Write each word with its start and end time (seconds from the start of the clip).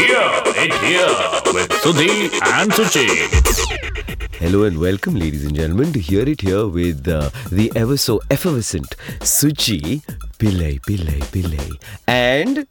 Hear 0.00 0.28
it 0.62 0.72
here 0.84 1.14
with 1.54 1.68
Sudhi 1.82 2.30
and 2.58 2.70
Suchi. 2.72 3.06
Hello 4.38 4.62
and 4.64 4.78
welcome, 4.78 5.14
ladies 5.16 5.44
and 5.44 5.54
gentlemen, 5.54 5.92
to 5.92 6.00
Hear 6.00 6.26
It 6.28 6.40
Here 6.40 6.66
with 6.66 7.06
uh, 7.06 7.30
the 7.50 7.70
ever 7.76 7.96
so 7.96 8.20
effervescent 8.30 8.96
Suchi 9.20 10.02
Pillai 10.38 10.80
Pillai 10.88 11.18
Pillai. 11.34 11.66
And 12.06 12.66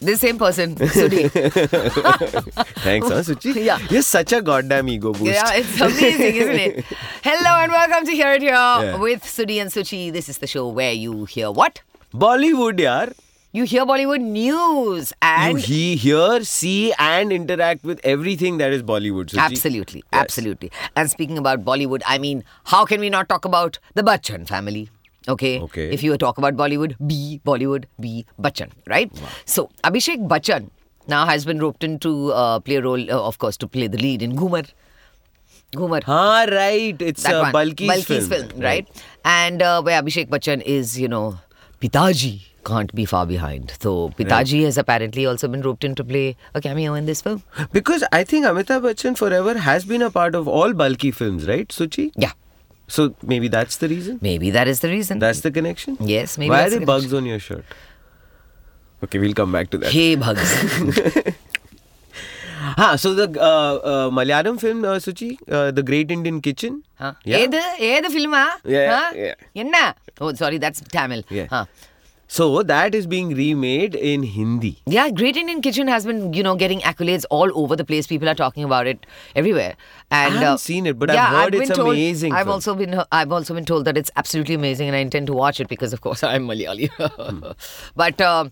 The 0.00 0.16
same 0.16 0.38
person, 0.38 0.74
Sudhi. 0.76 1.30
thanks, 2.86 3.08
huh, 3.08 3.22
Suchi? 3.28 3.54
Yeah. 3.68 3.78
You're 3.90 4.02
such 4.02 4.32
a 4.32 4.42
goddamn 4.42 4.88
ego 4.88 5.12
boost. 5.12 5.24
yeah, 5.32 5.54
it's 5.54 5.80
amazing, 5.80 6.34
isn't 6.42 6.60
it? 6.66 6.84
Hello 7.28 7.54
and 7.62 7.72
welcome 7.72 8.04
to 8.06 8.12
Hear 8.12 8.32
It 8.34 8.42
Here 8.42 8.52
Yeah. 8.52 8.96
with 8.96 9.22
Sudhi 9.22 9.60
and 9.62 9.70
Suchi. 9.70 10.12
This 10.12 10.28
is 10.28 10.38
the 10.38 10.46
show 10.46 10.68
where 10.68 10.92
you 10.92 11.24
hear 11.24 11.50
what? 11.50 11.80
Bollywood, 12.12 12.78
yaar. 12.88 13.14
You 13.50 13.64
hear 13.64 13.86
Bollywood 13.86 14.20
news 14.20 15.10
You 15.10 15.16
and 15.22 15.58
he, 15.58 15.96
hear, 15.96 16.44
see, 16.44 16.92
and 16.98 17.32
interact 17.32 17.82
with 17.82 17.98
everything 18.04 18.58
that 18.58 18.74
is 18.74 18.82
Bollywood. 18.82 19.34
Absolutely, 19.38 20.04
absolutely. 20.12 20.70
And 20.94 21.10
speaking 21.10 21.38
about 21.38 21.64
Bollywood, 21.64 22.02
I 22.06 22.18
mean, 22.18 22.44
how 22.64 22.84
can 22.84 23.00
we 23.00 23.08
not 23.08 23.26
talk 23.30 23.46
about 23.46 23.78
the 23.94 24.02
Bachchan 24.02 24.46
family? 24.46 24.90
Okay. 25.26 25.60
Okay. 25.60 25.90
If 25.90 26.02
you 26.02 26.18
talk 26.18 26.36
about 26.36 26.56
Bollywood, 26.56 26.94
B 27.06 27.40
Bollywood, 27.46 27.86
B 27.98 28.26
Bachchan, 28.38 28.70
right? 28.86 29.10
Wow. 29.14 29.28
So 29.46 29.70
Abhishek 29.82 30.28
Bachchan 30.28 30.68
now 31.06 31.24
has 31.24 31.46
been 31.46 31.58
roped 31.58 31.82
in 31.82 31.98
to 32.00 32.32
uh, 32.32 32.60
play 32.60 32.76
a 32.76 32.82
role, 32.82 33.10
uh, 33.10 33.18
of 33.18 33.38
course, 33.38 33.56
to 33.58 33.66
play 33.66 33.86
the 33.86 33.96
lead 33.96 34.20
in 34.20 34.36
Ghoomer. 34.36 34.70
Ghoomer. 35.72 36.02
Ah, 36.06 36.44
right. 36.50 37.00
It's 37.00 37.22
that 37.22 37.34
uh. 37.34 37.50
Balki's, 37.50 37.88
Balki's 37.88 38.28
film, 38.28 38.60
right? 38.60 38.86
And 39.24 39.62
uh, 39.62 39.80
where 39.80 40.02
Abhishek 40.02 40.28
Bachchan 40.28 40.60
is, 40.60 41.00
you 41.00 41.08
know, 41.08 41.38
Pitaji 41.80 42.42
can't 42.70 42.94
be 43.00 43.04
far 43.12 43.22
behind. 43.32 43.72
So 43.84 43.92
Pitaji 44.18 44.58
yeah. 44.60 44.66
has 44.70 44.78
apparently 44.82 45.24
also 45.32 45.50
been 45.54 45.64
roped 45.68 45.86
in 45.88 45.94
to 46.00 46.06
play 46.10 46.24
a 46.60 46.62
cameo 46.66 46.94
in 47.00 47.10
this 47.12 47.22
film. 47.28 47.40
Because 47.78 48.04
I 48.18 48.22
think 48.32 48.50
Amitabh 48.52 48.84
Bachchan 48.88 49.18
forever 49.22 49.56
has 49.68 49.88
been 49.94 50.06
a 50.08 50.10
part 50.18 50.38
of 50.42 50.52
all 50.58 50.76
Balki 50.84 51.12
films, 51.22 51.48
right, 51.52 51.76
Suchi? 51.80 52.06
Yeah. 52.26 52.36
So 52.98 53.08
maybe 53.34 53.48
that's 53.56 53.82
the 53.84 53.88
reason. 53.88 54.22
Maybe 54.28 54.54
that 54.60 54.68
is 54.76 54.80
the 54.86 54.92
reason. 54.94 55.26
That's 55.26 55.42
the 55.48 55.52
connection. 55.58 55.98
Yes, 56.14 56.38
maybe. 56.44 56.50
Why 56.50 56.62
are 56.62 56.70
there 56.76 56.86
the 56.86 56.90
bugs 56.94 57.18
on 57.22 57.26
your 57.32 57.42
shirt? 57.50 57.76
Okay, 59.04 59.18
we'll 59.26 59.38
come 59.42 59.52
back 59.60 59.70
to 59.76 59.84
that. 59.84 59.92
Hey, 59.98 60.10
bugs. 60.26 61.34
हाँ 62.78 62.96
so 63.02 63.12
the 63.14 64.10
Malayalam 64.14 64.56
film 64.58 64.98
सुचि 65.04 65.28
the 65.50 65.84
great 65.90 66.10
Indian 66.12 66.40
kitchen 66.46 66.74
ஏது 67.40 67.60
ஏது 67.88 68.08
ஃபிலிமா 68.14 68.40
என்ன 69.62 69.76
ஓ 70.22 70.30
sorry 70.40 70.58
that's 70.64 70.82
Tamil 70.96 71.22
so 72.30 72.62
that 72.62 72.94
is 72.94 73.06
being 73.06 73.30
remade 73.34 73.94
in 73.94 74.22
Hindi. 74.22 74.70
Yeah, 74.86 75.10
Great 75.10 75.36
Indian 75.36 75.62
Kitchen 75.62 75.88
has 75.88 76.04
been, 76.04 76.32
you 76.34 76.42
know, 76.42 76.54
getting 76.56 76.80
accolades 76.80 77.24
all 77.30 77.50
over 77.58 77.74
the 77.74 77.84
place. 77.84 78.06
People 78.06 78.28
are 78.28 78.34
talking 78.34 78.64
about 78.64 78.86
it 78.86 79.06
everywhere. 79.34 79.76
And 80.10 80.34
uh, 80.36 80.38
haven't 80.40 80.58
seen 80.58 80.86
it, 80.86 80.98
but 80.98 81.08
I've 81.10 81.14
yeah, 81.16 81.30
heard 81.42 81.52
been 81.52 81.62
it's 81.62 81.70
told, 81.74 81.88
amazing 81.94 82.32
I've 82.34 82.44
film. 82.44 82.54
also 82.54 82.74
been, 82.74 83.02
I've 83.10 83.32
also 83.32 83.54
been 83.54 83.64
told 83.64 83.86
that 83.86 83.96
it's 83.96 84.10
absolutely 84.16 84.54
amazing, 84.54 84.88
and 84.88 84.94
I 84.96 85.00
intend 85.00 85.26
to 85.28 85.32
watch 85.32 85.58
it 85.58 85.68
because, 85.68 85.92
of 85.94 86.02
course, 86.02 86.22
I'm 86.32 86.46
Malayali. 86.46 86.90
Hmm. 86.90 87.46
but 87.96 88.20
uh, 88.20 88.50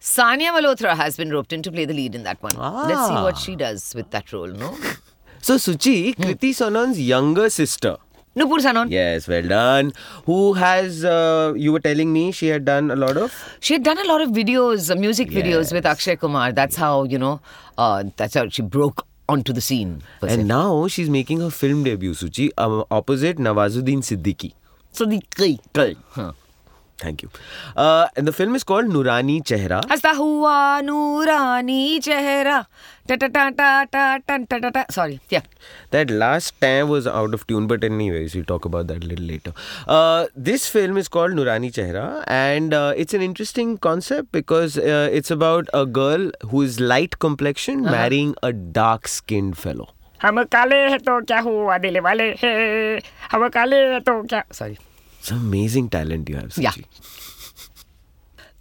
Sanya 0.00 0.50
Malhotra 0.58 0.96
has 0.96 1.16
been 1.16 1.30
roped 1.30 1.52
in 1.52 1.62
to 1.62 1.70
play 1.70 1.84
the 1.84 1.94
lead 1.94 2.14
in 2.14 2.22
that 2.24 2.42
one. 2.42 2.54
Let's 2.56 3.06
see 3.08 3.14
what 3.14 3.34
Ah. 3.34 3.38
she 3.38 3.56
does 3.56 3.94
with 3.94 4.10
that 4.10 4.32
role. 4.32 4.48
No, 4.48 4.76
So 5.42 5.56
Suchi, 5.56 6.14
Hmm. 6.16 6.22
Kriti 6.22 6.54
Sanon's 6.54 7.00
younger 7.00 7.50
sister. 7.50 7.96
Nupur 8.34 8.60
Sanon. 8.60 8.90
Yes, 8.90 9.28
well 9.28 9.42
done. 9.42 9.92
Who 10.24 10.54
has, 10.54 11.04
uh, 11.04 11.52
you 11.54 11.70
were 11.72 11.80
telling 11.80 12.12
me 12.12 12.32
she 12.32 12.46
had 12.46 12.64
done 12.64 12.90
a 12.90 12.96
lot 12.96 13.16
of? 13.16 13.34
She 13.60 13.74
had 13.74 13.82
done 13.82 13.98
a 13.98 14.04
lot 14.04 14.22
of 14.22 14.30
videos, 14.30 14.90
uh, 14.90 14.96
music 14.96 15.28
videos 15.28 15.72
with 15.72 15.84
Akshay 15.84 16.16
Kumar. 16.16 16.52
That's 16.52 16.76
how, 16.76 17.04
you 17.04 17.18
know, 17.18 17.40
uh, 17.76 18.04
that's 18.16 18.34
how 18.34 18.48
she 18.48 18.62
broke 18.62 19.06
onto 19.28 19.52
the 19.52 19.60
scene. 19.60 20.02
And 20.22 20.48
now 20.48 20.88
she's 20.88 21.10
making 21.10 21.40
her 21.40 21.50
film 21.50 21.84
debut, 21.84 22.12
Suchi, 22.12 22.50
um, 22.56 22.84
opposite 22.90 23.36
Nawazuddin 23.36 23.98
Siddiqui. 23.98 24.54
the 25.06 25.22
huh. 26.10 26.32
Thank 27.02 27.22
you. 27.24 27.28
Uh, 27.76 28.08
and 28.16 28.28
the 28.30 28.32
film 28.32 28.54
is 28.58 28.64
called 28.70 28.86
Noorani 28.96 29.36
Chehra. 29.50 29.78
Hasta 29.92 30.10
Noorani 30.88 31.78
Chehra. 32.08 32.66
Ta 33.08 33.16
ta 33.22 33.28
ta 33.36 33.50
ta 33.60 33.86
ta 33.92 34.18
ta 34.26 34.38
ta 34.50 34.58
ta 34.64 34.70
ta. 34.76 34.84
Sorry. 34.96 35.18
Yeah. 35.28 35.40
That 35.90 36.10
last 36.10 36.60
time 36.60 36.88
was 36.88 37.08
out 37.22 37.34
of 37.38 37.46
tune, 37.46 37.66
but 37.72 37.86
anyways, 37.88 38.36
we'll 38.36 38.44
talk 38.44 38.68
about 38.70 38.86
that 38.92 39.02
a 39.02 39.06
little 39.06 39.26
later. 39.26 39.52
Uh, 39.86 40.26
this 40.36 40.68
film 40.68 40.96
is 40.96 41.08
called 41.08 41.32
Noorani 41.32 41.72
Chehra, 41.78 42.04
and 42.26 42.72
uh, 42.72 42.92
it's 42.96 43.14
an 43.14 43.22
interesting 43.22 43.78
concept 43.78 44.30
because 44.30 44.76
it's 44.76 45.32
about 45.38 45.68
a 45.74 45.84
girl 45.84 46.30
who 46.52 46.62
is 46.62 46.78
light 46.78 47.18
complexion 47.18 47.82
uh-huh. 47.84 47.96
marrying 47.98 48.36
a 48.42 48.52
dark 48.52 49.08
skinned 49.08 49.58
fellow. 49.58 49.88
हम 50.22 50.42
काले 50.54 50.76
हैं 50.90 50.98
तो 51.02 51.20
क्या 51.26 51.38
हुआ 51.46 51.76
दिल 51.82 51.98
वाले 52.00 52.24
हैं 52.42 53.00
हम 53.32 53.48
काले 53.58 53.76
हैं 53.92 54.00
तो 54.06 54.12
क्या 54.30 54.42
sorry 54.58 54.76
it's 55.22 55.30
amazing 55.38 55.88
talent 55.96 56.28
you 56.34 56.36
have, 56.42 56.50
Suchi. 56.58 56.62
Yeah. 56.68 56.76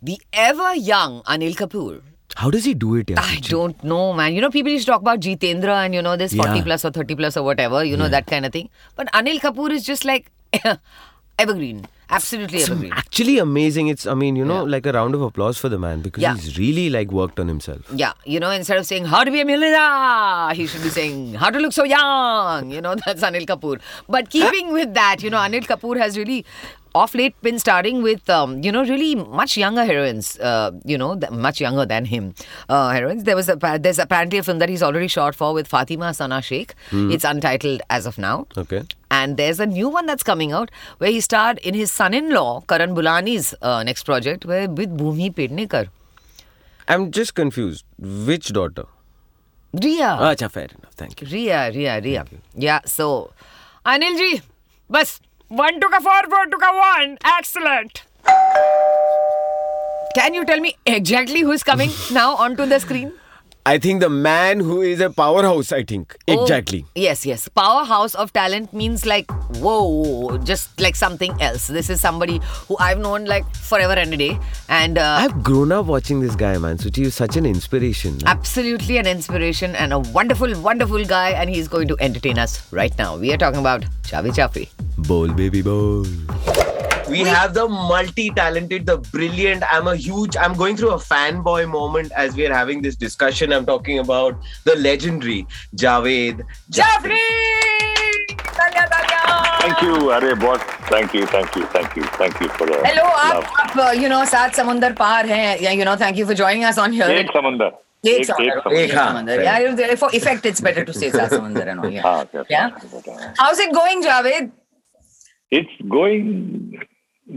the 0.09 0.15
ever 0.45 0.69
young 0.75 1.21
Anil 1.35 1.55
Kapoor 1.63 2.01
How 2.41 2.49
does 2.53 2.65
he 2.69 2.73
do 2.81 2.89
it, 2.99 3.09
yeah, 3.13 3.19
I 3.21 3.39
don't 3.47 3.83
know 3.91 4.03
man 4.19 4.33
you 4.35 4.41
know 4.43 4.49
people 4.55 4.71
used 4.75 4.85
to 4.87 4.91
talk 4.91 5.01
about 5.05 5.19
Jeetendra 5.27 5.75
and 5.85 5.93
you 5.99 6.01
know 6.07 6.15
this 6.21 6.33
40 6.41 6.57
Yeah. 6.59 6.63
plus 6.69 6.85
or 6.89 6.91
30 6.97 7.15
plus 7.21 7.37
or 7.41 7.43
whatever 7.47 7.83
you 7.91 7.97
know 8.03 8.07
that 8.13 8.27
kind 8.35 8.45
of 8.49 8.53
thing 8.57 8.69
but 9.01 9.11
Anil 9.21 9.39
Kapoor 9.47 9.69
is 9.79 9.83
just 9.89 10.05
like 10.11 10.31
evergreen 11.45 11.85
absolutely 12.11 12.59
It's 12.59 12.69
evergreen 12.69 12.91
actually 12.93 13.37
amazing. 13.39 13.87
It's, 13.87 14.05
I 14.05 14.13
mean, 14.13 14.35
you 14.35 14.45
know, 14.45 14.59
Yeah. 14.65 14.71
like 14.75 14.85
a 14.85 14.91
round 14.91 15.15
of 15.15 15.21
applause 15.21 15.57
for 15.57 15.69
the 15.69 15.79
man 15.79 16.01
because 16.01 16.21
Yeah. 16.21 16.35
he's 16.35 16.57
really 16.57 16.89
like 16.89 17.11
worked 17.11 17.39
on 17.39 17.47
himself. 17.47 17.81
Yeah, 18.03 18.13
you 18.25 18.39
know, 18.39 18.51
instead 18.51 18.77
of 18.77 18.85
saying 18.85 19.05
how 19.05 19.23
to 19.23 19.31
be 19.31 19.41
a 19.41 19.45
millionaire, 19.45 20.53
he 20.53 20.67
should 20.67 20.83
be 20.83 20.89
saying 20.89 21.33
how 21.35 21.49
to 21.49 21.59
look 21.59 21.73
so 21.73 21.83
young. 21.83 22.71
You 22.71 22.81
know, 22.81 22.95
that's 23.05 23.21
Anil 23.23 23.45
Kapoor. 23.45 23.79
But 24.09 24.29
keeping 24.29 24.71
with 24.73 24.93
that, 24.93 25.23
you 25.23 25.29
know, 25.29 25.37
Anil 25.37 25.61
Kapoor 25.73 25.97
has 25.97 26.17
really 26.17 26.45
off 26.93 27.15
late 27.15 27.35
been 27.41 27.57
starring 27.57 28.01
with, 28.03 28.29
um, 28.29 28.61
you 28.63 28.71
know, 28.71 28.83
really 28.83 29.15
much 29.15 29.55
younger 29.57 29.85
heroines, 29.85 30.37
uh, 30.39 30.71
you 30.83 30.97
know, 30.97 31.15
th- 31.17 31.31
much 31.31 31.61
younger 31.61 31.85
than 31.85 32.05
him 32.05 32.33
uh, 32.69 32.89
heroines. 32.89 33.23
There 33.23 33.35
was 33.35 33.49
a, 33.49 33.55
there's 33.79 33.99
apparently 33.99 34.39
a 34.39 34.43
film 34.43 34.59
that 34.59 34.69
he's 34.69 34.83
already 34.83 35.07
shot 35.07 35.35
for 35.35 35.53
with 35.53 35.67
Fatima 35.67 36.13
Sana 36.13 36.41
Sheikh. 36.41 36.75
It's 36.91 37.23
untitled 37.23 37.81
as 37.89 38.05
of 38.05 38.17
now. 38.17 38.47
Okay. 38.57 38.83
And 39.09 39.37
there's 39.37 39.59
a 39.59 39.65
new 39.65 39.87
one 39.89 40.05
that's 40.05 40.23
coming 40.23 40.51
out 40.51 40.69
where 40.97 41.11
he 41.11 41.21
starred 41.21 41.57
in 41.59 41.73
his 41.73 41.91
son-in-law, 41.91 42.61
Karan 42.67 42.95
Boolani's 42.95 43.53
uh, 43.61 43.83
next 43.83 44.03
project, 44.03 44.45
where 44.45 44.69
with 44.69 44.97
Bhumi 44.97 45.33
Pednekar. 45.33 45.87
I'm 46.87 47.11
just 47.11 47.35
confused. 47.35 47.85
Which 47.97 48.49
daughter? 48.49 48.85
Rhea. 49.73 50.17
Acha, 50.19 50.51
fair 50.51 50.65
enough. 50.65 50.93
Thank 50.95 51.21
you. 51.21 51.27
Rhea, 51.27 51.71
Rhea, 51.71 52.01
Rhea. 52.01 52.25
Yeah, 52.53 52.81
so 52.85 53.31
Anil 53.85 54.17
ji, 54.17 54.41
bas 54.89 55.21
one 55.51 55.81
took 55.81 55.93
a 55.93 55.99
forward, 55.99 56.49
took 56.49 56.63
a 56.63 56.73
one. 56.73 57.17
Excellent. 57.25 58.03
Can 60.15 60.33
you 60.33 60.45
tell 60.45 60.61
me 60.61 60.77
exactly 60.85 61.41
who 61.41 61.51
is 61.51 61.61
coming 61.61 61.89
now 62.13 62.35
onto 62.37 62.65
the 62.65 62.79
screen? 62.79 63.11
I 63.63 63.77
think 63.77 64.01
the 64.01 64.09
man 64.09 64.59
who 64.59 64.81
is 64.81 64.99
a 65.01 65.11
powerhouse, 65.11 65.71
I 65.71 65.83
think. 65.83 66.17
Oh, 66.27 66.41
Exactly. 66.41 66.83
yes, 66.95 67.25
yes. 67.27 67.47
Powerhouse 67.47 68.15
of 68.15 68.33
talent 68.33 68.73
means 68.73 69.05
like 69.05 69.29
whoa, 69.57 70.37
just 70.39 70.81
like 70.81 70.95
something 70.95 71.39
else. 71.39 71.67
This 71.67 71.89
is 71.89 72.01
somebody 72.01 72.39
who 72.67 72.75
I've 72.79 72.97
known 72.97 73.25
like 73.25 73.45
forever 73.55 73.93
and 73.93 74.11
a 74.13 74.17
day, 74.17 74.39
and 74.67 74.97
uh, 74.97 75.17
I've 75.21 75.43
grown 75.43 75.71
up 75.71 75.85
watching 75.85 76.21
this 76.21 76.35
guy, 76.35 76.57
man. 76.57 76.77
Suchi 76.77 77.05
is 77.05 77.13
such 77.13 77.35
an 77.37 77.45
inspiration. 77.45 78.17
absolutely 78.25 78.97
an 78.97 79.05
inspiration 79.05 79.75
and 79.75 79.93
a 79.93 79.99
wonderful, 79.99 80.59
wonderful 80.61 81.05
guy, 81.05 81.29
and 81.31 81.47
he's 81.49 81.67
going 81.67 81.87
to 81.87 81.97
entertain 81.99 82.39
us 82.39 82.59
right 82.73 82.97
now. 82.97 83.15
We 83.15 83.31
are 83.31 83.37
talking 83.37 83.59
about 83.59 83.85
Chavi 84.03 84.31
Chafi. 84.31 84.69
Bol, 85.07 85.27
baby, 85.33 85.61
bol. 85.61 86.05
We 87.11 87.19
have 87.19 87.53
the 87.53 87.67
multi-talented, 87.67 88.85
the 88.85 88.97
brilliant. 88.97 89.63
I'm 89.71 89.87
a 89.87 89.95
huge. 89.95 90.37
I'm 90.37 90.53
going 90.53 90.77
through 90.77 90.91
a 90.91 90.97
fanboy 90.97 91.69
moment 91.69 92.11
as 92.13 92.35
we're 92.35 92.53
having 92.53 92.81
this 92.81 92.95
discussion. 92.95 93.51
I'm 93.51 93.65
talking 93.65 93.99
about 93.99 94.37
the 94.63 94.75
legendary 94.75 95.45
Jaaved 95.75 96.43
Jaaferi. 96.71 97.19
Thank 99.61 99.81
you, 99.81 99.95
Arey 100.19 100.39
Boss. 100.39 100.61
thank 100.91 101.13
you, 101.13 101.25
thank 101.25 101.55
you, 101.55 101.65
thank 101.67 101.95
you, 101.95 102.03
thank 102.19 102.39
you 102.41 102.49
for 102.49 102.67
the 102.67 102.77
hello. 102.85 103.05
Uh, 103.83 103.91
you 103.91 104.09
know 104.09 104.23
सात 104.31 104.55
समंदर 104.55 104.93
पार 104.99 105.25
हैं 105.25 105.77
you 105.79 105.85
know 105.89 105.95
thank 106.03 106.17
you 106.21 106.25
for 106.31 106.37
joining 106.41 106.65
us 106.69 106.77
on 106.85 106.95
here. 106.99 107.09
एक 107.09 107.31
समंदर 107.37 107.71
एक 108.09 108.93
yeah 109.43 109.59
effect 110.19 110.45
it's 110.51 110.61
better 110.67 110.85
to 110.85 110.93
say 110.93 111.11
सात 111.11 111.33
and 111.33 111.93
yeah 112.49 112.69
how's 113.39 113.59
it 113.59 113.73
going 113.73 114.03
Javed? 114.03 114.51
It's 115.59 115.77
going 115.89 116.79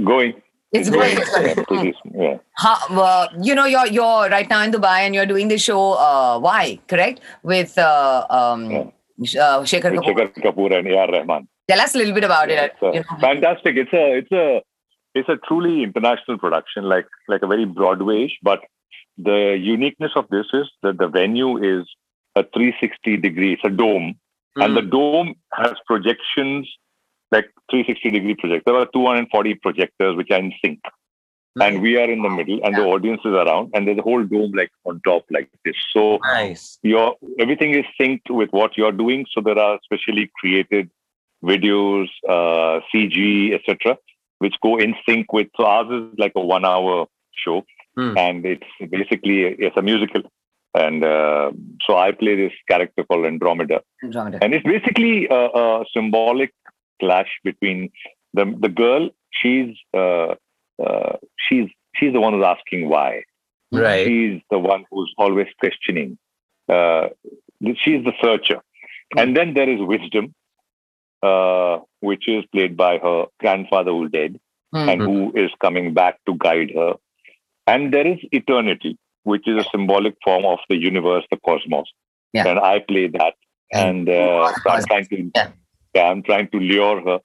going. 0.02 0.34
It's 0.72 0.90
going. 0.90 1.16
Yeah, 1.16 1.92
yeah. 2.14 2.38
How, 2.54 2.76
uh, 3.00 3.28
you 3.40 3.54
know, 3.54 3.64
you're 3.64 3.86
you're 3.86 4.28
right 4.28 4.48
now 4.48 4.62
in 4.62 4.72
Dubai 4.72 5.00
and 5.06 5.14
you're 5.14 5.26
doing 5.26 5.48
the 5.48 5.58
show. 5.58 5.92
Uh, 5.92 6.38
why? 6.40 6.80
Correct 6.88 7.20
with 7.42 7.78
uh, 7.78 8.26
um, 8.28 8.92
sh- 9.24 9.36
uh, 9.36 9.60
Shekhar 9.62 9.92
With 9.92 10.00
Kapoor. 10.00 10.32
Shekhar 10.32 10.42
Kapur 10.42 10.78
and 10.78 10.88
A.R. 10.88 11.08
Rahman. 11.12 11.46
Tell 11.68 11.80
us 11.80 11.94
a 11.94 11.98
little 11.98 12.12
bit 12.12 12.24
about 12.24 12.50
it. 12.50 12.58
It's 12.58 12.82
uh, 12.82 12.92
You 12.92 13.00
know. 13.00 13.18
fantastic. 13.20 13.76
It's 13.76 13.92
a, 13.92 14.18
it's 14.18 14.32
a, 14.32 14.62
it's 15.14 15.28
a 15.28 15.36
truly 15.48 15.82
international 15.84 16.38
production, 16.38 16.84
like 16.84 17.06
like 17.28 17.42
a 17.42 17.46
very 17.46 17.64
Broadway-ish, 17.64 18.38
but 18.42 18.60
the 19.16 19.56
uniqueness 19.56 20.10
of 20.16 20.26
this 20.28 20.46
is 20.52 20.66
that 20.82 20.98
the 20.98 21.06
venue 21.06 21.56
is 21.58 21.86
a 22.34 22.42
360 22.42 23.16
degree, 23.18 23.52
it's 23.52 23.62
a 23.64 23.70
dome, 23.70 24.16
and 24.56 24.76
the 24.76 24.82
dome 24.82 25.36
has 25.52 25.74
projections 25.86 26.68
like 27.34 27.48
360 27.70 28.10
degree 28.16 28.34
projectors. 28.42 28.64
There 28.66 28.76
are 28.82 28.86
240 28.92 29.54
projectors 29.66 30.16
which 30.16 30.30
are 30.30 30.38
in 30.46 30.52
sync, 30.64 30.80
and 31.64 31.80
we 31.86 31.92
are 32.02 32.08
in 32.14 32.22
the 32.26 32.30
middle, 32.38 32.60
and 32.64 32.74
the 32.80 32.84
audience 32.94 33.20
is 33.30 33.32
around, 33.42 33.70
and 33.74 33.86
there's 33.86 33.98
a 33.98 34.06
whole 34.08 34.24
dome 34.34 34.52
like 34.60 34.72
on 34.90 35.00
top 35.08 35.24
like 35.36 35.48
this. 35.64 35.76
So 35.94 36.18
Nice. 36.24 36.78
your 36.82 37.06
everything 37.44 37.74
is 37.80 37.86
synced 38.00 38.30
with 38.40 38.50
what 38.60 38.76
you're 38.78 38.96
doing. 39.04 39.26
So 39.34 39.40
there 39.48 39.58
are 39.66 39.78
specially 39.88 40.30
created 40.40 40.90
videos, 41.52 42.08
uh, 42.36 42.80
CG, 42.92 43.54
etc., 43.58 43.98
which 44.38 44.54
go 44.62 44.76
in 44.78 44.94
sync 45.08 45.32
with. 45.32 45.48
So 45.56 45.64
ours 45.74 45.90
is 45.98 46.18
like 46.18 46.32
a 46.36 46.44
one-hour 46.56 47.06
show, 47.44 47.58
Hmm. 47.96 48.14
and 48.26 48.44
it's 48.52 48.70
basically 48.98 49.36
it's 49.66 49.76
a 49.76 49.82
musical. 49.92 50.22
And 50.84 51.04
uh, 51.04 51.52
so 51.86 51.96
I 52.04 52.10
play 52.20 52.34
this 52.34 52.54
character 52.70 53.04
called 53.08 53.26
Andromeda, 53.26 53.76
Andromeda. 54.06 54.38
and 54.42 54.52
it's 54.56 54.66
basically 54.76 55.28
a, 55.30 55.42
a 55.62 55.84
symbolic 55.96 56.52
clash 57.00 57.30
between 57.44 57.90
the 58.32 58.44
the 58.60 58.68
girl. 58.68 59.10
She's 59.30 59.76
uh, 59.92 60.34
uh, 60.84 61.16
she's 61.48 61.68
she's 61.96 62.12
the 62.12 62.20
one 62.20 62.34
who's 62.34 62.44
asking 62.44 62.88
why 62.88 63.22
Right. 63.72 64.06
she's 64.06 64.40
the 64.50 64.58
one 64.58 64.84
who's 64.90 65.12
always 65.18 65.48
questioning. 65.58 66.16
Uh, 66.68 67.08
she's 67.82 68.04
the 68.04 68.12
searcher. 68.22 68.60
And 69.16 69.36
then 69.36 69.54
there 69.54 69.68
is 69.68 69.80
wisdom, 69.80 70.34
uh, 71.22 71.78
which 72.00 72.28
is 72.28 72.44
played 72.52 72.76
by 72.76 72.98
her 72.98 73.26
grandfather 73.40 73.90
who's 73.90 74.10
dead 74.10 74.38
Hmm. 74.72 74.88
and 74.88 75.00
who 75.02 75.32
is 75.36 75.50
coming 75.60 75.94
back 75.94 76.18
to 76.26 76.34
guide 76.36 76.72
her. 76.74 76.94
And 77.66 77.92
there 77.94 78.06
is 78.06 78.18
eternity, 78.32 78.98
which 79.22 79.46
is 79.46 79.64
a 79.64 79.68
symbolic 79.70 80.16
form 80.24 80.44
of 80.44 80.58
the 80.68 80.76
universe, 80.76 81.24
the 81.30 81.38
cosmos. 81.38 81.86
Yeah. 82.32 82.48
And 82.48 82.58
I 82.58 82.80
play 82.80 83.06
that. 83.08 83.34
And 83.72 84.08
uh, 84.08 84.52
so 84.62 84.70
I'm 84.70 84.82
trying 84.84 85.06
to, 85.06 85.30
Yeah. 85.34 85.50
Yeah, 85.94 86.04
I'm 86.10 86.22
trying 86.22 86.48
to 86.50 86.58
lure 86.58 87.00
her, 87.08 87.18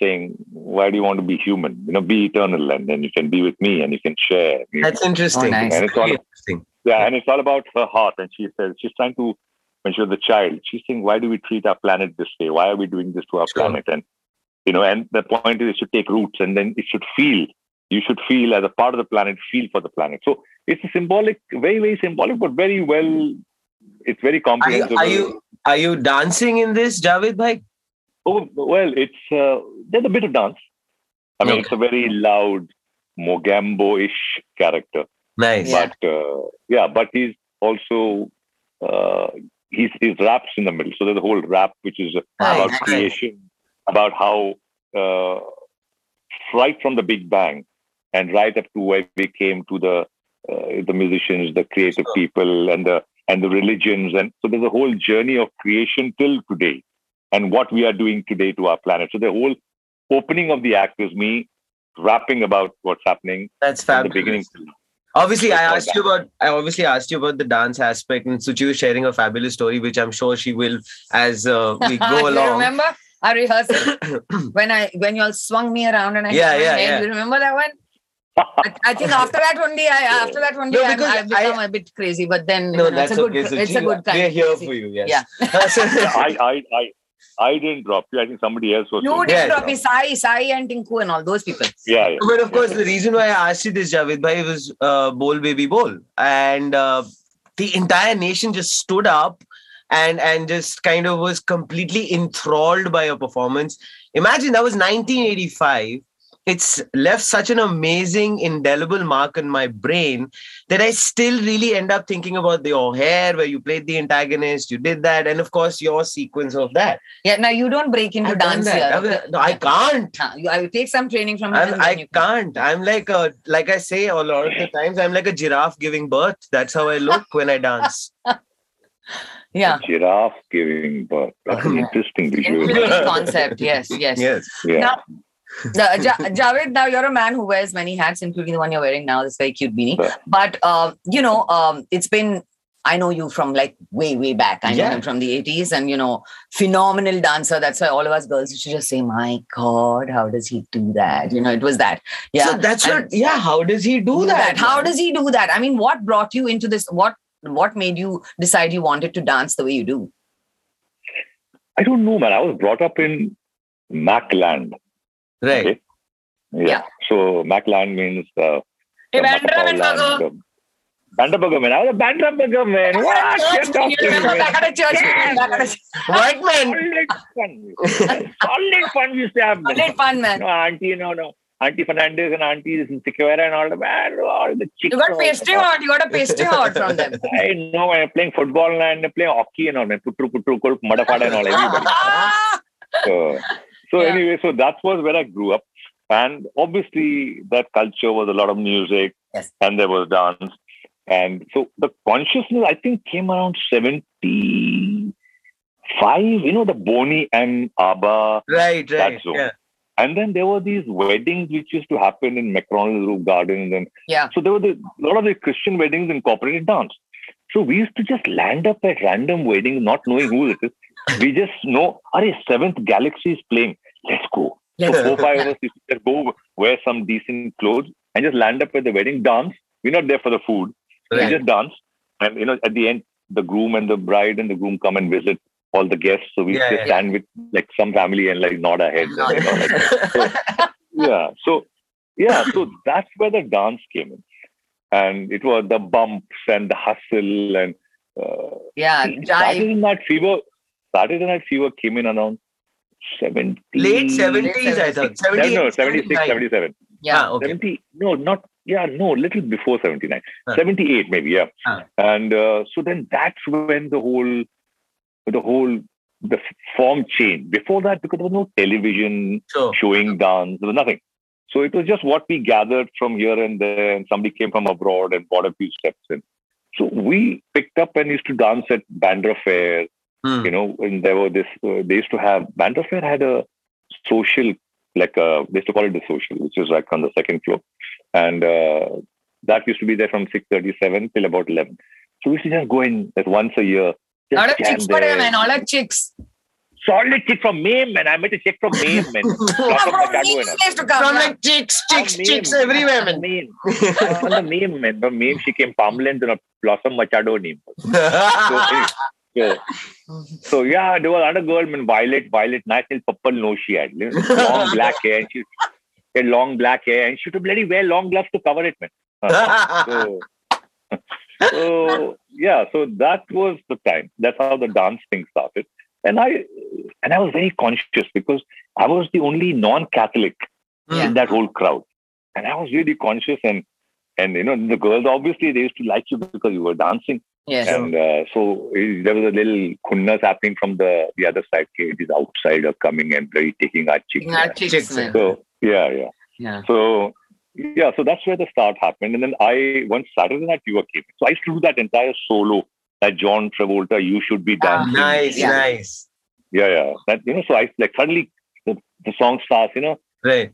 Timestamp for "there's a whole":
41.04-41.42, 54.48-54.94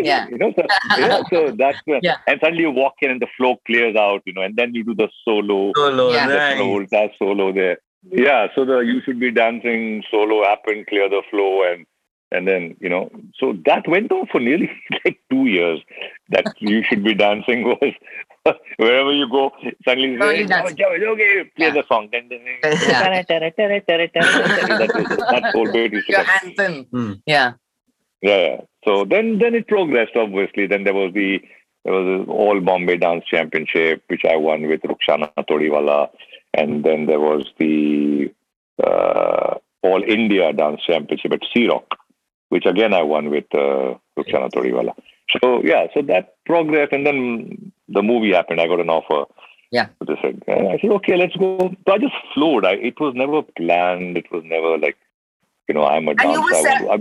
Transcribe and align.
Yeah. 0.00 0.26
You 0.28 0.38
know, 0.38 0.52
so, 0.56 0.62
you 0.98 1.06
so 1.30 1.54
that's 1.56 1.78
when, 1.84 2.00
Yeah. 2.02 2.16
and 2.26 2.40
suddenly 2.40 2.62
you 2.64 2.70
walk 2.72 2.94
in 3.02 3.10
and 3.12 3.20
the 3.22 3.28
flow 3.36 3.56
clears 3.66 3.94
out, 3.96 4.22
you 4.26 4.32
know, 4.34 4.42
and 4.42 4.56
then 4.56 4.74
you 4.74 4.84
do 4.84 4.94
the 4.94 5.08
solo, 5.24 5.72
Solo, 5.76 6.12
Yeah. 6.12 6.26
the 6.26 6.34
nice. 6.34 6.58
Travolta 6.58 7.10
solo 7.18 7.52
there. 7.52 7.78
Yeah, 8.10 8.48
so 8.54 8.64
the 8.64 8.78
you 8.80 9.00
should 9.02 9.18
be 9.18 9.30
dancing 9.30 10.02
solo 10.10 10.44
happened, 10.44 10.86
clear 10.88 11.08
the 11.08 11.22
flow, 11.30 11.62
and 11.62 11.86
and 12.32 12.46
then 12.48 12.76
you 12.80 12.88
know, 12.88 13.10
so 13.38 13.54
that 13.64 13.86
went 13.88 14.10
on 14.12 14.26
for 14.26 14.40
nearly 14.40 14.70
like 15.04 15.18
two 15.30 15.46
years. 15.46 15.80
That 16.28 16.46
you 16.58 16.82
should 16.82 17.02
be 17.04 17.14
dancing 17.14 17.64
was 17.64 17.94
wherever 18.76 19.12
you 19.12 19.28
go, 19.30 19.52
suddenly 19.84 20.18
say, 20.20 20.46
dancing. 20.46 20.76
"Oh, 20.86 20.98
Joe, 20.98 21.12
okay, 21.12 21.44
play 21.56 21.66
Yeah. 21.66 21.70
the 21.72 21.84
song. 21.88 22.08
Then, 22.12 22.28
then, 22.28 22.40
that 24.22 25.50
whole 25.54 25.70
bit 25.72 25.92
used 25.92 26.06
to 26.08 26.12
Your 26.12 26.24
come. 26.24 26.48
anthem. 26.48 26.84
Hmm. 26.90 27.12
Yeah. 27.26 27.52
Yeah, 28.22 28.36
yeah. 28.38 28.60
So 28.84 29.04
then, 29.04 29.38
then 29.38 29.54
it 29.54 29.66
progressed. 29.68 30.16
Obviously, 30.16 30.66
then 30.66 30.84
there 30.84 30.94
was 30.94 31.12
the 31.14 31.40
there 31.84 31.92
was 31.92 32.26
the 32.26 32.32
All 32.32 32.60
Bombay 32.60 32.96
Dance 32.96 33.24
Championship, 33.26 34.02
which 34.08 34.24
I 34.24 34.36
won 34.36 34.66
with 34.66 34.80
Rukhsana 34.82 35.30
Todiwala, 35.48 36.08
and 36.54 36.84
then 36.84 37.06
there 37.06 37.20
was 37.20 37.46
the 37.58 38.32
uh, 38.82 39.54
All 39.82 40.02
India 40.02 40.52
Dance 40.52 40.80
Championship 40.86 41.32
at 41.32 41.40
Sea 41.54 41.68
Rock, 41.68 41.96
which 42.48 42.64
again 42.66 42.94
I 42.94 43.02
won 43.02 43.30
with 43.30 43.44
uh, 43.54 43.94
Rukhsana 44.18 44.50
Todiwala. 44.50 44.94
So 45.42 45.62
yeah, 45.64 45.86
so 45.94 46.02
that 46.02 46.34
progressed, 46.46 46.92
and 46.92 47.06
then 47.06 47.63
the 47.88 48.02
movie 48.02 48.32
happened. 48.32 48.60
I 48.60 48.66
got 48.66 48.80
an 48.80 48.90
offer. 48.90 49.30
Yeah. 49.70 49.88
They 50.06 50.14
said, 50.22 50.42
and 50.46 50.68
I 50.68 50.78
said, 50.80 50.90
okay, 50.90 51.16
let's 51.16 51.34
go. 51.36 51.58
So 51.86 51.92
I 51.92 51.98
just 51.98 52.14
flowed. 52.32 52.64
I, 52.64 52.72
it 52.74 52.98
was 53.00 53.14
never 53.16 53.42
planned. 53.42 54.16
It 54.16 54.30
was 54.30 54.42
never 54.44 54.78
like, 54.78 54.96
you 55.68 55.74
know, 55.74 55.84
I'm 55.84 56.06
a 56.08 56.12
And 56.12 56.20
you 56.32 56.50
dancer. 56.50 56.84
were 56.84 56.88
self- 56.88 57.00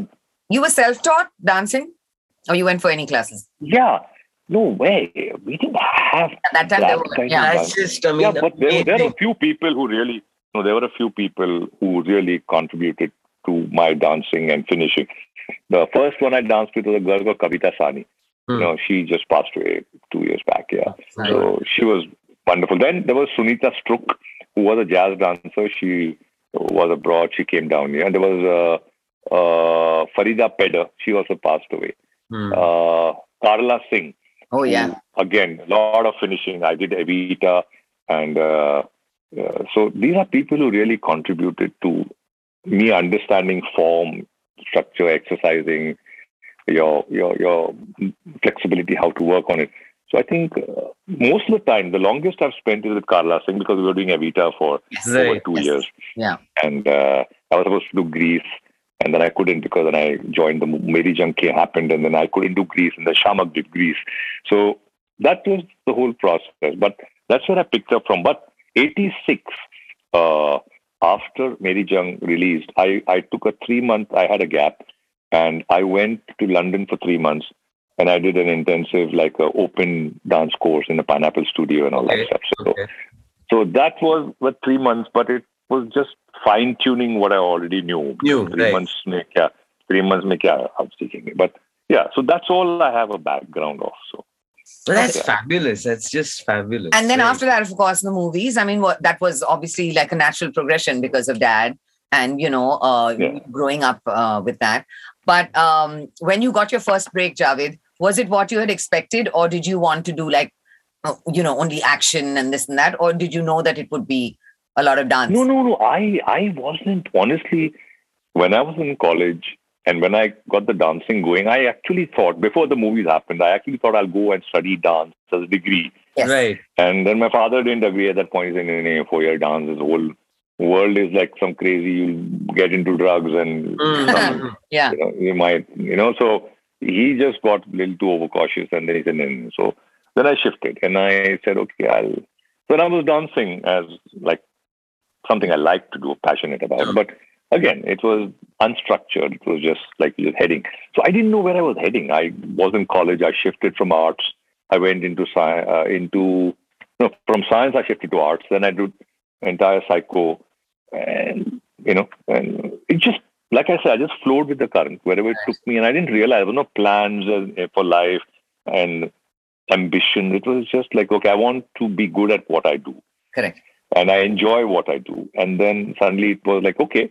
You 0.49 0.61
were 0.61 0.69
self-taught 0.69 1.31
dancing, 1.43 1.91
or 2.49 2.55
you 2.55 2.65
went 2.65 2.81
for 2.81 2.89
any 2.89 3.05
classes? 3.05 3.47
Yeah, 3.59 3.99
no 4.49 4.61
way. 4.61 5.11
We 5.45 5.57
didn't 5.57 5.77
have 6.11 6.31
At 6.31 6.39
that 6.53 6.69
time, 6.69 6.81
that 6.81 6.87
there 6.87 6.97
were. 6.97 7.25
Yeah. 7.25 7.53
That's 7.53 7.75
just, 7.75 8.05
I 8.05 8.11
mean, 8.11 8.21
yeah, 8.21 8.31
but 8.41 8.53
there, 8.57 8.83
there 8.83 8.95
are 9.01 9.09
a 9.09 9.13
few 9.13 9.33
people 9.35 9.73
who 9.73 9.87
really, 9.87 10.23
no, 10.55 10.63
there 10.63 10.73
were 10.73 10.85
a 10.85 10.91
few 10.97 11.09
people 11.11 11.67
who 11.79 12.01
really 12.03 12.43
contributed 12.49 13.11
to 13.45 13.67
my 13.71 13.93
dancing 13.93 14.49
and 14.51 14.65
finishing. 14.67 15.07
The 15.69 15.85
first 15.93 16.21
one 16.21 16.33
I 16.33 16.41
danced 16.41 16.73
with 16.75 16.85
was 16.85 16.95
a 16.95 16.99
girl 16.99 17.23
called 17.23 17.39
Kavita 17.39 17.71
Sani. 17.77 18.05
Hmm. 18.47 18.53
You 18.55 18.59
know, 18.59 18.77
she 18.85 19.03
just 19.03 19.27
passed 19.29 19.51
away 19.55 19.83
two 20.11 20.19
years 20.23 20.41
back. 20.45 20.65
Yeah, 20.71 20.93
Right. 21.17 21.29
so 21.29 21.59
she 21.65 21.85
was 21.85 22.05
wonderful. 22.45 22.77
Then 22.77 23.03
there 23.05 23.15
was 23.15 23.29
Sunita 23.37 23.71
Strook, 23.79 24.19
who 24.55 24.63
was 24.63 24.79
a 24.79 24.85
jazz 24.85 25.17
dancer. 25.17 25.69
She 25.79 26.17
was 26.53 26.89
abroad. 26.91 27.29
She 27.35 27.45
came 27.45 27.67
down 27.69 27.89
here. 27.91 28.05
And 28.05 28.13
there 28.13 28.21
was 28.21 28.81
uh, 29.31 29.33
uh, 29.33 30.05
Farida 30.17 30.49
Peder. 30.57 30.85
She 30.97 31.13
also 31.13 31.35
passed 31.35 31.65
away. 31.71 31.93
Hmm. 32.29 32.51
Uh, 32.53 33.13
Carla 33.43 33.79
Singh 33.89 34.13
Oh, 34.51 34.63
yeah. 34.63 34.87
who, 35.15 35.21
again, 35.21 35.59
a 35.65 35.69
lot 35.69 36.05
of 36.05 36.13
finishing. 36.19 36.63
I 36.63 36.75
did 36.75 36.91
Evita, 36.91 37.63
and 38.07 38.37
uh, 38.37 38.83
uh, 39.39 39.63
so 39.73 39.91
these 39.95 40.15
are 40.15 40.25
people 40.25 40.57
who 40.59 40.69
really 40.69 40.97
contributed 40.97 41.73
to 41.81 42.05
me 42.65 42.91
understanding 42.91 43.63
form, 43.75 44.27
structure, 44.67 45.09
exercising, 45.09 45.97
your 46.67 47.05
your 47.09 47.35
your 47.37 47.75
flexibility, 48.41 48.95
how 48.95 49.11
to 49.11 49.23
work 49.23 49.49
on 49.49 49.59
it. 49.59 49.69
So 50.09 50.19
I 50.19 50.23
think 50.23 50.53
uh, 50.57 50.89
most 51.07 51.49
of 51.49 51.59
the 51.59 51.65
time, 51.71 51.91
the 51.91 51.97
longest 51.97 52.41
I've 52.41 52.53
spent 52.59 52.85
is 52.85 52.93
with 52.93 53.07
Carla 53.07 53.39
Singh 53.45 53.57
because 53.57 53.77
we 53.77 53.83
were 53.83 53.93
doing 53.95 54.09
Evita 54.09 54.51
for 54.57 54.79
Yes. 54.91 55.07
over 55.07 55.39
two 55.39 55.53
Yes. 55.55 55.65
years. 55.65 55.87
Yeah. 56.15 56.37
And 56.61 56.87
uh, 56.87 57.23
I 57.51 57.55
was 57.55 57.63
supposed 57.65 57.89
to 57.91 58.03
do 58.03 58.09
Grease, 58.09 58.41
and 59.03 59.13
then 59.13 59.21
I 59.23 59.29
couldn't 59.29 59.61
because 59.61 59.85
then 59.85 59.95
I 59.95 60.17
joined 60.29 60.61
the 60.61 60.67
Mary 60.67 61.13
Junkie 61.13 61.51
happened, 61.51 61.91
and 61.91 62.05
then 62.05 62.13
I 62.15 62.27
couldn't 62.27 62.53
do 62.53 62.63
Grease, 62.65 62.93
and 62.97 63.07
the 63.07 63.11
Shiamak 63.15 63.53
did 63.53 63.71
Grease. 63.71 63.97
So 64.47 64.79
that 65.19 65.41
was 65.47 65.63
the 65.87 65.93
whole 65.93 66.13
process. 66.13 66.75
But 66.77 66.97
that's 67.29 67.47
where 67.49 67.57
I 67.57 67.63
picked 67.63 67.91
up 67.91 68.03
from. 68.05 68.21
But 68.21 68.47
86, 68.75 69.41
uh, 70.13 70.59
after 71.01 71.55
Meri 71.59 71.85
Jung 71.89 72.17
released, 72.21 72.69
I, 72.77 73.01
I 73.07 73.21
took 73.21 73.45
a 73.45 73.53
three 73.65 73.81
month, 73.81 74.09
I 74.13 74.27
had 74.27 74.41
a 74.41 74.47
gap, 74.47 74.83
and 75.33 75.65
I 75.69 75.83
went 75.83 76.21
to 76.39 76.47
London 76.47 76.85
for 76.87 76.97
three 77.03 77.17
months. 77.17 77.47
And 77.99 78.09
I 78.09 78.17
did 78.17 78.37
an 78.37 78.49
intensive, 78.49 79.13
like, 79.13 79.35
a 79.37 79.51
open 79.63 80.19
dance 80.27 80.53
course 80.59 80.87
in 80.89 80.97
a 80.99 81.03
Pineapple 81.03 81.45
Studio 81.45 81.85
and 81.85 81.93
all 81.93 82.05
Okay. 82.05 82.21
that 82.21 82.25
stuff. 82.27 82.41
So, 82.57 82.71
Okay. 82.71 82.87
so 83.51 83.65
that 83.65 84.01
was 84.01 84.33
what 84.39 84.57
three 84.63 84.79
months, 84.79 85.11
but 85.13 85.29
it 85.29 85.43
was 85.69 85.87
just 85.93 86.15
fine 86.43 86.75
tuning 86.83 87.19
what 87.19 87.31
I 87.31 87.37
already 87.37 87.81
knew. 87.81 88.17
Knew, 88.23 88.49
three 88.49 88.63
right. 88.63 88.71
months, 88.71 88.93
mein 89.05 89.25
kya, 89.35 89.51
three 89.87 90.01
months, 90.01 90.25
mein 90.25 90.39
kya, 90.39 90.55
I 90.79 90.81
was 90.81 90.91
thinking. 90.97 91.33
But 91.35 91.53
yeah, 91.87 92.07
so 92.15 92.23
that's 92.23 92.49
all 92.49 92.81
I 92.81 92.91
have 92.91 93.11
a 93.11 93.19
background 93.19 93.83
of. 93.83 93.93
So 94.11 94.25
Well, 94.87 94.95
that's 94.97 95.17
Yeah. 95.17 95.23
fabulous. 95.23 95.83
That's 95.83 96.09
just 96.09 96.45
fabulous. 96.45 96.91
And 96.93 97.09
then 97.09 97.19
Right. 97.19 97.29
after 97.29 97.45
that, 97.45 97.61
of 97.61 97.71
course, 97.75 98.01
the 98.01 98.11
movies. 98.11 98.57
I 98.57 98.63
mean, 98.63 98.81
what, 98.81 99.01
that 99.03 99.21
was 99.21 99.43
obviously 99.43 99.91
like 99.93 100.11
a 100.11 100.15
natural 100.15 100.51
progression 100.51 100.99
because 100.99 101.27
of 101.29 101.39
dad 101.39 101.77
and, 102.19 102.41
you 102.45 102.49
know, 102.55 102.67
uh, 102.89 103.15
Yeah. 103.19 103.39
growing 103.57 103.83
up 103.89 104.01
uh, 104.21 104.41
with 104.47 104.59
that. 104.65 104.85
But 105.31 105.55
um, 105.67 105.91
when 106.29 106.41
you 106.45 106.51
got 106.59 106.71
your 106.75 106.81
first 106.89 107.11
break, 107.17 107.35
Javed, 107.43 107.79
Was 108.03 108.17
it 108.21 108.29
what 108.33 108.51
you 108.51 108.59
had 108.59 108.71
expected, 108.71 109.29
or 109.39 109.43
did 109.51 109.67
you 109.71 109.79
want 109.81 110.05
to 110.07 110.13
do 110.19 110.23
like, 110.35 110.49
uh, 111.09 111.13
you 111.35 111.43
know, 111.47 111.51
only 111.65 111.81
action 111.89 112.37
and 112.41 112.51
this 112.55 112.67
and 112.67 112.77
that, 112.81 112.95
or 112.99 113.09
did 113.23 113.35
you 113.37 113.43
know 113.49 113.61
that 113.67 113.77
it 113.83 113.91
would 113.91 114.07
be 114.07 114.21
a 114.81 114.83
lot 114.87 115.01
of 115.03 115.07
dance? 115.11 115.31
No, 115.35 115.43
no, 115.51 115.57
no. 115.67 115.75
I, 115.89 116.19
I 116.37 116.53
wasn't 116.55 117.07
honestly. 117.23 117.73
When 118.41 118.55
I 118.59 118.61
was 118.67 118.75
in 118.83 118.95
college 119.01 119.45
and 119.85 120.01
when 120.03 120.15
I 120.15 120.33
got 120.53 120.65
the 120.65 120.73
dancing 120.73 121.21
going, 121.27 121.47
I 121.47 121.65
actually 121.65 122.05
thought 122.15 122.41
before 122.45 122.65
the 122.71 122.75
movies 122.83 123.05
happened, 123.05 123.43
I 123.43 123.49
actually 123.51 123.77
thought 123.77 123.95
I'll 123.99 124.07
go 124.07 124.31
and 124.31 124.43
study 124.49 124.75
dance 124.75 125.13
as 125.31 125.43
a 125.43 125.51
degree. 125.55 125.91
Yes. 126.17 126.29
Right. 126.29 126.59
And 126.85 127.05
then 127.05 127.19
my 127.19 127.29
father 127.29 127.61
didn't 127.67 127.83
agree 127.91 128.09
at 128.09 128.15
that 128.21 128.31
point. 128.31 128.49
He 128.49 128.57
said, 128.57 128.65
"No, 128.65 128.81
no, 128.81 129.05
four-year 129.11 129.37
dance, 129.37 129.67
this 129.69 129.77
whole 129.77 130.09
world 130.65 130.97
is 130.97 131.11
like 131.13 131.33
some 131.39 131.53
crazy. 131.55 131.91
You'll 131.91 132.55
get 132.55 132.73
into 132.73 132.97
drugs 132.97 133.31
and 133.33 133.77
some, 133.79 134.57
Yeah. 134.71 134.91
you, 134.91 134.97
know, 134.97 135.13
you 135.19 135.33
might, 135.35 135.67
you 135.75 135.95
know." 135.95 136.13
So 136.19 136.49
he 136.79 137.17
just 137.19 137.41
got 137.41 137.65
a 137.67 137.75
little 137.75 137.97
too 137.97 138.11
overcautious, 138.11 138.69
and 138.71 138.87
then 138.87 138.95
he 138.95 139.03
said, 139.03 139.15
"No, 139.15 139.25
no." 139.25 139.49
So 139.59 139.75
then 140.15 140.27
I 140.27 140.35
shifted, 140.35 140.79
and 140.81 140.97
I 140.97 141.39
said, 141.45 141.57
"Okay, 141.57 141.87
I'll." 141.87 142.15
Then 142.69 142.81
I 142.81 142.87
was 142.87 143.05
dancing 143.05 143.61
as 143.65 143.85
like 144.21 144.41
something 145.29 145.51
I 145.51 145.55
like 145.55 145.91
to 145.91 145.99
do, 145.99 146.15
passionate 146.25 146.63
about, 146.63 146.93
but. 146.95 147.09
Again, 147.51 147.83
it 147.85 148.03
was 148.03 148.31
unstructured. 148.63 149.33
It 149.35 149.45
was 149.45 149.61
just 149.61 149.81
like 149.99 150.17
just 150.17 150.35
heading. 150.39 150.63
So 150.95 151.03
I 151.05 151.11
didn't 151.11 151.29
know 151.29 151.39
where 151.39 151.55
I 151.55 151.61
was 151.61 151.77
heading. 151.79 152.09
I 152.11 152.33
was 152.55 152.71
in 152.73 152.87
college. 152.87 153.21
I 153.21 153.31
shifted 153.31 153.75
from 153.75 153.91
arts. 153.91 154.23
I 154.71 154.79
went 154.79 155.03
into 155.03 155.27
science. 155.31 155.67
Uh, 155.69 155.83
into 155.83 156.55
no, 156.99 157.11
from 157.27 157.43
science 157.47 157.75
I 157.77 157.85
shifted 157.85 158.09
to 158.09 158.17
arts. 158.17 158.45
Then 158.49 158.63
I 158.63 158.71
did 158.71 158.91
entire 159.43 159.81
psycho, 159.87 160.43
and 160.93 161.61
you 161.83 161.93
know, 161.93 162.07
and 162.27 162.73
it 162.87 162.97
just 162.99 163.19
like 163.51 163.69
I 163.69 163.77
said, 163.83 163.91
I 163.93 163.97
just 163.97 164.13
flowed 164.23 164.47
with 164.47 164.59
the 164.59 164.67
current 164.67 165.01
wherever 165.03 165.29
it 165.29 165.37
took 165.45 165.57
me, 165.67 165.77
and 165.77 165.85
I 165.85 165.91
didn't 165.91 166.13
realize 166.13 166.39
there 166.39 166.45
were 166.47 166.53
no 166.53 166.69
plans 166.75 167.25
uh, 167.27 167.67
for 167.73 167.83
life 167.83 168.21
and 168.65 169.11
ambition. 169.71 170.33
It 170.33 170.45
was 170.47 170.65
just 170.69 170.93
like, 170.93 171.11
okay, 171.11 171.29
I 171.29 171.35
want 171.35 171.65
to 171.79 171.87
be 171.87 172.07
good 172.07 172.31
at 172.31 172.49
what 172.49 172.65
I 172.65 172.77
do, 172.77 173.01
Correct. 173.35 173.59
and 173.95 174.09
I 174.09 174.19
enjoy 174.19 174.65
what 174.65 174.89
I 174.89 174.97
do. 174.97 175.29
And 175.35 175.59
then 175.59 175.95
suddenly 175.99 176.31
it 176.31 176.45
was 176.45 176.63
like, 176.63 176.79
okay, 176.79 177.09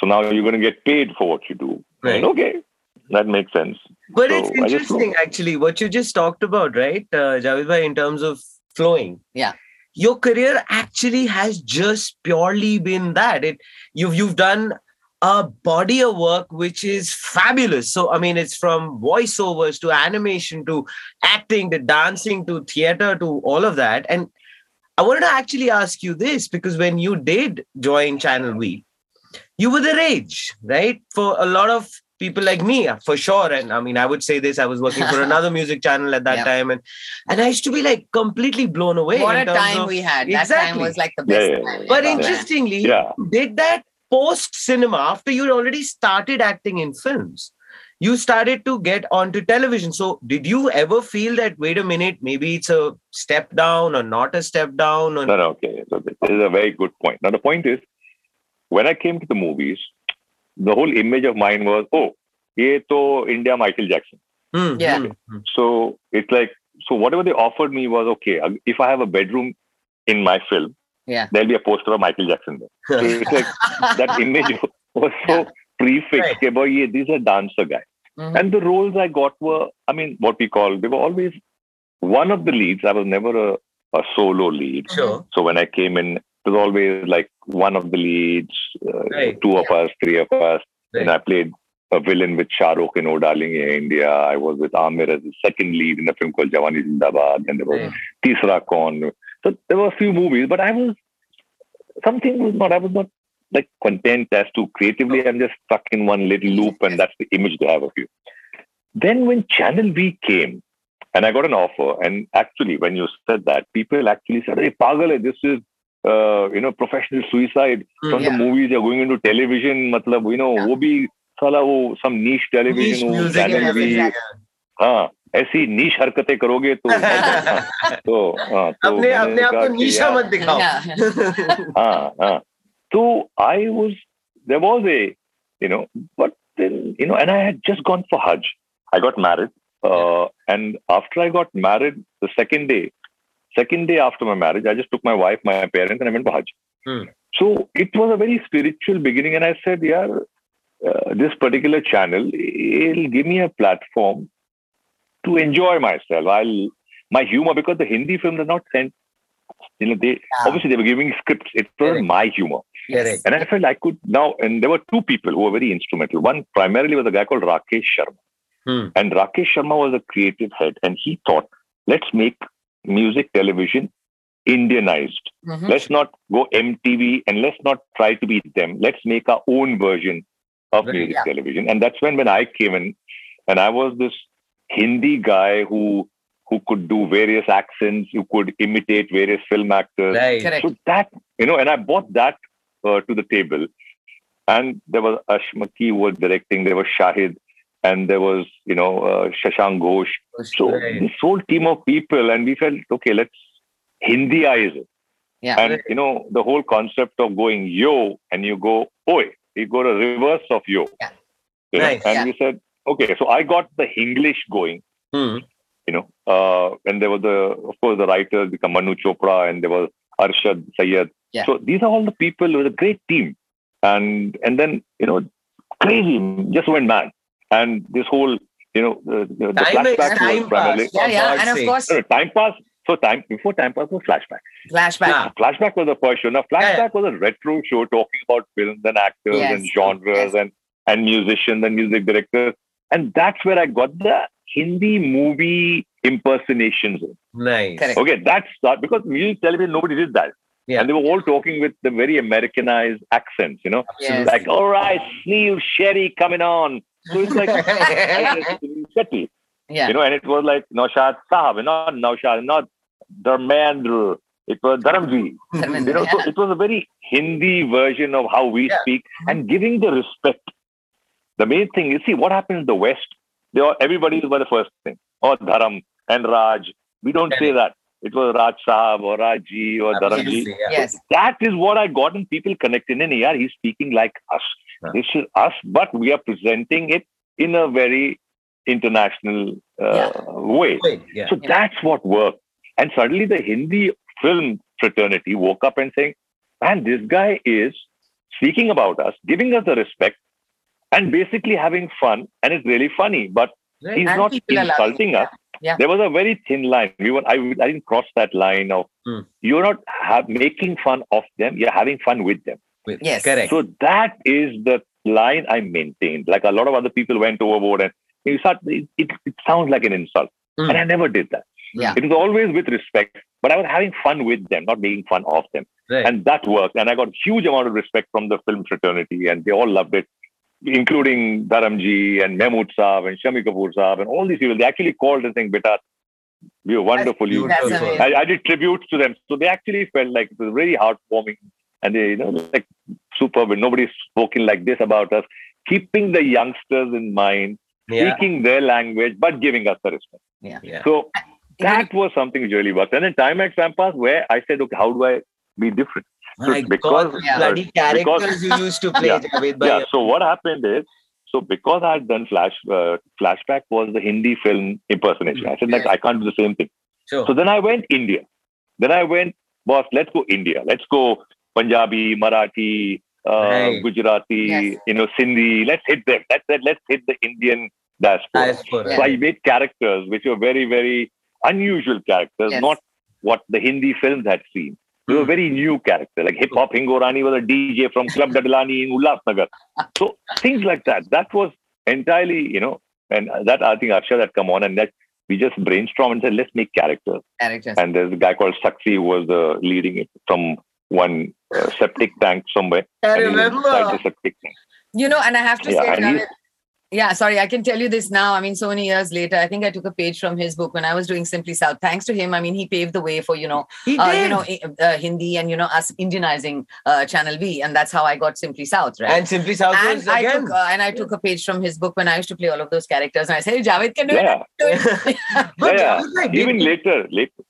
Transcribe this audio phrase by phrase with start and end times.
[0.00, 1.84] so now you're going to get paid for what you do.
[2.02, 2.16] Right.
[2.16, 2.62] And okay,
[3.10, 3.78] that makes sense.
[4.10, 7.94] But So it's interesting, actually, what you just talked about, right, uh, Javed bhai, in
[7.94, 8.42] terms of
[8.74, 9.20] flowing.
[9.32, 9.52] Yeah.
[9.94, 13.44] Your career actually has just purely been that.
[13.44, 13.60] It
[13.92, 14.74] you've you've done
[15.22, 17.92] a body of work which is fabulous.
[17.92, 20.86] So I mean, it's from voiceovers to animation to
[21.22, 24.06] acting to dancing to theater to all of that.
[24.08, 24.28] And
[24.96, 28.84] I wanted to actually ask you this because when you did join Channel V,
[29.58, 31.02] you were the rage, right?
[31.12, 31.88] For a lot of
[32.24, 32.78] people like me,
[33.08, 33.52] for sure.
[33.60, 36.24] And I mean, I would say this: I was working for another music channel at
[36.28, 36.50] that Yeah.
[36.50, 36.80] time, and
[37.30, 39.18] and I used to be like completely blown away.
[39.24, 40.28] what a time of- we had.
[40.28, 40.82] That time Exactly.
[40.86, 41.50] was like the best.
[41.50, 43.10] yeah, time But interestingly, Yeah.
[43.36, 43.84] did that
[44.16, 47.50] post cinema after you'd already started acting in films?
[48.04, 49.92] You started to get onto television.
[49.98, 52.80] So, did you ever feel that, wait a minute, maybe it's a
[53.22, 55.16] step down or not a step down?
[55.20, 55.70] Or, No, no, okay.
[55.92, 57.22] So this is a very good point.
[57.26, 57.78] Now the point is,
[58.78, 59.78] when I came to the movies,
[60.56, 62.10] the whole image of mine was, oh,
[62.56, 64.20] ye to India Michael Jackson.
[64.54, 64.98] Hmm, Yeah.
[64.98, 65.38] hmm, hmm.
[65.56, 66.50] So it's like,
[66.88, 68.40] so whatever they offered me was okay.
[68.66, 69.54] If I have a bedroom
[70.06, 71.28] in my film, Yeah.
[71.32, 72.68] there'll be a poster of Michael Jackson there.
[73.00, 73.46] So it's like
[73.96, 74.52] that image
[74.94, 75.46] was so
[75.78, 76.12] prefixed.
[76.12, 76.36] Right.
[76.36, 77.82] Okay, boy, yeah, this is a dancer guy.
[78.18, 78.38] Mhm.
[78.38, 81.32] And the roles I got were, I mean, what we call, they were always
[82.00, 82.84] one of the leads.
[82.84, 83.54] I was never a,
[83.94, 84.86] a solo lead.
[84.92, 85.26] Sure.
[85.34, 89.40] So when I came in, it was always like one of the leads, uh, Right.
[89.40, 90.60] two of us, three of us.
[90.92, 91.52] And I played
[91.90, 94.10] a villain with Shah Rukh in Oh Darling in India.
[94.10, 97.48] I was with Aamir as the second lead in a film called Jawani Zindabad.
[97.48, 97.92] And there was Right.
[98.24, 99.10] Tisra Kaun.
[99.44, 100.94] So there were a few movies, but I was,
[102.04, 103.08] something was not, I was not
[103.52, 107.28] like content as to creatively, I'm just stuck in one little loop and that's the
[107.32, 108.06] image they have of you.
[108.94, 110.62] Then when Channel V came,
[111.14, 114.70] and I got an offer, and actually, when you said that, people actually said, "Hey,
[114.70, 115.60] pagal this is,
[116.05, 118.29] uh, you know, professional suicide from Yeah.
[118.29, 118.69] the movies.
[118.71, 120.65] You're going into television, matlab, you know, Yeah.
[120.67, 120.91] वो भी
[121.41, 124.11] साला वो some niche television, Niche वो music channel and भी, everything.
[124.81, 129.67] हाँ, ऐसी niche हरकतें करोगे तो, हाँ, तो, हाँ, तो अपने मैंने अपने आप कहा
[129.67, 131.73] को कि नीचा यार, मत दिखाओ Yeah.
[131.77, 132.39] ah, ah.
[132.93, 133.93] So I was,
[134.47, 135.15] there was a,
[135.61, 135.85] you know,
[136.17, 138.47] but then, you know, and I had just gone for Hajj.
[138.91, 139.49] I got married.
[139.83, 142.91] Uh, and after I got married, the second day,
[143.58, 146.26] second day after my marriage, I just took my wife, my parents, and I went
[146.26, 146.52] for Hajj.
[146.86, 147.04] Hmm.
[147.34, 149.34] So it was a very spiritual beginning.
[149.34, 150.06] And I said, yeah,
[150.86, 154.28] uh, this particular channel, it'll give me a platform
[155.24, 156.26] to enjoy myself.
[156.26, 156.68] I'll,
[157.10, 158.92] my humor, because the Hindi films are not sent,
[159.78, 161.50] you know, they, obviously they were giving scripts.
[161.54, 162.60] It wasn't my humor.
[162.90, 163.22] Correct.
[163.24, 166.20] And I felt I could now, and there were two people who were very instrumental.
[166.20, 168.16] One primarily was a guy called Rakesh Sharma.
[168.66, 168.88] Hmm.
[168.94, 171.48] And Rakesh Sharma was a creative head, and he thought,
[171.86, 172.36] let's make
[172.84, 173.90] music television
[174.46, 175.26] Indianized.
[175.46, 175.68] Mhm.
[175.70, 178.76] Let's not go MTV and let's not try to be them.
[178.78, 180.26] Let's make our own version
[180.72, 180.94] of Right.
[180.96, 181.24] music Yeah.
[181.24, 181.66] television.
[181.70, 182.94] And that's when when I came in,
[183.48, 184.12] and I was this
[184.70, 186.08] Hindi guy who
[186.50, 190.14] who could do various accents, who could imitate various film actors.
[190.14, 190.42] Right.
[190.42, 190.66] Correct.
[190.68, 192.36] So that, you know, and I brought that
[192.84, 193.66] uh, to the table.
[194.46, 197.36] And there was Ashmaki who was directing, there was Shahid,
[197.84, 200.12] and there was, you know, uh, Shashank Ghosh.
[200.56, 201.00] So Right.
[201.00, 203.40] this whole team of people, and we felt, okay, let's
[204.08, 204.88] Hindiize it.
[205.40, 205.60] Yeah.
[205.60, 208.74] And, you know, the whole concept of going yo and you go
[209.08, 210.86] oi, you go to reverse of yo.
[211.00, 211.10] Yeah.
[211.72, 211.86] You know?
[211.86, 212.02] Nice.
[212.04, 212.24] And Yeah.
[212.24, 214.82] we said, okay, so I got the English going
[215.14, 215.38] Hmm.
[215.86, 217.36] you know, uh, and there was the,
[217.70, 219.88] of course, the writers become Manu Chopra and there was
[220.20, 221.10] Arshad Sayed.
[221.32, 221.44] Yeah.
[221.46, 222.52] So these are all the people.
[222.52, 223.36] It was a great team,
[223.82, 225.24] and and then you know,
[225.80, 226.18] crazy,
[226.50, 227.10] just went mad,
[227.58, 228.32] and this whole
[228.76, 230.88] you know, the, the, the Time is flashback time was primarily.
[230.92, 231.36] Yeah, yeah.
[231.40, 232.54] And of course, No, no, time pass.
[232.88, 234.42] So time before time pass was flashback.
[234.72, 235.08] flashback.
[235.14, 235.28] Yeah.
[235.40, 236.30] Flashback was the first show.
[236.36, 239.52] Now flashback was a retro show talking about films and actors Yes.
[239.54, 240.34] and genres Yes.
[240.40, 240.50] and
[240.90, 242.54] and musicians and music directors,
[242.90, 244.16] and that's where I got the
[244.54, 247.00] Hindi movie impersonations.
[247.02, 247.16] in.
[247.52, 247.78] Nice.
[247.78, 247.98] Correct.
[247.98, 250.32] Okay, that's that because music television nobody did that.
[250.66, 250.80] Yeah.
[250.80, 254.26] And they were all talking with the very Americanized accents, you know, Yes.
[254.26, 256.82] like, all right, Steve Sherry coming on.
[257.06, 257.48] So it's like,
[258.96, 259.28] Shetty,
[259.68, 259.88] Yeah.
[259.88, 262.68] you know, and it was like Naushad Sahab, not Naushad, not
[263.22, 264.16] Dharmendra.
[264.46, 265.36] It was Dharamji.
[265.54, 268.78] You know, so it was a very Hindi version of how we Yeah.
[268.82, 270.50] speak and giving the respect.
[271.38, 273.08] The main thing is, see, what happened in the West,
[273.54, 274.98] they all, everybody is by the first thing.
[275.22, 276.70] Oh, or Dharam and Raj.
[277.02, 277.74] We don't say that.
[278.02, 280.44] It was Raj Sahab or Rajji or Dharamji.
[280.46, 280.54] Yeah.
[280.70, 280.98] Yes.
[281.10, 283.12] That is what I got in people connecting in.
[283.12, 284.42] Yeah, he's speaking like us.
[284.84, 284.90] Yeah.
[284.94, 287.04] This is us, but we are presenting it
[287.38, 288.20] in a very
[288.66, 290.78] international uh, way.
[291.12, 291.28] Yeah.
[291.30, 292.40] So that's what worked.
[292.78, 293.92] And suddenly the Hindi
[294.22, 296.14] film fraternity woke up and saying,
[296.62, 297.74] man, this guy is
[298.36, 300.16] speaking about us, giving us the respect,
[300.92, 302.26] and basically having fun.
[302.42, 303.50] And it's really funny, but
[303.82, 303.98] Right.
[303.98, 305.28] he's And not people are loving insulting us.
[305.60, 305.76] yeah.
[305.76, 306.94] There was a very thin line.
[306.98, 309.20] We were, I, I didn't cross that line of Hmm.
[309.42, 312.58] you're not have, making fun of them, you're having fun with them.
[312.86, 313.22] Wait, Yes.
[313.22, 313.50] Correct.
[313.50, 316.26] So that is the line I maintained.
[316.28, 317.92] Like a lot of other people went overboard and
[318.24, 320.30] you start, it, it, it sounds like an insult.
[320.58, 320.70] Hmm.
[320.70, 321.44] And I never did that.
[321.74, 321.94] Yeah.
[321.96, 325.24] It was always with respect, but I was having fun with them, not making fun
[325.26, 325.66] of them.
[325.90, 326.06] Right.
[326.06, 326.76] And that worked.
[326.76, 329.94] And I got huge amount of respect from the film fraternity and they all loved
[329.94, 330.06] it,
[330.64, 334.56] including Dharamji and Mehmood Saab and Shammi Kapoor Saab and all these people.
[334.56, 335.78] They actually called and saying, Beta,
[336.64, 337.30] you're wonderful.
[337.30, 339.14] You That's I, I did tributes to them.
[339.28, 341.36] So they actually felt like it was very heartwarming
[341.84, 342.66] and they, you know, like
[343.18, 343.50] superb.
[343.52, 345.24] And nobody's spoken like this about us,
[345.68, 348.16] keeping the youngsters in mind, yeah.
[348.16, 350.22] speaking their language, but giving us the respect.
[350.40, 350.58] yeah.
[350.62, 350.82] Yeah.
[350.84, 351.10] So
[351.60, 352.94] that was something which really worked.
[352.94, 355.20] And then Time X Time Pass, where I said, okay, how do I
[355.58, 356.06] be different?
[356.38, 357.36] My because- God, Yeah.
[357.38, 359.20] bloody because- characters you used to play, Yeah.
[359.20, 359.82] Javed yeah.
[359.92, 360.84] So what happened is,
[361.28, 365.46] so because I had done Flash, uh, Flashback was the Hindi film impersonation.
[365.46, 365.92] I said, like, Yes.
[365.94, 366.70] I can't do the same thing.
[367.08, 367.24] Sure.
[367.26, 368.20] So then I went India.
[368.78, 369.34] Then I went,
[369.66, 370.62] boss, let's go India.
[370.66, 371.22] Let's go
[371.54, 373.82] Punjabi, Marathi, uh, Right.
[373.82, 374.78] Gujarati, Yes.
[374.86, 375.66] you know, Sindhi.
[375.66, 376.22] Let's hit them.
[376.30, 377.68] Let's let's hit the Indian
[378.00, 378.42] diaspora.
[378.46, 378.96] Diaspora.
[378.96, 381.10] So I made characters which were very very
[381.44, 382.60] unusual characters, Yes.
[382.68, 382.78] not
[383.22, 384.76] what the Hindi films had seen.
[385.06, 385.32] They were Hmm.
[385.34, 386.24] very new characters.
[386.28, 389.48] Like Hip Hop Hingorani was a DJ from Club Dadlani in Ulhasnagar.
[389.98, 391.08] So things like that.
[391.16, 391.50] That was
[391.86, 392.74] entirely, you know,
[393.10, 394.90] and that I think Akshay had come on and that
[395.28, 397.20] we just brainstormed and said, let's make characters.
[397.40, 397.76] Characters.
[397.78, 400.56] And there's a guy called Sakshi who was uh, leading it from
[400.94, 402.86] one uh, septic tank somewhere.
[403.02, 403.96] I and he was inside remember.
[403.96, 404.54] the septic tank.
[404.94, 406.24] You know, and I have to Yeah, say, and he-
[406.92, 408.34] yeah, sorry, I can tell you this now.
[408.34, 410.74] I mean, so many years later, I think I took a page from his book
[410.74, 411.78] when I was doing Simply South.
[411.80, 413.66] Thanks to him, I mean, he paved the way for, you know,
[413.98, 414.44] uh, you know,
[414.80, 417.62] uh, Hindi and, you know, us Indianizing uh, Channel V.
[417.62, 419.10] And that's how I got Simply South, right?
[419.10, 420.42] and Simply South And was I again.
[420.42, 422.48] took uh, and I took a page from his book when I used to play
[422.48, 424.42] all of those characters, and I said, "Javed can do Yeah.
[424.42, 425.16] it." Do it.
[425.58, 427.42] But yeah, Javed bhai, did, Even later, later.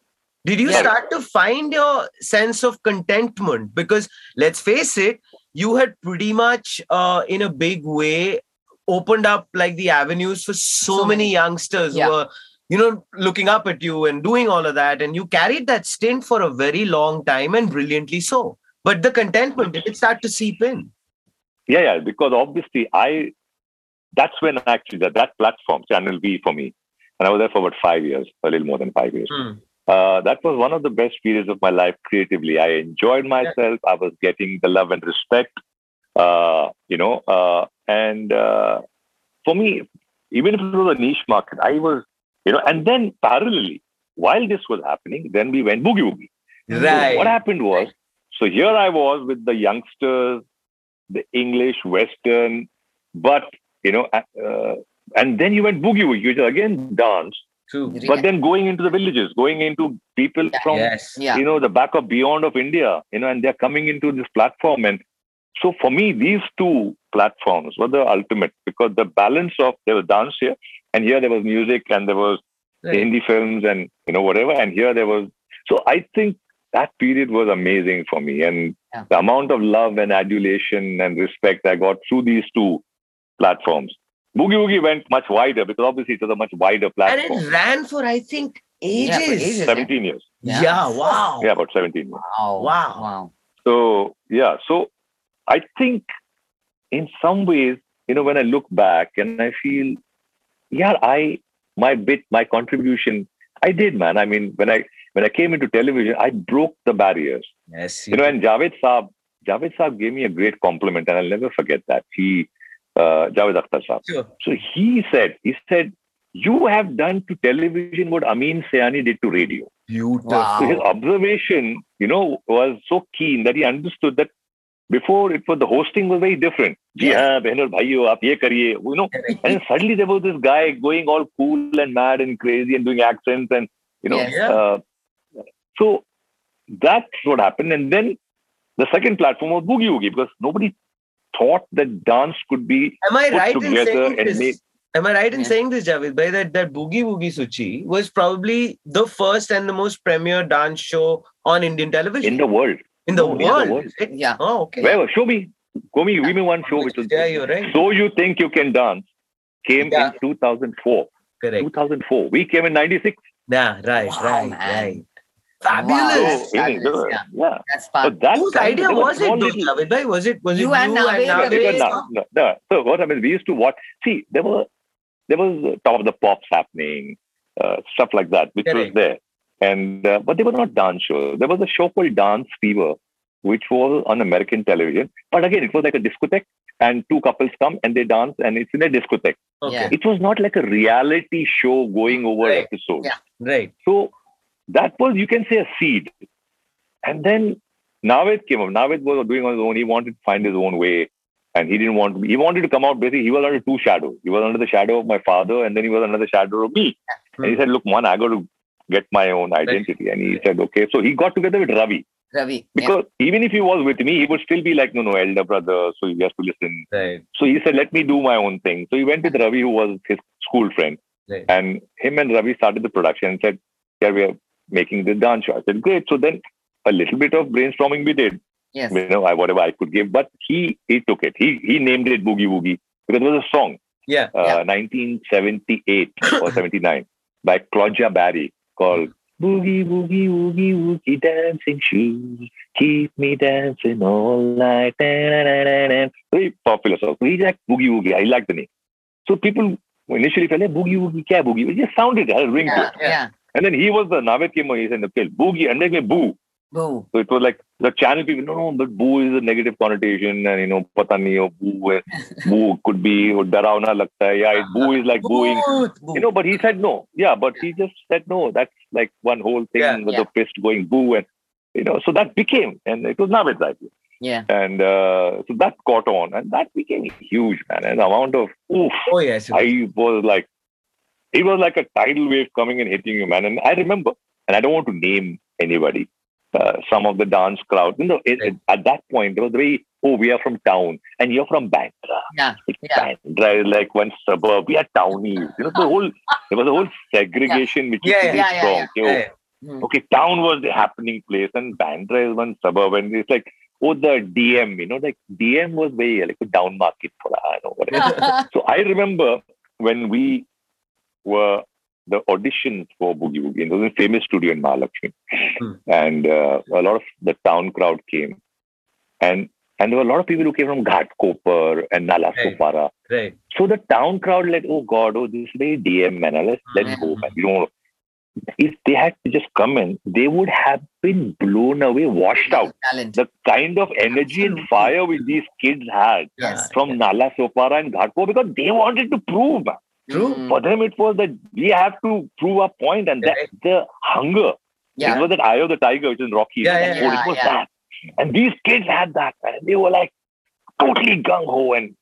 [0.47, 0.81] Did you Yeah.
[0.81, 3.75] start to find your sense of contentment?
[3.75, 5.21] Because let's face it,
[5.53, 8.41] you had pretty much, uh, in a big way,
[8.87, 11.33] opened up like the avenues for so, So many many.
[11.33, 12.07] youngsters Yeah.
[12.07, 12.29] who were,
[12.69, 15.01] you know, looking up at you and doing all of that.
[15.01, 18.59] And you carried that stint for a very long time and brilliantly so.
[18.83, 20.91] But the contentment, did it start to seep in?
[21.67, 23.33] Yeah, yeah, because obviously I,
[24.15, 26.75] that's when actually that, that platform, Channel V for me,
[27.19, 29.31] and I was there for about five years, a little more than five years.
[29.87, 32.59] Uh, that was one of the best periods of my life creatively.
[32.59, 33.81] I enjoyed myself.
[33.87, 35.53] I was getting the love and respect,
[36.17, 38.81] uh, you know, uh, and uh,
[39.45, 39.83] for me,
[40.31, 42.03] even if it was a niche market, I was,
[42.45, 43.83] you know, and then parallelly,
[44.15, 46.31] while this was happening, then we went boogie woogie.
[46.71, 47.17] So Right.
[47.17, 47.89] what happened was,
[48.39, 50.43] so here I was with the youngsters,
[51.11, 52.69] the English, Western,
[53.15, 53.45] but
[53.83, 54.77] you know, uh,
[55.17, 57.37] and then you went boogie woogie, which again dance,
[57.71, 57.93] True.
[58.07, 60.61] but then going into the villages, going into people Yeah.
[60.63, 61.17] from Yes.
[61.19, 64.13] yeah, you know the back of beyond of India, you know, and they're coming into
[64.13, 64.85] this platform.
[64.85, 65.03] And
[65.63, 70.07] so for me, these two platforms were the ultimate because the balance of there was
[70.07, 70.57] dance here,
[70.93, 72.39] and here there was music, and there was
[72.83, 72.97] Right.
[72.97, 75.29] Hindi films, and you know whatever, and here there was.
[75.69, 76.37] So I think
[76.75, 79.05] that period was amazing for me, and Yeah.
[79.09, 82.83] the amount of love and adulation and respect I got through these two
[83.39, 83.97] platforms.
[84.37, 87.33] Boogie Woogie went much wider because obviously it was a much wider platform.
[87.39, 89.17] And it ran for, I think, ages.
[89.17, 89.65] for ages.
[89.65, 90.25] 17 years.
[90.43, 90.89] Yeah, Yeah.
[90.89, 91.41] wow.
[91.43, 92.13] Yeah, about 17 years.
[92.13, 93.01] Wow, Wow.
[93.01, 93.33] wow.
[93.67, 94.91] So yeah, so
[95.49, 96.05] I think
[96.91, 99.95] in some ways, you know, when I look back and I feel
[100.71, 101.39] yeah, I
[101.77, 103.29] my bit, my contribution,
[103.63, 104.17] I did, man.
[104.19, 107.47] I mean, when I when I came into television, I broke the barriers.
[107.71, 108.07] Yes.
[108.09, 109.09] You know, and Javed Saab,
[109.49, 112.05] Javed Saab gave me a great compliment, and I'll never forget that.
[112.13, 112.49] He,
[112.97, 114.01] uh, Javed Akhtar Saab.
[114.09, 114.27] Sure.
[114.43, 115.93] So he said, he said,
[116.33, 119.71] you have done to television what Ameen Sayani did to radio.
[119.87, 120.31] Beautiful.
[120.31, 120.59] Wow.
[120.59, 124.31] So his observation, you know, was so keen that he understood that
[124.91, 126.77] before it was the hosting was very different.
[126.97, 127.17] Ji Yes.
[127.17, 129.09] haan, behno, bhaiyo, aap ye kariye, you know.
[129.43, 133.01] And suddenly there was this guy going all cool and mad and crazy and doing
[133.01, 133.69] accents and
[134.03, 134.17] you know.
[134.17, 134.51] Yes.
[134.51, 134.79] Uh,
[135.79, 136.05] so
[136.69, 137.73] that's what happened.
[137.73, 138.17] And then
[138.77, 140.75] the second platform was Boogie Woogie because nobody
[141.39, 144.39] thought that dance could be Am I put right in together saying and this?
[144.39, 144.55] made.
[144.97, 145.47] Am I right in Yeah.
[145.47, 149.73] saying this, Javed Bhai, that, that Boogie Woogie Suchi was probably the first and the
[149.73, 152.79] most premier dance show on Indian television in the world.
[153.09, 153.71] in the no, in the world?
[153.71, 153.93] world.
[153.99, 154.13] it?
[154.13, 154.37] Yeah.
[154.39, 154.83] Oh, okay.
[154.83, 155.51] Where show me,
[155.97, 157.67] show me, give me one show which was yeah, you're right.
[157.75, 159.05] So You Think You Can Dance
[159.67, 160.13] came Yeah.
[160.13, 161.09] in 2004.
[161.43, 161.65] Correct.
[161.65, 162.29] 2004.
[162.31, 163.17] We came in 96.
[163.51, 164.85] Yeah, right, Wow, right, man.
[164.85, 165.05] right.
[165.65, 166.53] So, Fabulous.
[166.55, 166.67] Wow.
[166.67, 167.19] you know, Yeah.
[167.33, 167.59] yeah.
[167.73, 168.19] That's So fun.
[168.21, 170.05] that Whose time, idea there was it, small though, little- Javed Bhai?
[170.05, 171.51] Was it was You it and you Naved and were Naved?
[171.51, 172.57] Because Nowadays, now- no, no.
[172.73, 173.77] So what I mean, We used to watch.
[174.05, 174.65] See, there were
[175.29, 177.17] there was uh, top of the pops happening,
[177.61, 179.19] uh, stuff like that, which was there.
[179.61, 181.39] And uh, but they were not dance shows.
[181.39, 182.95] There was a show called Dance Fever,
[183.43, 185.11] which was on American television.
[185.31, 186.45] But again, it was like a discotheque,
[186.81, 189.37] and two couples come and they dance, and it's in a discotheque.
[189.63, 189.89] Okay, Yeah.
[189.93, 192.65] It was not like a reality show going over Right.
[192.65, 193.07] episodes.
[193.07, 193.19] Yeah.
[193.41, 193.73] right.
[193.87, 194.11] So
[194.69, 196.11] that was, you can say, a seed.
[197.05, 197.61] And then
[198.03, 198.71] Naved came up.
[198.71, 199.77] Naved was doing on his own.
[199.77, 201.11] He wanted to find his own way.
[201.55, 203.23] And he didn't want to be, he wanted to come out basically.
[203.23, 204.17] He was under two shadows.
[204.25, 206.65] He was under the shadow of my father, and then he was under the shadow
[206.65, 206.99] of me.
[207.39, 208.49] And he said, Look, man, I got to
[208.91, 210.09] get my own identity.
[210.09, 210.89] And he said, Okay.
[210.93, 212.05] So he got together with Ravi.
[212.33, 212.55] Ravi.
[212.55, 212.63] Yeah.
[212.75, 215.45] Because even if he was with me, he would still be like, No, no, elder
[215.45, 215.93] brother.
[216.01, 216.87] So he has to listen.
[216.91, 217.25] Right.
[217.37, 218.89] So he said, let me do my own thing.
[218.91, 220.99] So he went with Ravi, who was his school friend.
[221.29, 221.45] Right.
[221.49, 223.59] And him and Ravi started the production and said,
[224.01, 224.35] yeah, we are
[224.71, 225.57] making the dance show.
[225.57, 226.05] I said, great.
[226.09, 226.41] So then
[226.87, 228.41] a little bit of brainstorming we did,
[228.73, 228.93] Yes.
[228.93, 230.11] you know, I, whatever I could give.
[230.13, 231.35] But he he took it.
[231.37, 234.29] He he named it Boogie Woogie because it was a song, Yeah.
[234.35, 237.07] uh, 1978 or 79
[237.45, 242.49] by Claudja Barry called Boogie Woogie Woogie Woogie Dancing Shoes.
[242.79, 244.95] Keep me dancing all night.
[244.99, 247.17] Very popular song.
[247.21, 248.15] So he like Boogie Woogie.
[248.15, 248.69] I like the name.
[249.29, 249.77] So people
[250.09, 251.69] initially felt, hey, Boogie Woogie, kya Boogie?
[251.71, 252.89] It just sounded, had a ring to Yeah.
[252.89, 252.95] it.
[253.01, 253.29] Yeah.
[253.55, 256.37] And then he was the Naved came he said, okay, boogie, and they me boo.
[256.73, 257.07] Boo.
[257.13, 260.45] So it was like the channel people, no, no, but boo is a negative connotation,
[260.45, 262.01] and you know, patani or boo,
[262.51, 265.63] boo could be, or lagta hai, yeah, boo is like booing.
[266.15, 267.07] You know, but he said no.
[267.15, 268.51] Yeah, but he just said no.
[268.51, 270.25] That's like one whole thing yeah, with yeah.
[270.25, 271.27] the fist going boo, and
[271.75, 273.91] you know, so that became, and it was Naved's idea.
[274.21, 274.45] Yeah.
[274.49, 277.85] And uh, so that caught on, and that became huge, man.
[277.85, 280.49] And the amount of oof, oh yes, I was like
[281.35, 283.45] it was like a tidal wave coming and hitting you, man.
[283.45, 284.13] And I remember,
[284.49, 286.09] and I don't want to name anybody,
[286.55, 287.97] uh, some of the dance crowd.
[287.99, 290.99] You know, it, it- at that point, there was very, oh, we are from town,
[291.19, 292.21] and you're from Bandra.
[292.37, 292.55] Yeah.
[292.69, 293.15] It's Yeah.
[293.27, 294.67] Bandra is like one suburb.
[294.69, 295.49] We are townies.
[295.59, 296.11] You know, the whole
[296.51, 298.89] there was a whole segregation which Yeah, is yeah, pretty yeah, yeah, strong.
[298.97, 299.29] You Yeah.
[299.65, 299.83] Mm.
[299.85, 303.47] Okay, town was the happening place, and Bandra is one suburb, and it's like,
[303.83, 304.77] oh, the DM.
[304.79, 308.47] You know, like DM was very like a down market for I know whatever.
[308.53, 309.41] So I remember
[309.79, 310.45] when we
[311.25, 311.63] were
[312.07, 315.13] the auditions for Boogie Woogie, It was a famous studio in Mahalakshmi,
[315.59, 315.73] Hmm.
[315.87, 318.41] and uh, a lot of the town crowd came,
[319.21, 319.49] and
[319.81, 322.59] and there were a lot of people who came from Ghatkopar and Nala Right.
[322.59, 322.91] Sopara.
[323.11, 323.35] Right.
[323.57, 327.01] So the town crowd like, oh God, oh this is very DM man, let's let's
[327.01, 327.31] go, man.
[327.37, 327.71] You don't.
[328.59, 332.75] If they had to just come in, they would have been blown away, washed out.
[332.91, 333.15] Talent.
[333.15, 336.69] The kind of energy and fire which these kids had Yes.
[336.73, 339.67] from Nala Sopara and Ghatkopar because they wanted to prove.
[340.09, 340.19] Man.
[340.19, 340.35] True.
[340.35, 340.49] Mm.
[340.49, 344.53] For them, it was that we have to prove our point, and that's the hunger.
[344.97, 346.63] It was that eye of the tiger, which is Rocky.
[346.63, 347.45] Yeah, yeah, yeah, it was yeah.
[347.55, 347.69] that.
[348.19, 349.55] And these kids had that, man.
[349.67, 350.13] They were like
[350.79, 351.97] totally gung ho, and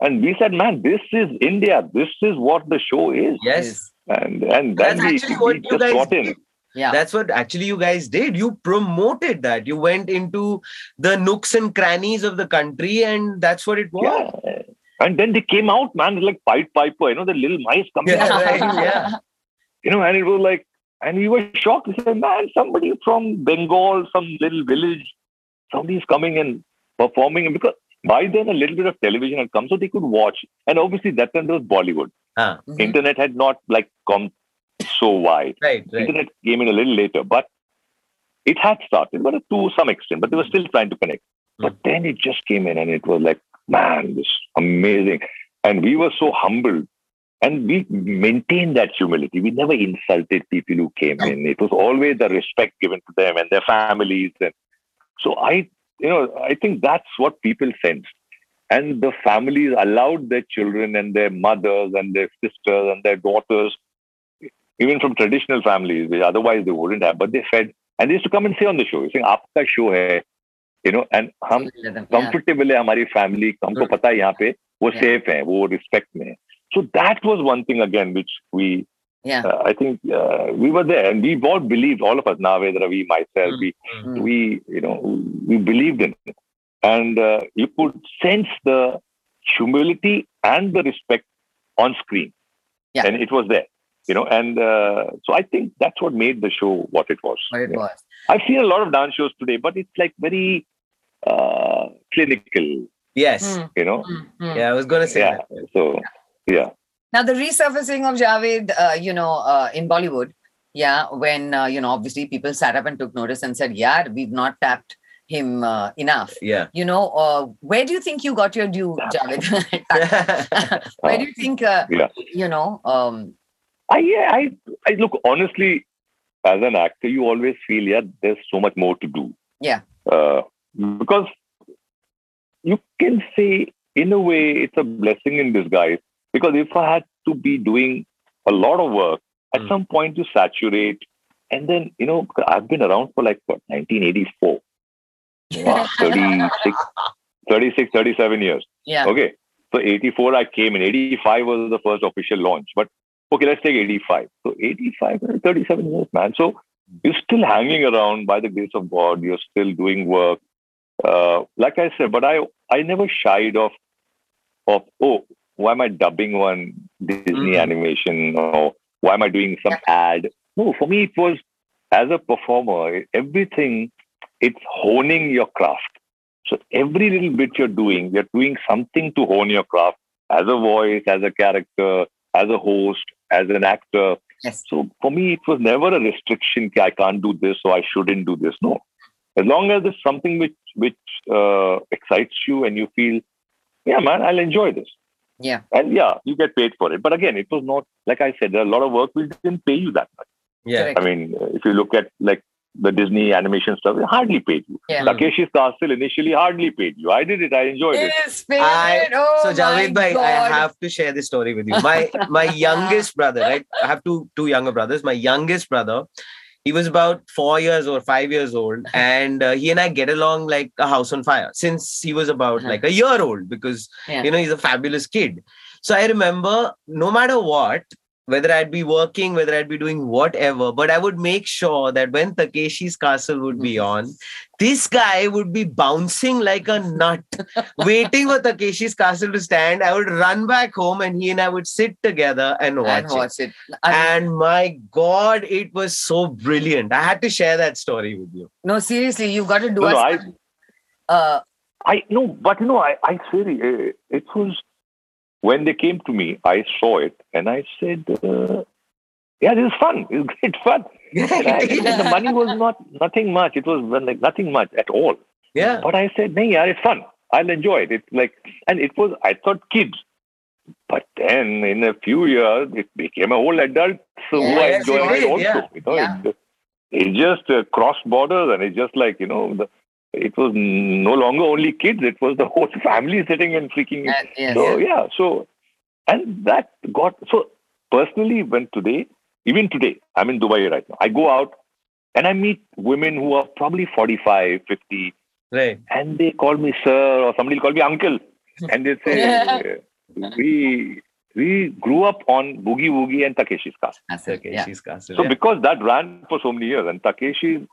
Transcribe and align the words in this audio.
and 0.00 0.22
we 0.22 0.36
said, 0.38 0.52
man, 0.52 0.82
this 0.82 1.00
is 1.12 1.28
India. 1.40 1.88
This 1.92 2.08
is 2.22 2.36
what 2.36 2.68
the 2.68 2.78
show 2.78 3.10
is, 3.12 3.38
Yes. 3.42 3.90
and 4.06 4.42
and 4.44 4.76
That's 4.76 5.00
we, 5.00 5.14
actually 5.14 5.36
what 5.36 5.56
we 5.56 5.62
you 5.70 5.78
guys 5.78 5.92
got 5.92 6.12
in. 6.12 6.24
did. 6.24 6.36
Yeah. 6.74 6.92
That's 6.92 7.14
what 7.14 7.30
actually 7.30 7.64
you 7.64 7.78
guys 7.78 8.06
did. 8.06 8.36
You 8.36 8.58
promoted 8.62 9.42
that. 9.42 9.66
You 9.66 9.78
went 9.78 10.10
into 10.10 10.60
the 10.98 11.16
nooks 11.16 11.54
and 11.54 11.74
crannies 11.74 12.22
of 12.22 12.36
the 12.36 12.46
country, 12.46 13.02
and 13.02 13.40
that's 13.40 13.66
what 13.66 13.78
it 13.78 13.90
was. 13.92 14.30
Yeah. 14.44 14.62
And 15.00 15.18
then 15.18 15.32
they 15.32 15.42
came 15.42 15.68
out, 15.68 15.94
man, 15.94 16.20
like 16.20 16.40
Pied 16.48 16.72
Piper, 16.74 17.10
you 17.10 17.14
know, 17.16 17.24
the 17.24 17.34
little 17.34 17.58
mice 17.60 17.86
coming 17.94 18.14
Yeah, 18.14 18.24
out. 18.24 18.44
right, 18.44 18.60
yeah. 18.84 19.16
you 19.84 19.90
know, 19.90 20.02
and 20.02 20.16
it 20.16 20.24
was 20.24 20.40
like, 20.40 20.66
and 21.02 21.18
we 21.18 21.28
were 21.28 21.48
shocked. 21.54 21.86
We 21.88 21.94
said, 22.02 22.16
man, 22.18 22.48
somebody 22.54 22.92
from 23.04 23.44
Bengal, 23.44 24.06
some 24.14 24.36
little 24.40 24.64
village, 24.64 25.04
somebody's 25.70 26.04
coming 26.06 26.38
and 26.38 26.64
performing. 26.98 27.44
And 27.46 27.52
because 27.52 27.74
by 28.06 28.26
then 28.26 28.48
a 28.48 28.54
little 28.54 28.76
bit 28.76 28.86
of 28.86 28.98
television 29.02 29.38
had 29.38 29.52
come, 29.52 29.68
so 29.68 29.76
they 29.76 29.88
could 29.88 30.02
watch. 30.02 30.44
And 30.66 30.78
obviously 30.78 31.10
that 31.12 31.34
time 31.34 31.46
there 31.46 31.58
was 31.58 31.64
Bollywood. 31.64 32.10
Ah, 32.38 32.60
Mhm. 32.66 32.80
Internet 32.80 33.18
had 33.18 33.36
not 33.36 33.58
like 33.68 33.90
come 34.10 34.30
so 34.98 35.10
wide. 35.10 35.56
right, 35.62 35.84
right. 35.92 36.00
Internet 36.02 36.28
came 36.44 36.62
in 36.62 36.68
a 36.68 36.72
little 36.72 36.94
later, 36.94 37.22
but 37.22 37.46
it 38.46 38.58
had 38.58 38.78
started, 38.86 39.22
but 39.22 39.34
to 39.50 39.70
some 39.78 39.88
extent, 39.90 40.20
but 40.22 40.30
they 40.30 40.36
were 40.36 40.44
still 40.44 40.66
trying 40.68 40.88
to 40.90 40.96
connect. 40.96 41.22
But 41.58 41.76
then 41.84 42.04
it 42.06 42.16
just 42.18 42.44
came 42.46 42.66
in 42.66 42.78
and 42.78 42.90
it 42.90 43.06
was 43.06 43.20
like, 43.22 43.40
man, 43.68 44.14
this 44.16 44.26
amazing. 44.56 45.20
And 45.64 45.82
we 45.82 45.96
were 45.96 46.12
so 46.18 46.32
humbled. 46.32 46.86
And 47.42 47.66
we 47.66 47.86
maintained 47.90 48.76
that 48.76 48.92
humility. 48.96 49.40
We 49.40 49.50
never 49.50 49.74
insulted 49.74 50.48
people 50.48 50.76
who 50.76 50.92
came 50.96 51.20
in. 51.20 51.46
It 51.46 51.60
was 51.60 51.70
always 51.70 52.16
the 52.18 52.30
respect 52.30 52.72
given 52.80 53.00
to 53.00 53.12
them 53.16 53.36
and 53.36 53.48
their 53.50 53.60
families. 53.66 54.32
And 54.40 54.52
so 55.20 55.36
I, 55.36 55.68
you 56.00 56.08
know, 56.08 56.34
I 56.42 56.54
think 56.54 56.80
that's 56.80 57.08
what 57.18 57.42
people 57.42 57.70
sensed. 57.84 58.08
And 58.70 59.02
the 59.02 59.12
families 59.22 59.74
allowed 59.78 60.28
their 60.30 60.44
children 60.48 60.96
and 60.96 61.14
their 61.14 61.30
mothers 61.30 61.92
and 61.94 62.14
their 62.14 62.30
sisters 62.42 62.92
and 62.92 63.02
their 63.04 63.16
daughters, 63.16 63.76
even 64.78 64.98
from 64.98 65.14
traditional 65.14 65.62
families, 65.62 66.10
otherwise 66.24 66.64
they 66.64 66.72
wouldn't 66.72 67.02
have, 67.04 67.18
but 67.18 67.32
they 67.32 67.44
fed. 67.50 67.72
And 67.98 68.10
they 68.10 68.14
used 68.14 68.24
to 68.24 68.30
come 68.30 68.46
and 68.46 68.56
say 68.58 68.66
on 68.66 68.76
the 68.76 68.84
show, 68.84 69.08
saying, 69.12 69.24
Aapka 69.24 69.66
show 69.68 69.92
hai, 69.92 70.22
you 70.85 70.91
know, 70.93 71.05
and 71.17 71.29
हम 71.51 71.65
Yeah. 71.83 71.99
Comfortable 72.13 72.71
है 72.71 72.77
हमारी 72.79 73.03
family 73.17 73.53
हमको 73.65 73.85
पता 73.95 74.09
है 74.09 74.17
यहाँ 74.17 74.33
पे 74.39 74.49
वो 74.83 74.89
Yeah. 74.91 74.99
Safe 75.01 75.29
है 75.29 75.41
वो 75.49 75.65
रिस्पेक्ट 75.75 76.07
में 76.17 76.25
है 76.27 76.35
so 76.75 76.81
that 76.97 77.19
was 77.29 77.41
one 77.51 77.61
thing 77.69 77.81
again 77.85 78.13
which 78.17 78.33
we 78.59 78.67
Yeah. 79.29 79.43
uh, 79.47 79.57
I 79.69 79.73
think 79.79 80.13
uh, 80.19 80.45
we 80.63 80.69
were 80.75 80.83
there 80.91 81.03
and 81.09 81.25
we 81.27 81.33
all 81.49 81.59
believed 81.73 82.01
all 82.09 82.21
of 82.21 82.29
us 82.31 82.39
Naved 82.45 82.79
Ravi 82.83 83.01
myself 83.11 83.51
Mm. 83.57 83.59
we 83.65 83.69
Mm. 83.97 84.21
we 84.27 84.37
you 84.77 84.81
know 84.85 84.95
we 85.51 85.59
believed 85.71 86.01
in 86.07 86.15
it 86.31 86.37
and 86.91 87.19
uh, 87.25 87.39
you 87.63 87.67
could 87.81 87.99
sense 88.23 88.55
the 88.69 88.79
humility 89.57 90.15
and 90.53 90.73
the 90.77 90.83
respect 90.89 91.25
on 91.77 91.95
screen 92.01 92.31
Yeah. 92.95 93.05
and 93.07 93.21
it 93.27 93.31
was 93.37 93.45
there 93.53 93.67
you 94.07 94.15
know 94.17 94.25
and 94.39 94.57
uh, 94.71 95.03
so 95.25 95.33
I 95.39 95.43
think 95.51 95.71
that's 95.85 96.01
what 96.05 96.13
made 96.25 96.41
the 96.47 96.51
show 96.59 96.73
what 96.97 97.09
it 97.17 97.21
was 97.29 97.39
What 97.51 97.61
it 97.67 97.71
Yeah. 97.71 97.83
was. 97.85 98.03
I've 98.29 98.43
seen 98.47 98.59
a 98.65 98.69
lot 98.73 98.81
of 98.87 98.91
dance 98.97 99.13
shows 99.21 99.33
today 99.43 99.57
but 99.67 99.77
it's 99.83 100.03
like 100.03 100.13
very 100.29 100.45
uh, 101.26 101.86
clinical 102.12 102.86
Yes. 103.14 103.56
Mm. 103.58 103.70
you 103.76 103.84
know 103.84 104.02
Mm, 104.02 104.26
mm. 104.40 104.56
Yeah, 104.56 104.68
I 104.70 104.72
was 104.72 104.86
gonna 104.86 105.06
say 105.06 105.20
yeah 105.20 105.38
that. 105.50 105.66
so 105.72 105.98
yeah 106.46 106.70
Now, 107.12 107.22
the 107.22 107.34
resurfacing 107.34 108.02
of 108.08 108.18
Javed, 108.20 108.70
uh, 108.78 108.94
you 109.00 109.12
know, 109.18 109.34
uh, 109.52 109.68
in 109.72 109.88
Bollywood, 109.88 110.32
yeah, 110.74 111.06
when, 111.22 111.54
uh, 111.58 111.64
you 111.74 111.80
know, 111.80 111.88
obviously 111.96 112.26
people 112.32 112.52
sat 112.52 112.76
up 112.76 112.84
and 112.90 112.98
took 112.98 113.14
notice 113.18 113.42
and 113.46 113.56
said, 113.60 113.76
yeah, 113.82 114.08
we've 114.16 114.34
not 114.40 114.56
tapped 114.64 114.96
him 115.34 115.64
uh, 115.64 115.92
enough. 115.96 116.34
Yeah. 116.42 116.66
You 116.80 116.84
know, 116.90 117.08
uh, 117.22 117.46
where 117.60 117.84
do 117.86 117.94
you 117.96 118.00
think 118.08 118.24
you 118.26 118.34
got 118.40 118.58
your 118.58 118.66
due, 118.68 118.90
Javed? 119.14 119.46
where 121.06 121.16
do 121.18 121.24
you 121.24 121.32
think, 121.40 121.62
uh, 121.62 121.86
Yeah. 122.00 122.08
you 122.42 122.48
know, 122.48 122.80
um, 122.84 123.34
I, 123.90 123.98
yeah, 124.10 124.28
I, 124.32 124.42
I 124.90 124.94
look 125.04 125.18
honestly, 125.24 125.86
as 126.44 126.60
an 126.70 126.76
actor, 126.76 127.08
you 127.08 127.24
always 127.24 127.56
feel 127.66 127.84
yeah, 127.94 128.02
there's 128.22 128.44
so 128.52 128.60
much 128.60 128.74
more 128.76 128.94
to 128.96 129.06
do. 129.20 129.32
Yeah. 129.60 129.80
Uh, 130.10 130.42
because 130.98 131.26
you 132.62 132.78
can 133.00 133.22
say, 133.36 133.68
in 133.94 134.12
a 134.12 134.20
way, 134.20 134.50
it's 134.52 134.76
a 134.76 134.84
blessing 134.84 135.38
in 135.38 135.52
disguise. 135.52 135.98
Because 136.32 136.52
if 136.54 136.74
I 136.76 136.92
had 136.94 137.04
to 137.28 137.34
be 137.34 137.58
doing 137.58 138.04
a 138.46 138.52
lot 138.52 138.80
of 138.80 138.92
work, 138.92 139.20
at 139.54 139.62
Mm. 139.62 139.68
some 139.68 139.86
point 139.86 140.16
you 140.18 140.24
saturate, 140.36 141.02
and 141.50 141.68
then 141.68 141.90
you 141.98 142.06
know 142.06 142.26
I've 142.46 142.68
been 142.68 142.82
around 142.82 143.12
for 143.14 143.22
like 143.24 143.40
what 143.46 143.60
1984, 143.68 144.60
wow, 145.64 145.86
36, 145.98 146.76
36, 147.48 147.90
37 147.92 148.42
years. 148.42 148.66
yeah, 148.84 149.06
Okay. 149.06 149.34
So 149.74 149.80
84 149.80 150.34
I 150.34 150.44
came 150.44 150.76
in. 150.76 150.82
85 150.82 151.46
was 151.46 151.70
the 151.70 151.78
first 151.84 152.02
official 152.04 152.38
launch. 152.38 152.68
But 152.76 152.88
okay, 153.32 153.46
let's 153.46 153.62
take 153.62 153.74
85. 153.74 154.28
So 154.46 154.54
85, 154.60 155.20
37 155.42 155.92
years, 155.92 156.06
man. 156.12 156.34
So 156.36 156.60
you're 157.02 157.14
still 157.22 157.44
hanging 157.44 157.84
around 157.84 158.26
by 158.26 158.40
the 158.40 158.48
grace 158.48 158.70
of 158.74 158.88
God. 158.90 159.22
You're 159.22 159.38
still 159.50 159.72
doing 159.72 160.06
work. 160.06 160.38
Uh, 161.10 161.44
like 161.56 161.78
I 161.78 161.90
said, 161.96 162.10
but 162.12 162.24
I 162.24 162.36
I 162.70 162.82
never 162.82 163.06
shied 163.08 163.56
off 163.56 163.72
of 164.66 164.82
oh, 165.02 165.18
why 165.56 165.72
am 165.72 165.80
I 165.80 165.88
dubbing 165.88 166.32
one 166.38 166.60
Disney 167.10 167.52
Mhm. 167.54 167.62
animation 167.64 168.38
or 168.38 168.72
why 169.02 169.14
am 169.14 169.22
I 169.22 169.28
doing 169.28 169.56
some 169.64 169.76
ad? 169.86 170.30
No, 170.56 170.74
for 170.78 170.88
me 170.88 171.04
it 171.04 171.16
was 171.16 171.36
as 171.92 172.10
a 172.10 172.18
performer, 172.18 173.04
everything 173.14 173.90
it's 174.40 174.58
honing 174.82 175.30
your 175.30 175.46
craft. 175.58 175.92
So 176.48 176.58
every 176.72 177.10
little 177.10 177.36
bit 177.36 177.50
you're 177.58 177.68
doing, 177.82 178.10
you're 178.12 178.28
doing 178.34 178.56
something 178.68 179.12
to 179.14 179.24
hone 179.26 179.50
your 179.50 179.64
craft 179.64 179.98
as 180.30 180.42
a 180.42 180.58
voice, 180.72 181.02
as 181.06 181.22
a 181.22 181.30
character, 181.30 181.92
as 182.34 182.48
a 182.50 182.58
host, 182.58 183.04
as 183.30 183.48
an 183.50 183.64
actor. 183.64 184.16
yes. 184.44 184.62
So 184.68 184.88
for 185.00 185.10
me, 185.10 185.24
it 185.34 185.40
was 185.48 185.58
never 185.60 185.88
a 185.94 186.00
restriction. 186.00 186.70
I 186.80 186.90
can't 186.90 187.22
do 187.22 187.32
this, 187.40 187.56
so 187.62 187.72
I 187.72 187.82
shouldn't 187.92 188.26
do 188.26 188.36
this. 188.36 188.54
No, 188.62 188.78
as 189.36 189.44
long 189.44 189.70
as 189.70 189.82
it's 189.84 190.02
something 190.06 190.38
which 190.38 190.56
which 190.74 190.96
uh, 191.30 191.78
excites 191.90 192.34
you 192.46 192.64
and 192.64 192.76
you 192.76 192.88
feel, 192.94 193.20
yeah, 193.84 194.00
man, 194.00 194.22
I'll 194.22 194.38
enjoy 194.38 194.72
this. 194.72 194.88
Yeah. 195.38 195.60
And 195.72 195.92
yeah, 195.92 196.14
you 196.24 196.36
get 196.36 196.56
paid 196.56 196.72
for 196.78 196.92
it. 196.92 197.02
But 197.02 197.12
again, 197.12 197.36
it 197.36 197.46
was 197.50 197.62
not 197.64 197.86
like 198.06 198.20
I 198.20 198.34
said. 198.38 198.52
There 198.52 198.60
are 198.60 198.66
a 198.66 198.68
lot 198.68 198.82
of 198.82 198.92
work 198.92 199.10
which 199.12 199.32
didn't 199.42 199.64
pay 199.64 199.74
you 199.74 199.92
that 199.92 200.08
much. 200.16 200.28
Yeah. 200.64 200.82
Correct. 200.82 201.00
I 201.00 201.04
mean, 201.04 201.34
uh, 201.40 201.46
if 201.54 201.64
you 201.64 201.72
look 201.72 201.94
at 201.94 202.10
like 202.20 202.42
the 202.78 202.92
Disney 202.92 203.32
animation 203.32 203.76
stuff, 203.78 203.96
it 203.98 204.04
hardly 204.04 204.40
paid 204.40 204.64
you. 204.68 204.80
Yeah. 204.88 205.04
Takeshi's 205.04 205.50
Castle 205.54 205.90
initially 205.90 206.32
hardly 206.32 206.70
paid 206.70 206.94
you. 206.96 207.10
I 207.10 207.24
did 207.24 207.42
it. 207.42 207.52
I 207.52 207.68
enjoyed 207.68 207.96
it. 207.96 208.12
His 208.24 208.42
favorite. 208.42 209.12
oh 209.14 209.40
so 209.42 209.52
Javed 209.52 209.94
my 209.94 210.12
bhai, 210.12 210.36
I 210.36 210.48
have 210.48 210.78
to 210.80 210.88
share 210.88 211.12
this 211.12 211.26
story 211.26 211.54
with 211.54 211.68
you. 211.68 211.80
My 211.80 212.10
my 212.28 212.44
youngest 212.66 213.16
brother, 213.16 213.42
right? 213.42 213.66
I 213.82 213.86
have 213.86 214.02
two 214.04 214.28
two 214.36 214.46
younger 214.46 214.72
brothers. 214.72 215.04
My 215.04 215.12
youngest 215.12 215.68
brother, 215.68 216.04
he 216.66 216.72
was 216.72 216.88
about 216.88 217.22
four 217.30 217.60
years 217.60 217.86
or 217.86 218.00
five 218.00 218.32
years 218.36 218.52
old, 218.60 218.86
and 218.94 219.42
uh, 219.48 219.52
he 219.52 219.70
and 219.70 219.78
I 219.78 219.88
get 219.88 220.10
along 220.10 220.48
like 220.48 220.72
a 220.78 220.88
house 220.94 221.12
on 221.12 221.22
fire 221.22 221.50
since 221.64 222.00
he 222.08 222.12
was 222.20 222.28
about 222.28 222.58
Uh-huh. 222.60 222.70
like 222.74 222.84
a 222.90 222.92
year 223.00 223.20
old 223.26 223.48
because 223.54 223.88
Yeah. 224.08 224.22
you 224.24 224.30
know 224.32 224.38
he's 224.44 224.56
a 224.56 224.62
fabulous 224.70 225.06
kid. 225.18 225.44
So 225.88 225.94
I 225.94 226.06
remember 226.14 226.54
no 227.04 227.10
matter 227.18 227.38
what, 227.52 227.84
whether 228.26 228.52
I'd 228.52 228.70
be 228.72 228.82
working, 228.82 229.34
whether 229.34 229.54
I'd 229.54 229.68
be 229.68 229.78
doing 229.78 230.08
whatever, 230.08 230.72
but 230.72 230.90
I 230.90 230.98
would 230.98 231.18
make 231.18 231.46
sure 231.46 231.92
that 231.92 232.10
when 232.10 232.34
Takeshi's 232.34 232.96
Castle 232.96 233.38
would 233.40 233.60
be 233.60 233.78
on, 233.78 234.10
this 234.58 234.86
guy 234.88 235.28
would 235.28 235.52
be 235.52 235.62
bouncing 235.64 236.40
like 236.40 236.66
a 236.66 236.80
nut, 236.80 237.22
waiting 237.78 238.26
for 238.28 238.40
Takeshi's 238.40 238.94
Castle 238.96 239.32
to 239.32 239.40
stand. 239.40 239.82
I 239.82 239.94
would 239.94 240.10
run 240.10 240.46
back 240.48 240.74
home 240.74 241.00
and 241.02 241.20
he 241.22 241.30
and 241.30 241.40
I 241.40 241.48
would 241.48 241.68
sit 241.68 241.96
together 242.02 242.56
and 242.60 242.82
watch 242.82 243.04
and 243.04 243.12
it. 243.12 243.14
watch 243.14 243.40
it. 243.40 243.52
I 243.84 243.90
mean, 243.92 244.26
And 244.26 244.36
my 244.36 244.78
God, 244.90 245.44
it 245.44 245.72
was 245.72 245.96
so 245.96 246.26
brilliant. 246.26 246.92
I 246.92 247.02
had 247.02 247.22
to 247.22 247.30
share 247.30 247.56
that 247.58 247.76
story 247.78 248.18
with 248.18 248.30
you. 248.34 248.50
no, 248.64 248.80
seriously, 248.80 249.32
you've 249.32 249.48
got 249.48 249.58
to 249.58 249.70
do 249.70 249.82
No, 249.82 249.86
us. 249.86 249.94
no, 249.94 250.32
I- 251.08 251.14
uh, 251.14 251.40
I 251.86 252.02
no, 252.10 252.26
but 252.26 252.60
you 252.60 252.66
know, 252.66 252.78
I 252.78 252.96
I 253.04 253.18
said 253.30 253.46
it, 253.46 253.96
it 254.10 254.24
was 254.34 254.60
when 255.48 255.64
they 255.66 255.74
came 255.84 255.98
to 256.06 256.12
me. 256.20 256.26
I 256.44 256.56
saw 256.78 256.92
it 257.06 257.16
and 257.32 257.48
I 257.56 257.58
said, 257.80 258.04
uh, 258.30 258.62
"Yeah, 259.44 259.54
this 259.58 259.66
is 259.70 259.76
fun. 259.84 260.06
It's 260.10 260.28
great 260.40 260.56
fun." 260.68 260.84
I, 261.56 261.66
the 262.00 262.08
money 262.16 262.32
was 262.40 262.50
not 262.64 262.76
nothing 263.04 263.32
much. 263.40 263.52
It 263.60 263.66
was 263.72 263.80
like 264.08 264.20
nothing 264.28 264.50
much 264.58 264.70
at 264.82 264.90
all. 264.90 265.14
yeah. 265.62 265.80
But 265.86 265.94
I 266.02 266.10
said, 266.16 266.34
"No, 266.40 266.42
yeah, 266.54 266.64
it's 266.72 266.80
fun. 266.88 267.02
I'll 267.32 267.50
enjoy 267.58 267.78
it." 267.86 267.92
It's 267.98 268.10
like, 268.20 268.34
and 268.68 268.80
it 268.88 268.92
was. 269.02 269.12
I 269.30 269.34
thought 269.44 269.62
kids, 269.76 269.96
but 270.94 271.04
then 271.22 271.46
in 271.74 271.84
a 271.84 271.94
few 272.08 272.26
years, 272.36 272.68
it 272.82 272.88
became 273.04 273.32
a 273.38 273.40
whole 273.44 273.60
adult 273.68 273.98
so 274.30 274.42
who 274.42 274.52
I 274.64 274.68
Yes, 274.68 274.80
enjoy 274.80 274.98
it 275.12 275.22
it 275.22 275.30
also. 275.30 275.42
yeah. 275.42 275.62
You 275.78 275.82
know, 275.86 275.96
Yeah. 276.00 276.16
it, 276.24 276.36
it 277.02 277.08
just 277.24 277.50
uh, 277.50 277.62
crossed 277.78 278.04
borders, 278.16 278.48
and 278.52 278.62
it's 278.68 278.76
just 278.84 278.96
like 279.04 279.20
you 279.24 279.30
know, 279.34 279.42
the, 279.62 279.68
it 280.16 280.36
was 280.36 280.52
no 280.54 281.12
longer 281.14 281.44
only 281.44 281.72
kids; 281.72 282.00
it 282.02 282.16
was 282.20 282.36
the 282.36 282.46
whole 282.46 282.68
family 282.82 283.24
sitting 283.28 283.54
and 283.54 283.70
freaking. 283.72 284.08
and- 284.08 284.28
yes. 284.36 284.54
So 284.54 284.76
yeah, 284.78 285.06
so 285.16 285.46
and 286.08 286.44
that 286.44 286.70
got 286.92 287.14
so 287.30 287.50
personally 287.90 288.42
when 288.42 288.68
today, 288.72 289.06
even 289.44 289.68
today, 289.70 290.00
I'm 290.16 290.30
in 290.30 290.40
Dubai 290.40 290.70
right 290.70 290.88
now. 290.88 290.96
I 291.00 291.08
go 291.08 291.30
out 291.30 291.54
and 292.14 292.26
I 292.26 292.32
meet 292.32 292.62
women 292.76 293.16
who 293.16 293.34
are 293.34 293.46
probably 293.56 293.86
45, 293.94 294.60
50, 294.68 295.14
Right. 295.52 295.78
and 295.90 296.18
they 296.18 296.30
call 296.32 296.56
me 296.56 296.72
sir 296.84 297.20
or 297.26 297.34
somebody 297.36 297.58
call 297.60 297.72
me 297.72 297.80
uncle 297.80 298.18
and 298.70 298.84
they 298.86 298.96
say 299.04 299.78
we 300.36 301.02
we 301.34 301.68
grew 301.80 302.02
up 302.04 302.22
on 302.26 302.62
boogie 302.64 302.90
woogie 302.90 303.24
and 303.26 303.36
takeshi's 303.36 303.74
castle 303.82 304.02
That's 304.08 304.26
it, 304.28 304.40
yeah. 304.44 304.64
Castle. 304.64 305.16
so 305.16 305.22
yeah. 305.22 305.28
because 305.28 305.62
that 305.62 305.82
ran 305.82 306.24
for 306.28 306.40
so 306.42 306.52
many 306.52 306.66
years 306.66 306.86
and 306.88 307.02
takeshi 307.02 307.66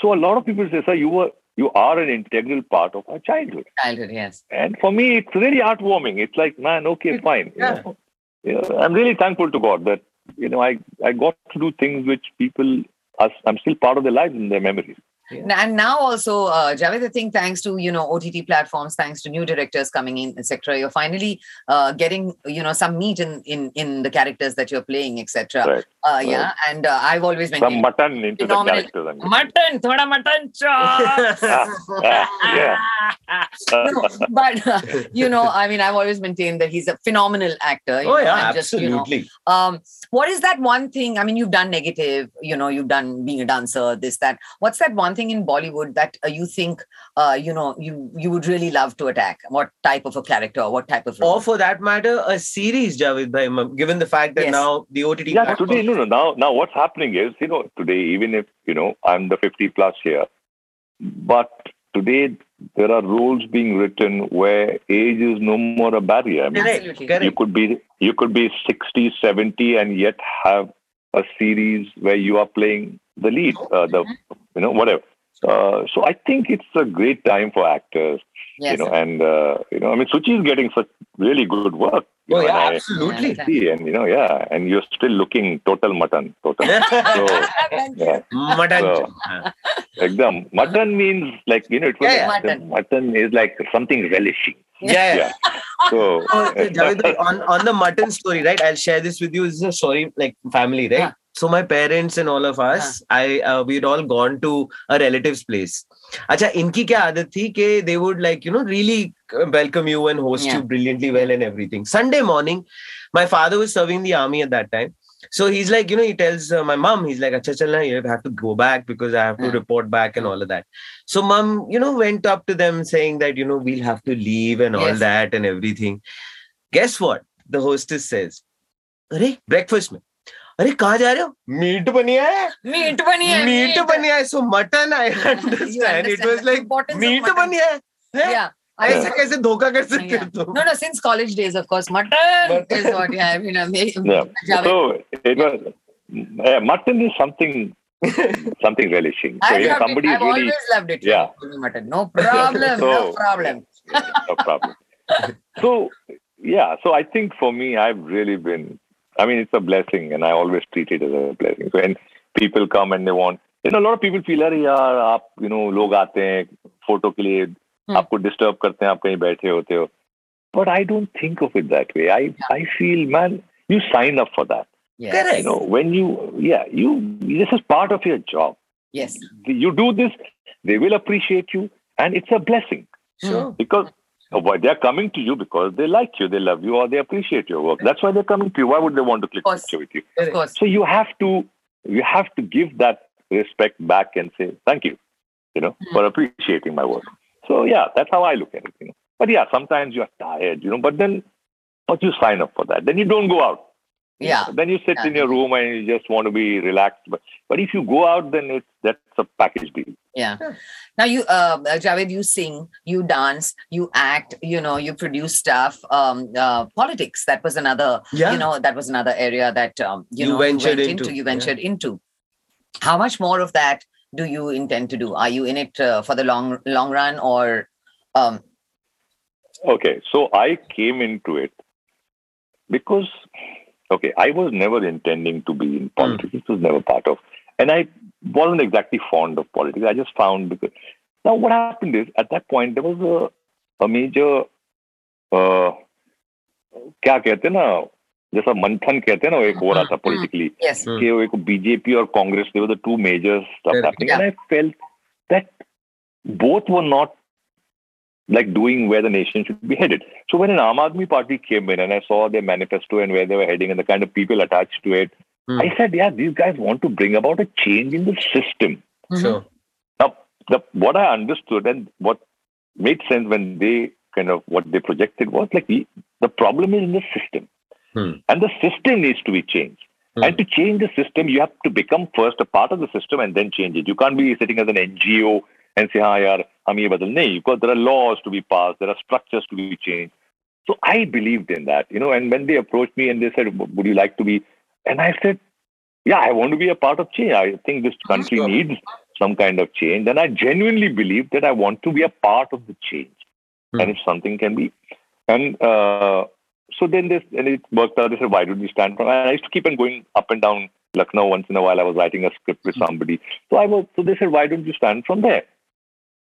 so 0.00 0.14
a 0.14 0.20
lot 0.24 0.38
of 0.38 0.46
people 0.46 0.68
say 0.70 0.82
sir 0.86 0.94
you 0.94 1.08
were 1.08 1.30
you 1.56 1.70
are 1.74 1.98
an 1.98 2.08
integral 2.08 2.62
part 2.62 2.94
of 2.94 3.04
our 3.08 3.18
childhood 3.18 3.66
Childhood, 3.82 4.10
yes. 4.12 4.44
and 4.50 4.76
for 4.80 4.90
me 4.92 5.18
it's 5.18 5.34
really 5.34 5.58
heartwarming 5.58 6.18
it's 6.18 6.36
like 6.36 6.58
man 6.58 6.86
okay 6.86 7.18
fine 7.18 7.46
you 7.56 7.62
Yeah. 7.64 7.82
know. 7.84 7.96
Yeah, 8.44 8.60
i'm 8.82 8.92
really 8.92 9.14
thankful 9.14 9.50
to 9.50 9.60
god 9.60 9.84
that 9.84 10.00
you 10.36 10.48
know 10.48 10.60
i 10.62 10.78
i 11.04 11.12
got 11.12 11.36
to 11.52 11.58
do 11.64 11.72
things 11.82 12.06
which 12.06 12.26
people 12.38 12.82
are, 13.18 13.30
i'm 13.46 13.58
still 13.58 13.74
part 13.86 13.98
of 13.98 14.04
their 14.04 14.12
lives 14.20 14.34
and 14.34 14.50
their 14.50 14.60
memories 14.60 14.96
yeah. 15.30 15.62
And 15.62 15.76
now 15.76 15.98
also, 15.98 16.46
uh, 16.46 16.74
Javed, 16.74 17.04
I 17.04 17.08
think 17.08 17.32
thanks 17.32 17.60
to 17.62 17.76
you 17.76 17.92
know 17.92 18.10
OTT 18.12 18.46
platforms, 18.46 18.94
thanks 18.94 19.22
to 19.22 19.30
new 19.30 19.46
directors 19.46 19.90
coming 19.90 20.18
in, 20.18 20.34
etc., 20.38 20.78
you're 20.78 20.90
finally 20.90 21.40
uh, 21.68 21.92
getting 21.92 22.34
you 22.46 22.62
know 22.62 22.72
some 22.72 22.98
meat 22.98 23.20
in 23.20 23.42
in 23.44 23.70
in 23.74 24.02
the 24.02 24.10
characters 24.10 24.54
that 24.56 24.70
you're 24.70 24.82
playing, 24.82 25.20
etc. 25.20 25.66
Right. 25.66 25.84
Uh, 26.04 26.10
right. 26.10 26.26
Yeah, 26.26 26.52
and 26.68 26.86
uh, 26.86 26.98
I've 27.02 27.24
always 27.24 27.50
been 27.50 27.60
some 27.60 27.80
mutton 27.80 28.24
into 28.24 28.46
the 28.46 28.64
characters. 28.64 29.06
I'm 29.08 29.18
mutton, 29.28 29.80
thoda 29.80 30.08
mutton 30.08 30.52
chops. 30.52 31.42
yeah. 32.02 32.78
no, 33.72 34.08
but 34.30 34.66
uh, 34.66 34.80
you 35.12 35.28
know, 35.28 35.48
I 35.48 35.68
mean, 35.68 35.80
I've 35.80 35.94
always 35.94 36.20
maintained 36.20 36.60
that 36.60 36.70
he's 36.70 36.88
a 36.88 36.96
phenomenal 36.98 37.54
actor. 37.60 38.00
oh 38.00 38.02
know, 38.02 38.18
yeah, 38.18 38.52
absolutely. 38.54 38.90
Just, 38.90 39.10
you 39.10 39.18
know, 39.46 39.52
um, 39.52 39.80
what 40.10 40.28
is 40.28 40.40
that 40.40 40.60
one 40.60 40.90
thing? 40.90 41.18
I 41.18 41.24
mean, 41.24 41.36
you've 41.36 41.50
done 41.50 41.70
negative. 41.70 42.30
You 42.42 42.56
know, 42.56 42.68
you've 42.68 42.88
done 42.88 43.24
being 43.24 43.40
a 43.40 43.44
dancer. 43.44 43.96
This 43.96 44.18
that. 44.18 44.38
What's 44.58 44.78
that 44.78 44.94
one 44.94 45.14
thing? 45.14 45.21
In 45.30 45.44
Bollywood 45.46 45.94
that 45.94 46.16
uh, 46.24 46.28
you 46.28 46.46
think, 46.46 46.82
uh, 47.16 47.38
you 47.40 47.52
know, 47.52 47.74
you 47.78 48.10
you 48.16 48.30
would 48.30 48.46
really 48.46 48.70
love 48.70 48.96
to 48.98 49.06
attack? 49.08 49.40
What 49.48 49.70
type 49.82 50.04
of 50.06 50.16
a 50.16 50.22
character 50.22 50.60
or 50.62 50.72
what 50.72 50.88
type 50.88 51.06
of 51.06 51.18
role? 51.20 51.34
Or 51.34 51.40
for 51.42 51.58
that 51.58 51.80
matter, 51.80 52.22
a 52.26 52.38
series, 52.38 52.98
Javed 52.98 53.30
Bhai, 53.30 53.48
given 53.76 53.98
the 53.98 54.06
fact 54.06 54.34
that 54.36 54.44
Yes. 54.44 54.52
now 54.52 54.86
the 54.90 55.04
OTT 55.04 55.28
Yeah, 55.32 55.44
platform- 55.44 55.68
today, 55.68 55.82
no, 55.82 55.94
no. 55.94 56.04
Now, 56.04 56.34
now 56.36 56.52
what's 56.52 56.74
happening 56.74 57.14
is, 57.14 57.32
you 57.40 57.46
know, 57.48 57.70
today, 57.78 57.98
even 58.00 58.34
if, 58.34 58.46
you 58.66 58.74
know, 58.74 58.94
I'm 59.04 59.28
the 59.28 59.36
50 59.36 59.68
plus 59.68 59.94
here, 60.02 60.26
but 61.00 61.50
today 61.94 62.36
there 62.76 62.90
are 62.90 63.02
roles 63.02 63.44
being 63.46 63.76
written 63.76 64.20
where 64.28 64.78
age 64.88 65.20
is 65.20 65.40
no 65.40 65.56
more 65.58 65.94
a 65.94 66.00
barrier. 66.00 66.44
I 66.44 66.48
mean, 66.50 66.66
Absolutely. 66.66 67.06
correct. 67.06 67.24
you 67.24 67.32
could 67.32 67.52
be 67.52 67.78
you 68.00 68.14
could 68.14 68.32
be 68.32 68.50
60 68.66 69.12
70 69.20 69.76
and 69.76 69.98
yet 69.98 70.14
have 70.44 70.72
a 71.14 71.22
series 71.38 71.88
where 72.00 72.16
you 72.16 72.38
are 72.38 72.46
playing 72.46 72.98
the 73.16 73.30
lead 73.30 73.54
uh, 73.72 73.86
the 73.86 74.04
you 74.56 74.62
know 74.62 74.70
whatever 74.70 75.02
uh, 75.48 75.84
so 75.94 76.04
i 76.04 76.12
think 76.26 76.50
it's 76.50 76.72
a 76.74 76.84
great 76.84 77.24
time 77.24 77.50
for 77.52 77.68
actors 77.68 78.20
yes. 78.58 78.72
you 78.72 78.84
know 78.84 78.90
and 78.92 79.20
uh, 79.22 79.58
you 79.70 79.80
know 79.80 79.92
i 79.92 79.96
mean 79.96 80.08
suchi 80.14 80.38
is 80.38 80.44
getting 80.44 80.70
such 80.74 80.88
really 81.18 81.44
good 81.44 81.74
work 81.74 82.04
you 82.28 82.36
Oh 82.36 82.40
know, 82.40 82.46
yeah, 82.46 82.66
and 82.66 82.76
absolutely. 82.76 83.30
Yeah. 83.34 83.42
I 83.42 83.46
see 83.46 83.68
and 83.68 83.86
you 83.86 83.92
know 83.92 84.04
yeah 84.04 84.46
and 84.50 84.68
you're 84.68 84.84
still 84.94 85.10
looking 85.10 85.60
total 85.66 85.92
mutton 85.92 86.34
total 86.44 86.66
so 87.16 87.26
yeah 87.96 88.20
Mutton. 88.32 88.82
So- 88.82 89.12
exam 90.06 90.46
mutton 90.52 90.96
means 90.96 91.34
like 91.46 91.66
you 91.68 91.80
know 91.80 91.88
it 91.88 91.98
was 92.00 92.12
Yeah, 92.12 92.28
like, 92.28 92.44
yeah. 92.44 92.54
the 92.58 92.64
mutton 92.64 93.16
is 93.16 93.32
like 93.32 93.58
something 93.72 94.08
relishing 94.10 94.54
yeah. 94.80 95.14
yeah 95.16 95.32
so 95.90 96.24
Oh, 96.32 96.50
okay, 96.50 96.68
Javed 96.76 97.18
on, 97.18 97.42
on 97.42 97.64
the 97.64 97.72
mutton 97.72 98.10
story, 98.12 98.42
right? 98.44 98.60
I'll 98.62 98.76
share 98.76 99.00
this 99.00 99.20
with 99.20 99.34
you. 99.34 99.44
This 99.46 99.54
is 99.54 99.62
a 99.62 99.72
story 99.72 100.12
like 100.16 100.36
family, 100.52 100.88
right? 100.88 101.12
Yeah. 101.31 101.31
So 101.39 101.47
my 101.53 101.61
parents 101.71 102.17
and 102.17 102.29
all 102.33 102.45
of 102.49 102.59
us, 102.59 103.01
I 103.15 103.39
uh, 103.41 103.63
we'd 103.63 103.85
all 103.85 104.03
gone 104.11 104.37
to 104.45 104.51
a 104.89 104.97
relative's 104.99 105.43
place. 105.49 105.75
अच्छा 106.29 106.47
इनकी 106.61 106.83
क्या 106.91 106.99
आदत 107.09 107.29
थी 107.35 107.47
कि 107.57 107.67
they 107.89 107.97
would 108.03 108.19
like 108.27 108.45
you 108.49 108.51
know 108.55 108.63
really 108.69 109.13
welcome 109.57 109.87
you 109.95 110.07
and 110.13 110.19
host 110.27 110.45
Yeah. 110.47 110.55
you 110.55 110.63
brilliantly 110.71 111.11
well 111.17 111.35
and 111.35 111.43
everything. 111.49 111.85
Sunday 111.97 112.21
morning, 112.31 112.63
my 113.19 113.25
father 113.35 113.59
was 113.65 113.73
serving 113.79 114.01
the 114.07 114.15
army 114.21 114.41
at 114.47 114.49
that 114.55 114.71
time. 114.71 114.95
So 115.35 115.45
he's 115.53 115.69
like, 115.73 115.89
you 115.91 115.97
know, 115.97 116.03
he 116.07 116.13
tells 116.13 116.51
uh, 116.51 116.63
my 116.63 116.75
mom, 116.81 117.05
he's 117.05 117.19
like, 117.19 117.33
Acha 117.33 117.53
chalna, 117.61 117.85
you 117.87 118.01
have 118.09 118.23
to 118.23 118.29
go 118.41 118.55
back 118.55 118.85
because 118.85 119.13
I 119.13 119.23
have 119.27 119.37
to 119.39 119.45
Yeah. 119.47 119.51
report 119.59 119.89
back 119.95 120.15
and 120.17 120.27
all 120.31 120.41
of 120.41 120.47
that. 120.51 120.65
So 121.05 121.21
mom, 121.21 121.53
you 121.69 121.79
know, 121.85 121.91
went 122.01 122.25
up 122.33 122.45
to 122.51 122.53
them 122.53 122.83
saying 122.83 123.17
that, 123.23 123.35
you 123.35 123.45
know, 123.45 123.57
we'll 123.69 123.83
have 123.83 124.03
to 124.03 124.15
leave 124.15 124.59
and 124.67 124.75
all 124.75 124.87
Yes. 124.91 124.99
that 125.05 125.33
and 125.39 125.45
everything. 125.53 126.01
Guess 126.71 126.99
what? 126.99 127.23
The 127.49 127.61
hostess 127.61 128.05
says, 128.15 128.43
अरे 129.13 129.37
breakfast 129.55 129.91
में 129.93 129.99
अरे 130.60 130.70
कहा 130.82 130.96
जा 130.96 131.12
रहे 131.12 131.22
हो 131.22 131.34
meet 131.60 131.88
बनिया 131.90 132.24
है 132.28 132.48
meat 132.66 133.02
बनिया 133.06 133.36
है 133.36 133.44
मीट 133.46 133.78
बनिया 133.88 134.16
है 134.16 134.24
so 134.32 134.42
mutton 134.56 134.92
I 134.92 135.10
understand 135.10 136.06
it 136.06 136.26
was 136.26 136.44
like 136.46 136.96
meat 136.96 137.30
Baniya 137.38 137.66
है 138.16 138.50
ऐसे 138.88 139.10
कैसे 139.16 139.36
धोखा 139.42 139.70
कर 139.70 139.84
सकते 139.84 140.16
हो 140.16 140.24
तुम 140.36 140.54
no 140.58 140.64
no 140.64 140.74
since 140.74 141.00
college 141.00 141.36
days 141.36 141.58
of 141.58 141.66
course 141.74 141.90
mutton 141.92 142.66
is 142.72 142.88
what 142.88 143.14
I 143.28 143.38
mean 143.38 143.56
so 143.90 144.02
mutton 146.72 147.02
is 147.02 147.12
something 147.18 147.70
something 148.60 148.90
relishing. 148.90 149.38
So 149.42 149.54
I've 149.54 149.62
if 149.62 149.78
somebody 149.78 150.08
it. 150.08 150.14
I've 150.14 150.20
really, 150.20 150.40
always 150.40 150.54
loved 150.70 150.90
it. 150.90 151.04
Yeah. 151.04 151.28
Mutton. 151.56 151.88
No 151.88 152.06
problem. 152.06 152.78
so, 152.80 152.90
no 152.90 153.12
problem. 153.12 153.66
no 154.28 154.34
problem. 154.36 154.74
so 155.60 155.90
yeah, 156.40 156.76
so 156.82 156.92
I 156.92 157.02
think 157.04 157.34
for 157.38 157.52
me, 157.52 157.76
I've 157.76 157.98
really 157.98 158.36
been 158.36 158.78
I 159.19 159.25
mean, 159.25 159.39
it's 159.39 159.53
a 159.53 159.59
blessing, 159.59 160.13
and 160.13 160.23
I 160.23 160.31
always 160.31 160.63
treat 160.73 160.91
it 160.91 161.01
as 161.01 161.11
a 161.11 161.35
blessing. 161.39 161.69
So 161.71 161.81
when 161.81 161.95
people 162.37 162.67
come 162.67 162.91
and 162.91 163.07
they 163.07 163.11
want, 163.11 163.39
you 163.63 163.71
know, 163.71 163.79
a 163.79 163.85
lot 163.87 163.93
of 163.93 164.01
people 164.01 164.21
feel, 164.21 164.41
अरे 164.43 164.61
यार 164.63 164.95
आप, 165.03 165.29
you 165.41 165.49
know, 165.49 165.61
लोग 165.77 165.93
आते 165.93 166.21
हैं 166.21 166.43
photo 166.87 167.11
के 167.11 167.23
लिए 167.23 167.45
आपको 167.97 168.17
disturb 168.17 168.57
करते 168.61 168.85
हैं 168.85 168.91
आप 168.91 168.99
कहीं 169.03 169.17
बैठे 169.25 169.49
होते 169.49 169.75
हो. 169.75 169.89
But 170.53 170.69
I 170.69 170.83
don't 170.83 171.09
think 171.21 171.41
of 171.41 171.55
it 171.55 171.69
that 171.69 171.93
way. 171.95 172.09
I 172.09 172.33
I 172.51 172.65
feel, 172.77 173.05
man, 173.17 173.41
you 173.69 173.79
sign 173.91 174.19
up 174.19 174.29
for 174.35 174.45
that. 174.45 174.67
Yes. 174.97 175.13
Correct. 175.15 175.37
You 175.39 175.43
know, 175.43 175.57
when 175.75 175.93
you, 175.93 176.33
yeah, 176.39 176.63
you. 176.71 176.93
This 177.21 177.51
is 177.57 177.61
part 177.73 177.91
of 177.91 178.05
your 178.05 178.17
job. 178.35 178.55
Yes. 178.93 179.17
you 179.45 179.71
do 179.79 179.93
this, 179.93 180.11
they 180.63 180.77
will 180.83 180.93
appreciate 180.93 181.53
you, 181.53 181.69
and 181.97 182.15
it's 182.15 182.31
a 182.31 182.39
blessing 182.39 182.87
Sure. 183.23 183.51
because 183.51 183.91
why 184.40 184.58
they're 184.58 184.76
coming 184.76 185.10
to 185.10 185.20
you 185.20 185.36
because 185.36 185.74
they 185.76 185.86
like 185.86 186.12
you, 186.18 186.28
they 186.28 186.38
love 186.38 186.64
you, 186.64 186.76
or 186.76 186.88
they 186.88 186.98
appreciate 186.98 187.48
your 187.48 187.62
work. 187.62 187.80
That's 187.82 188.02
why 188.02 188.12
they're 188.12 188.24
coming 188.24 188.50
to 188.50 188.58
you. 188.58 188.66
Why 188.66 188.78
would 188.78 188.94
they 188.94 189.00
want 189.00 189.22
to 189.22 189.28
click 189.28 189.44
picture 189.44 189.78
with 189.78 189.90
you? 189.92 190.02
Of 190.18 190.32
course. 190.32 190.54
So 190.58 190.64
you 190.64 190.84
have 190.84 191.08
to 191.20 191.44
you 191.88 192.02
have 192.02 192.32
to 192.36 192.42
give 192.42 192.78
that 192.78 193.08
respect 193.30 193.84
back 193.86 194.16
and 194.16 194.30
say 194.38 194.56
thank 194.66 194.84
you, 194.84 194.98
you 195.54 195.60
know, 195.60 195.76
hmm. 195.78 195.92
for 195.92 196.04
appreciating 196.04 196.74
my 196.74 196.84
work. 196.84 197.04
So 197.48 197.64
yeah, 197.64 197.86
that's 197.94 198.10
how 198.10 198.22
I 198.22 198.34
look 198.34 198.54
at 198.54 198.64
it. 198.64 198.74
You 198.80 198.86
know, 198.88 198.92
but 199.18 199.28
yeah, 199.28 199.44
sometimes 199.52 199.94
you 199.94 200.02
are 200.02 200.10
tired, 200.18 200.62
you 200.62 200.70
know, 200.70 200.78
but 200.78 200.98
then 200.98 201.22
but 201.86 202.02
you 202.02 202.12
sign 202.20 202.40
up 202.40 202.52
for 202.54 202.64
that. 202.66 202.84
Then 202.84 202.98
you 202.98 203.04
don't 203.04 203.28
go 203.28 203.42
out. 203.42 203.71
You 204.20 204.28
Yeah. 204.28 204.44
Then 204.52 204.68
you 204.68 204.78
sit 204.86 204.96
Yeah. 204.98 205.06
in 205.06 205.14
your 205.16 205.28
room 205.28 205.52
and 205.52 205.68
you 205.76 205.98
just 205.98 206.08
want 206.10 206.26
to 206.26 206.30
be 206.30 206.60
relaxed. 206.60 207.02
But 207.08 207.20
but 207.48 207.60
if 207.60 207.74
you 207.74 207.82
go 207.82 208.06
out, 208.06 208.30
then 208.30 208.50
it's 208.50 208.66
that's 208.82 209.18
a 209.18 209.24
package 209.38 209.72
deal. 209.72 209.94
Yeah. 210.14 210.36
Now 210.98 211.04
you, 211.04 211.22
uh, 211.24 211.58
uh, 211.66 211.78
Javed, 211.78 212.10
you 212.10 212.22
sing, 212.22 212.68
you 212.84 213.02
dance, 213.02 213.54
you 213.70 213.90
act, 213.94 214.34
you 214.42 214.60
know, 214.60 214.76
you 214.76 214.94
produce 214.94 215.36
stuff. 215.36 215.78
Um, 215.90 216.32
uh, 216.36 216.66
politics. 216.76 217.24
That 217.24 217.42
was 217.42 217.56
another. 217.56 218.02
Yeah. 218.12 218.32
You 218.32 218.38
know, 218.38 218.58
that 218.58 218.74
was 218.74 218.88
another 218.88 219.14
area 219.16 219.52
that 219.52 219.80
um, 219.80 220.06
you, 220.10 220.26
You 220.26 220.32
know 220.32 220.38
ventured 220.38 220.78
went 220.78 220.90
into, 220.90 221.10
You 221.10 221.16
yeah. 221.16 221.22
ventured 221.32 221.58
into. 221.58 222.00
How 222.80 222.96
much 222.98 223.18
more 223.20 223.40
of 223.40 223.52
that 223.54 223.84
do 224.14 224.24
you 224.24 224.50
intend 224.50 224.90
to 224.90 224.96
do? 224.96 225.14
Are 225.14 225.28
you 225.28 225.44
in 225.44 225.56
it 225.56 225.80
uh, 225.80 226.02
for 226.02 226.14
the 226.14 226.24
long 226.24 226.58
long 226.66 226.90
run, 226.90 227.18
or 227.18 227.68
um, 228.14 228.40
Okay, 229.64 230.00
so 230.10 230.28
I 230.34 230.58
came 230.76 231.00
into 231.00 231.36
it 231.36 231.52
because, 232.68 233.08
okay, 233.91 234.13
I 234.17 234.31
was 234.31 234.51
never 234.51 234.85
intending 234.85 235.43
to 235.43 235.53
be 235.53 235.77
in 235.77 235.89
politics. 235.95 236.33
It 236.33 236.49
was 236.49 236.61
never 236.61 236.81
part 236.81 237.07
of, 237.07 237.17
and 237.59 237.71
I 237.71 237.87
wasn't 238.33 238.61
exactly 238.61 238.99
fond 239.09 239.37
of 239.39 239.51
politics. 239.53 239.85
I 239.87 239.93
just 239.93 240.15
found 240.15 240.49
because 240.49 240.71
now 241.25 241.35
what 241.35 241.51
happened 241.51 241.95
is 241.95 242.07
at 242.17 242.29
that 242.31 242.47
point 242.47 242.75
there 242.75 242.83
was 242.83 242.99
a 242.99 243.85
a 243.85 243.87
major, 243.87 244.31
uh, 245.31 245.71
क्या 247.03 247.17
कहते 247.19 247.47
हैं 247.47 247.53
ना 247.55 247.67
जैसा 248.35 248.53
मंथन 248.61 248.99
कहते 248.99 249.27
हैं 249.27 249.31
ना 249.31 249.37
वो 249.37 249.43
एक 249.43 249.57
हो 249.57 249.73
रहा 249.73 249.83
था 249.83 249.95
हम्म, 249.95 250.01
politically 250.07 250.49
yes? 250.63 250.83
Hmm. 250.87 250.99
कि 250.99 251.11
वो 251.11 251.21
एक 251.21 251.35
बीजेपी 251.49 251.93
और 252.01 252.05
Congress 252.17 252.51
they 252.53 252.63
were 252.63 252.71
the 252.73 252.81
two 252.87 252.97
major 252.97 253.37
stuff 253.59 253.73
Correct. 253.73 253.85
happening 253.85 254.11
and 254.11 254.23
I 254.23 254.35
felt 254.49 254.73
that 255.29 255.47
both 256.45 256.69
were 256.69 256.87
not 256.95 257.15
like 258.32 258.52
doing 258.54 258.88
where 258.88 259.02
the 259.02 259.10
nation 259.10 259.44
should 259.44 259.66
be 259.68 259.76
headed. 259.76 260.02
So 260.30 260.38
when 260.38 260.50
an 260.50 260.58
Aam 260.58 260.78
Aadmi 260.78 261.08
party 261.08 261.38
came 261.38 261.68
in 261.70 261.80
and 261.80 261.92
I 261.92 262.00
saw 262.08 262.28
their 262.28 262.42
manifesto 262.42 262.98
and 262.98 263.12
where 263.12 263.26
they 263.26 263.36
were 263.36 263.46
heading 263.46 263.70
and 263.70 263.78
the 263.78 263.84
kind 263.84 264.02
of 264.02 264.14
people 264.14 264.40
attached 264.40 264.82
to 264.84 264.92
it, 264.94 265.10
Hmm. 265.48 265.60
I 265.60 265.74
said, 265.76 265.92
yeah, 265.94 266.10
these 266.10 266.34
guys 266.34 266.54
want 266.56 266.82
to 266.82 266.88
bring 266.88 267.16
about 267.16 267.40
a 267.40 267.48
change 267.56 267.94
in 267.94 268.04
the 268.04 268.16
system. 268.32 268.82
Sure. 269.18 269.44
Now, 269.98 270.16
the, 270.48 270.62
what 270.72 270.96
I 270.96 271.12
understood 271.12 271.66
and 271.66 271.88
what 271.98 272.20
made 272.76 273.00
sense 273.08 273.28
when 273.28 273.58
they 273.58 273.92
kind 274.14 274.30
of 274.30 274.42
what 274.46 274.70
they 274.70 274.78
projected 274.78 275.30
was 275.30 275.48
like 275.52 275.66
the, 275.66 275.86
the 276.20 276.28
problem 276.28 276.74
is 276.74 276.82
in 276.82 276.92
the 276.92 277.02
system. 277.18 277.48
Hmm. 277.94 278.12
And 278.28 278.40
the 278.40 278.50
system 278.60 279.02
needs 279.02 279.20
to 279.22 279.32
be 279.32 279.42
changed. 279.42 279.82
Hmm. 280.16 280.24
And 280.24 280.38
to 280.38 280.44
change 280.44 280.80
the 280.80 280.90
system, 281.02 281.28
you 281.28 281.40
have 281.40 281.52
to 281.64 281.70
become 281.70 282.08
first 282.14 282.36
a 282.38 282.44
part 282.44 282.70
of 282.70 282.80
the 282.80 282.88
system 282.92 283.20
and 283.20 283.34
then 283.34 283.50
change 283.52 283.76
it. 283.76 283.88
You 283.88 283.94
can't 283.94 284.16
be 284.16 284.36
sitting 284.38 284.58
as 284.60 284.68
an 284.68 284.76
NGO 284.76 285.40
and 285.76 285.90
say, 285.92 286.00
ha, 286.00 286.16
yaar, 286.16 286.44
ye 286.68 286.88
badal. 286.88 287.12
Nahin, 287.12 287.38
because 287.38 287.60
there 287.60 287.70
are 287.70 287.76
laws 287.76 288.18
to 288.24 288.30
be 288.30 288.40
passed, 288.40 288.78
there 288.78 288.88
are 288.88 288.96
structures 289.04 289.44
to 289.50 289.56
be 289.56 289.76
changed. 289.76 290.14
So 290.66 290.76
I 290.82 291.04
believed 291.04 291.50
in 291.50 291.64
that, 291.64 291.86
you 291.90 291.98
know, 291.98 292.12
and 292.12 292.30
when 292.30 292.46
they 292.46 292.56
approached 292.56 292.96
me 292.96 293.08
and 293.08 293.20
they 293.20 293.32
said, 293.34 293.58
would 293.58 293.86
you 293.86 293.94
like 293.94 294.16
to 294.18 294.24
be? 294.24 294.44
And 294.86 295.00
I 295.00 295.14
said, 295.22 295.40
yeah, 296.04 296.18
I 296.18 296.32
want 296.32 296.52
to 296.52 296.56
be 296.56 296.68
a 296.68 296.74
part 296.74 297.00
of 297.00 297.10
change. 297.12 297.32
I 297.32 297.56
think 297.66 297.82
this 297.82 297.94
country 298.06 298.38
Sure. 298.38 298.48
needs 298.48 298.72
some 299.18 299.36
kind 299.36 299.60
of 299.60 299.72
change. 299.74 300.08
And 300.08 300.18
I 300.18 300.28
genuinely 300.28 300.88
believe 300.88 301.30
that 301.30 301.44
I 301.44 301.52
want 301.52 301.82
to 301.82 301.92
be 301.92 302.02
a 302.02 302.08
part 302.08 302.48
of 302.52 302.66
the 302.66 302.76
change. 302.82 303.14
Hmm. 303.72 303.80
And 303.80 303.90
if 303.90 303.96
something 304.04 304.38
can 304.38 304.54
be. 304.54 304.72
And 305.28 305.60
uh, 305.62 306.26
so 306.78 306.86
then 306.86 307.08
this, 307.08 307.22
and 307.36 307.48
it 307.48 307.62
worked 307.70 307.98
out. 307.98 308.10
They 308.10 308.18
said, 308.18 308.30
why 308.30 308.44
did 308.44 308.60
we 308.60 308.68
stand 308.68 308.96
for? 308.96 309.02
And 309.02 309.28
I 309.28 309.32
used 309.32 309.44
to 309.44 309.50
keep 309.50 309.66
on 309.66 309.76
going 309.76 310.04
up 310.14 310.30
and 310.30 310.40
down 310.40 310.70
Lucknow 310.94 311.26
once 311.26 311.46
in 311.48 311.56
a 311.56 311.62
while. 311.62 311.80
I 311.80 311.84
was 311.84 311.96
writing 311.96 312.24
a 312.24 312.30
script 312.40 312.64
with 312.64 312.76
somebody. 312.76 313.20
So 313.50 313.56
I 313.56 313.66
was. 313.66 313.86
So 313.96 314.02
they 314.02 314.16
said, 314.16 314.30
why 314.30 314.46
don't 314.46 314.66
you 314.66 314.74
stand 314.74 315.06
from 315.06 315.22
there? 315.22 315.44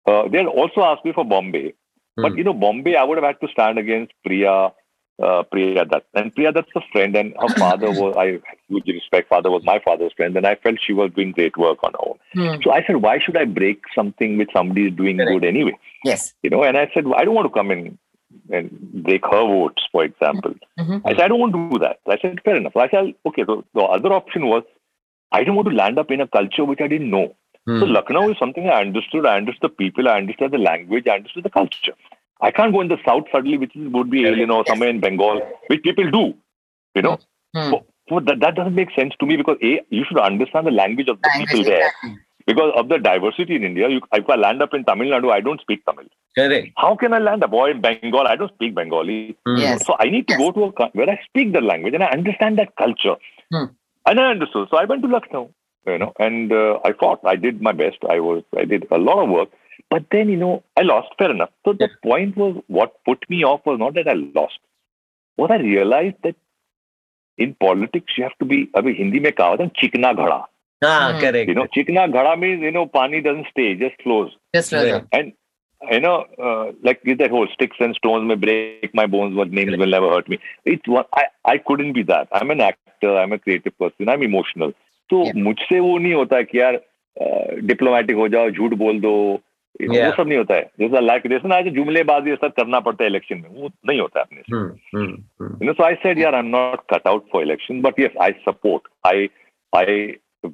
Uh, 0.06 0.28
they 0.28 0.38
had 0.38 0.46
also 0.46 0.82
asked 0.82 1.04
me 1.04 1.12
for 1.12 1.24
Bombay, 1.24 1.74
but 2.16 2.32
Hmm. 2.32 2.38
you 2.38 2.44
know, 2.44 2.52
Bombay, 2.54 2.94
I 2.96 3.04
would 3.04 3.16
have 3.18 3.24
had 3.24 3.40
to 3.40 3.48
stand 3.52 3.78
against 3.78 4.12
Priya. 4.24 4.72
Uh, 5.22 5.44
Priya 5.44 5.84
Dutt. 5.84 6.02
And 6.14 6.34
Priya 6.34 6.50
Dutt's 6.50 6.72
a 6.74 6.80
friend, 6.90 7.14
and 7.14 7.34
her 7.40 7.48
father 7.56 7.88
was, 8.02 8.16
I 8.16 8.40
huge 8.68 8.88
respect, 8.88 9.28
father 9.28 9.48
was 9.48 9.62
my 9.62 9.78
father's 9.78 10.12
friend, 10.12 10.36
and 10.36 10.44
I 10.44 10.56
felt 10.56 10.78
she 10.84 10.92
was 10.92 11.12
doing 11.12 11.30
great 11.30 11.56
work 11.56 11.78
on 11.84 11.92
her 11.92 11.98
own. 12.08 12.18
Hmm. 12.32 12.60
So 12.64 12.72
I 12.72 12.82
said, 12.84 12.96
why 12.96 13.20
should 13.20 13.36
I 13.36 13.44
break 13.44 13.82
something 13.94 14.36
which 14.38 14.50
somebody 14.52 14.88
is 14.88 14.92
doing 14.96 15.18
Correct. 15.18 15.30
good 15.30 15.44
anyway? 15.44 15.76
Yes. 16.02 16.34
You 16.42 16.50
know, 16.50 16.64
and 16.64 16.76
I 16.76 16.90
said, 16.92 17.04
I 17.14 17.24
don't 17.24 17.36
want 17.36 17.46
to 17.46 17.54
come 17.56 17.70
in 17.70 17.96
and 18.50 18.68
break 19.04 19.24
her 19.26 19.44
votes, 19.46 19.84
for 19.92 20.02
example. 20.04 20.54
Mhm. 20.80 21.02
I 21.04 21.10
said, 21.12 21.20
I 21.20 21.28
don't 21.28 21.38
want 21.38 21.52
to 21.52 21.70
do 21.70 21.78
that. 21.78 22.00
I 22.08 22.18
said, 22.18 22.40
fair 22.44 22.56
enough. 22.56 22.76
I 22.76 22.88
said, 22.88 23.14
okay, 23.24 23.44
so 23.46 23.64
the 23.72 23.82
other 23.82 24.12
option 24.12 24.48
was, 24.48 24.64
I 25.30 25.44
don't 25.44 25.54
want 25.54 25.68
to 25.68 25.74
land 25.76 25.96
up 26.00 26.10
in 26.10 26.20
a 26.20 26.26
culture 26.26 26.64
which 26.64 26.80
I 26.80 26.88
didn't 26.88 27.10
know. 27.10 27.36
So 27.66 27.86
Hmm. 27.86 27.92
Lucknow 27.92 28.28
is 28.30 28.36
something 28.38 28.68
I 28.68 28.80
understood. 28.80 29.24
I 29.26 29.36
understood 29.36 29.70
the 29.70 29.74
people. 29.82 30.08
I 30.08 30.16
understood 30.18 30.50
the 30.50 30.58
language. 30.58 31.06
I 31.06 31.14
understood 31.16 31.44
the 31.44 31.50
culture. 31.50 31.94
I 32.42 32.50
can't 32.50 32.72
go 32.74 32.80
in 32.82 32.88
the 32.88 32.98
south 33.06 33.24
suddenly, 33.32 33.56
which 33.56 33.74
is, 33.74 33.88
would 33.92 34.10
be 34.10 34.26
alien 34.26 34.50
or 34.50 34.66
somewhere 34.66 34.90
in 34.90 35.00
Bengal, 35.00 35.40
which 35.68 35.82
people 35.82 36.10
do. 36.10 36.34
You 36.94 37.02
know, 37.02 37.18
Hmm. 37.56 37.70
so, 37.70 37.86
so 38.08 38.20
that, 38.20 38.40
that 38.40 38.54
doesn't 38.54 38.74
make 38.74 38.90
sense 38.94 39.14
to 39.20 39.26
me 39.26 39.36
because 39.36 39.56
a 39.62 39.80
you 39.88 40.04
should 40.06 40.18
understand 40.18 40.66
the 40.66 40.72
language 40.72 41.08
of 41.08 41.22
the 41.22 41.28
Language, 41.28 41.48
people 41.48 41.64
there 41.64 41.86
exactly. 41.86 42.18
because 42.46 42.72
of 42.76 42.88
the 42.90 42.98
diversity 42.98 43.56
in 43.56 43.64
India. 43.64 43.88
You, 43.88 44.00
if 44.12 44.28
I 44.28 44.34
land 44.34 44.60
up 44.60 44.74
in 44.74 44.84
Tamil 44.84 45.08
Nadu, 45.08 45.32
I 45.32 45.40
don't 45.40 45.60
speak 45.60 45.84
Tamil. 45.86 46.04
Correct. 46.36 46.68
How 46.76 46.94
can 46.96 47.14
I 47.14 47.18
land 47.18 47.44
up? 47.44 47.52
Or 47.52 47.70
in 47.70 47.80
Bengal, 47.80 48.26
I 48.26 48.36
don't 48.36 48.52
speak 48.52 48.74
Bengali. 48.74 49.36
Hmm. 49.46 49.56
Yes. 49.56 49.86
So 49.86 49.96
I 49.98 50.10
need 50.10 50.26
to 50.28 50.34
Yes. 50.34 50.40
go 50.40 50.52
to 50.52 50.64
a 50.64 50.72
coun- 50.72 50.90
where 50.92 51.08
I 51.08 51.18
speak 51.24 51.52
the 51.54 51.62
language 51.62 51.94
and 51.94 52.02
I 52.02 52.08
understand 52.08 52.58
that 52.58 52.76
culture. 52.76 53.16
Hmm. 53.50 53.66
And 54.06 54.20
I 54.20 54.30
understood. 54.32 54.68
So 54.70 54.76
I 54.76 54.84
went 54.84 55.00
to 55.02 55.08
Lucknow, 55.08 55.50
you 55.86 55.98
know. 55.98 56.12
And 56.18 56.52
uh, 56.52 56.78
I 56.84 56.92
fought. 56.92 57.20
I 57.24 57.36
did 57.36 57.60
my 57.60 57.72
best. 57.72 57.98
I 58.08 58.20
was. 58.20 58.42
I 58.56 58.64
did 58.64 58.86
a 58.90 58.98
lot 58.98 59.22
of 59.22 59.30
work. 59.30 59.48
But 59.90 60.06
then, 60.10 60.28
you 60.28 60.36
know, 60.36 60.62
I 60.76 60.82
lost. 60.82 61.08
Fair 61.18 61.30
enough. 61.30 61.50
So 61.64 61.72
the 61.72 61.88
point 62.02 62.36
was, 62.36 62.62
what 62.68 62.94
put 63.04 63.28
me 63.28 63.44
off 63.44 63.60
was 63.64 63.78
not 63.78 63.94
that 63.94 64.08
I 64.08 64.14
lost. 64.14 64.58
What 65.36 65.50
I 65.50 65.56
realized 65.58 66.16
that 66.22 66.36
in 67.36 67.54
politics, 67.54 68.12
you 68.16 68.24
have 68.24 68.38
to 68.38 68.44
be. 68.44 68.70
I 68.74 68.80
mean, 68.80 68.96
Hindi 68.96 69.20
mein 69.20 69.32
kaha 69.32 69.56
hota 69.56 69.70
chikna 69.80 70.14
ghada. 70.16 70.44
Ah, 70.82 71.18
correct. 71.20 71.48
You 71.48 71.54
know, 71.54 71.66
chikna 71.76 72.12
ghada 72.12 72.38
means 72.38 72.62
you 72.62 72.70
know, 72.70 72.86
pani 72.86 73.20
doesn't 73.20 73.46
stay, 73.50 73.74
just 73.74 74.00
flows. 74.02 74.32
Just 74.54 74.70
flows. 74.70 75.02
And 75.12 75.32
you 75.90 76.00
know, 76.00 76.24
uh, 76.42 76.72
like 76.82 77.02
that 77.02 77.30
oh, 77.30 77.34
whole 77.36 77.48
sticks 77.52 77.76
and 77.80 77.94
stones 77.96 78.26
may 78.26 78.36
break 78.36 78.94
my 78.94 79.06
bones, 79.06 79.36
but 79.36 79.50
names 79.50 79.76
will 79.76 79.86
never 79.86 80.08
hurt 80.08 80.28
me. 80.28 80.38
It's 80.64 80.86
one. 80.86 81.04
I 81.12 81.24
I 81.44 81.58
couldn't 81.58 81.92
be 81.92 82.02
that. 82.04 82.28
I'm 82.32 82.50
an 82.50 82.60
actor. 82.60 83.16
I'm 83.16 83.32
a 83.32 83.38
creative 83.38 83.76
person. 83.78 84.08
I'm 84.08 84.22
emotional. 84.22 84.72
तो 85.09 85.23
Yeah. 85.25 85.35
मुझसे 85.43 85.79
वो 85.79 85.97
नहीं 85.97 86.13
होता 86.13 86.35
है 86.37 86.43
कि 86.43 86.59
यार 86.59 86.79
diplomatic 87.69 88.15
हो 88.15 88.27
जाओ 88.35 88.49
झूठ 88.49 88.73
बोल 88.85 88.99
दो 89.01 89.13
You 89.81 89.87
know, 89.87 89.95
Yeah. 89.95 90.05
वो 90.09 90.15
सब 90.17 90.27
नहीं 90.27 90.37
होता 90.37 90.55
है 90.55 90.61
जैसा 90.79 90.99
लाइक 90.99 91.27
जैसे 91.31 91.47
ना 91.47 91.59
जुमलेबाजी 91.75 92.29
ये 92.29 92.35
सब 92.35 92.53
करना 92.59 92.79
पड़ता 92.85 93.03
है 93.03 93.09
इलेक्शन 93.09 93.37
में 93.41 93.49
वो 93.61 93.69
नहीं 93.87 93.99
होता 93.99 94.19
है 94.19 94.25
अपने 94.25 94.41
से 94.41 94.55
Hmm. 94.55 94.71
Hmm. 94.95 95.11
Hmm. 95.41 95.51
you 95.61 95.67
know, 95.67 95.75
so 95.79 95.85
I 95.87 95.97
said, 96.05 96.17
yeah, 96.21 96.35
I'm 96.39 96.49
not 96.55 96.81
cut 96.93 97.05
out 97.11 97.27
for 97.33 97.41
election, 97.45 97.79
but 97.85 98.01
yes, 98.03 98.17
I 98.25 98.29
support. 98.47 98.89
I 99.11 99.29
I 99.81 99.85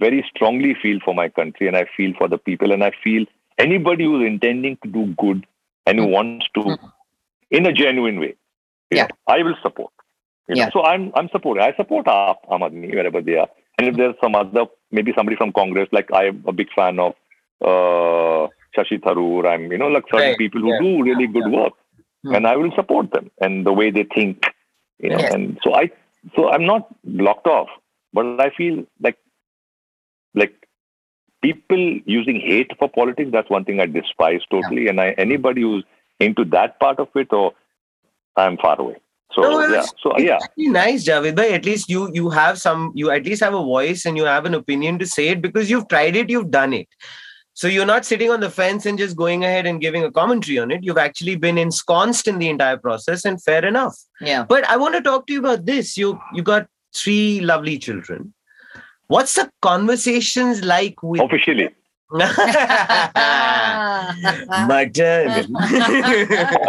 very 0.03 0.19
strongly 0.29 0.73
feel 0.83 0.99
for 1.05 1.15
my 1.21 1.25
country, 1.39 1.69
and 1.71 1.79
I 1.81 1.83
feel 1.95 2.13
for 2.19 2.27
the 2.33 2.39
people, 2.49 2.75
and 2.77 2.87
I 2.89 2.91
feel 3.05 3.25
anybody 3.65 4.09
who's 4.11 4.27
intending 4.27 4.77
to 4.85 4.91
do 4.99 5.05
good 5.23 5.41
and 5.87 6.03
who 6.03 6.07
wants 6.17 6.51
to, 6.59 6.77
in 7.59 7.71
a 7.71 7.73
genuine 7.81 8.19
way, 8.25 8.31
you 8.33 8.99
Yeah. 8.99 9.09
know, 9.13 9.37
I 9.37 9.41
will 9.49 9.57
support. 9.63 9.93
You 10.49 10.55
know, 10.55 10.63
Yeah. 10.65 10.75
so 10.77 10.85
I'm 10.93 11.09
I'm 11.21 11.31
supporting. 11.37 11.65
I 11.69 11.73
support 11.81 12.13
Aap, 12.17 12.45
Aam 12.57 12.67
Aadmi 12.69 12.93
wherever 12.99 13.23
they 13.31 13.39
are, 13.45 13.49
and 13.80 13.88
if 13.88 13.96
there's 13.96 14.14
some 14.22 14.34
other, 14.34 14.66
maybe 14.90 15.12
somebody 15.16 15.36
from 15.36 15.52
Congress, 15.52 15.88
like 15.92 16.08
I'm 16.12 16.44
a 16.46 16.52
big 16.52 16.68
fan 16.76 16.98
of 16.98 17.14
uh, 17.62 18.48
Shashi 18.76 19.00
Tharoor. 19.00 19.46
I'm 19.46 19.70
you 19.72 19.78
know 19.78 19.88
like 19.88 20.04
certain 20.12 20.28
Right. 20.30 20.38
people 20.38 20.60
who 20.60 20.72
Yeah. 20.72 20.80
do 20.80 21.02
really 21.02 21.26
good 21.26 21.48
work, 21.58 21.72
Hmm. 22.24 22.34
and 22.34 22.46
I 22.46 22.56
will 22.56 22.72
support 22.76 23.10
them 23.12 23.30
and 23.40 23.66
the 23.66 23.72
way 23.72 23.90
they 23.90 24.04
think. 24.04 24.44
You 24.98 25.10
know, 25.10 25.18
Yes. 25.20 25.32
and 25.34 25.58
so 25.64 25.74
I 25.74 25.90
so 26.36 26.50
I'm 26.50 26.66
not 26.66 26.88
blocked 27.04 27.46
off, 27.46 27.68
but 28.12 28.26
I 28.46 28.50
feel 28.50 28.84
like 29.00 29.18
like 30.34 30.54
people 31.42 31.84
using 32.04 32.40
hate 32.40 32.72
for 32.78 32.88
politics. 32.88 33.30
That's 33.32 33.48
one 33.50 33.64
thing 33.64 33.80
I 33.80 33.86
despise 33.86 34.42
totally, 34.50 34.88
and 34.88 35.00
I 35.00 35.12
anybody 35.12 35.62
who's 35.62 35.84
into 36.20 36.44
that 36.56 36.78
part 36.80 36.98
of 37.00 37.08
it, 37.14 37.32
or 37.32 37.52
I'm 38.36 38.58
far 38.58 38.78
away. 38.80 38.96
So 39.32 39.42
No, 39.42 39.66
yeah, 39.66 39.84
so 40.02 40.12
it's 40.12 40.24
yeah, 40.24 40.38
actually 40.42 40.68
nice, 40.68 41.04
Javed. 41.04 41.36
But 41.36 41.50
at 41.52 41.64
least 41.64 41.88
you 41.88 42.10
you 42.12 42.30
have 42.30 42.58
some 42.58 42.92
you 42.94 43.10
at 43.10 43.24
least 43.24 43.42
have 43.42 43.54
a 43.54 43.62
voice 43.62 44.04
and 44.04 44.16
you 44.16 44.24
have 44.24 44.44
an 44.44 44.54
opinion 44.54 44.98
to 44.98 45.06
say 45.06 45.28
it 45.28 45.40
because 45.40 45.70
you've 45.70 45.88
tried 45.88 46.16
it, 46.16 46.30
you've 46.30 46.50
done 46.50 46.72
it. 46.72 46.88
So 47.54 47.68
you're 47.68 47.86
not 47.86 48.04
sitting 48.06 48.30
on 48.30 48.40
the 48.40 48.48
fence 48.50 48.86
and 48.86 48.96
just 48.98 49.16
going 49.16 49.44
ahead 49.44 49.66
and 49.66 49.80
giving 49.80 50.02
a 50.02 50.10
commentary 50.10 50.58
on 50.58 50.70
it. 50.70 50.82
You've 50.82 50.98
actually 50.98 51.36
been 51.36 51.58
ensconced 51.58 52.26
in 52.26 52.38
the 52.38 52.48
entire 52.48 52.78
process, 52.78 53.24
and 53.24 53.42
fair 53.42 53.64
enough. 53.64 53.96
Yeah. 54.20 54.44
But 54.44 54.64
I 54.68 54.76
want 54.76 54.94
to 54.94 55.02
talk 55.02 55.26
to 55.26 55.32
you 55.32 55.40
about 55.40 55.66
this. 55.66 55.96
You 55.96 56.18
you 56.32 56.42
got 56.42 56.68
three 56.94 57.40
lovely 57.40 57.78
children. 57.78 58.32
What's 59.08 59.34
the 59.34 59.50
conversations 59.60 60.64
like 60.64 61.02
with 61.02 61.20
officially. 61.20 61.68
mutton? 62.12 62.28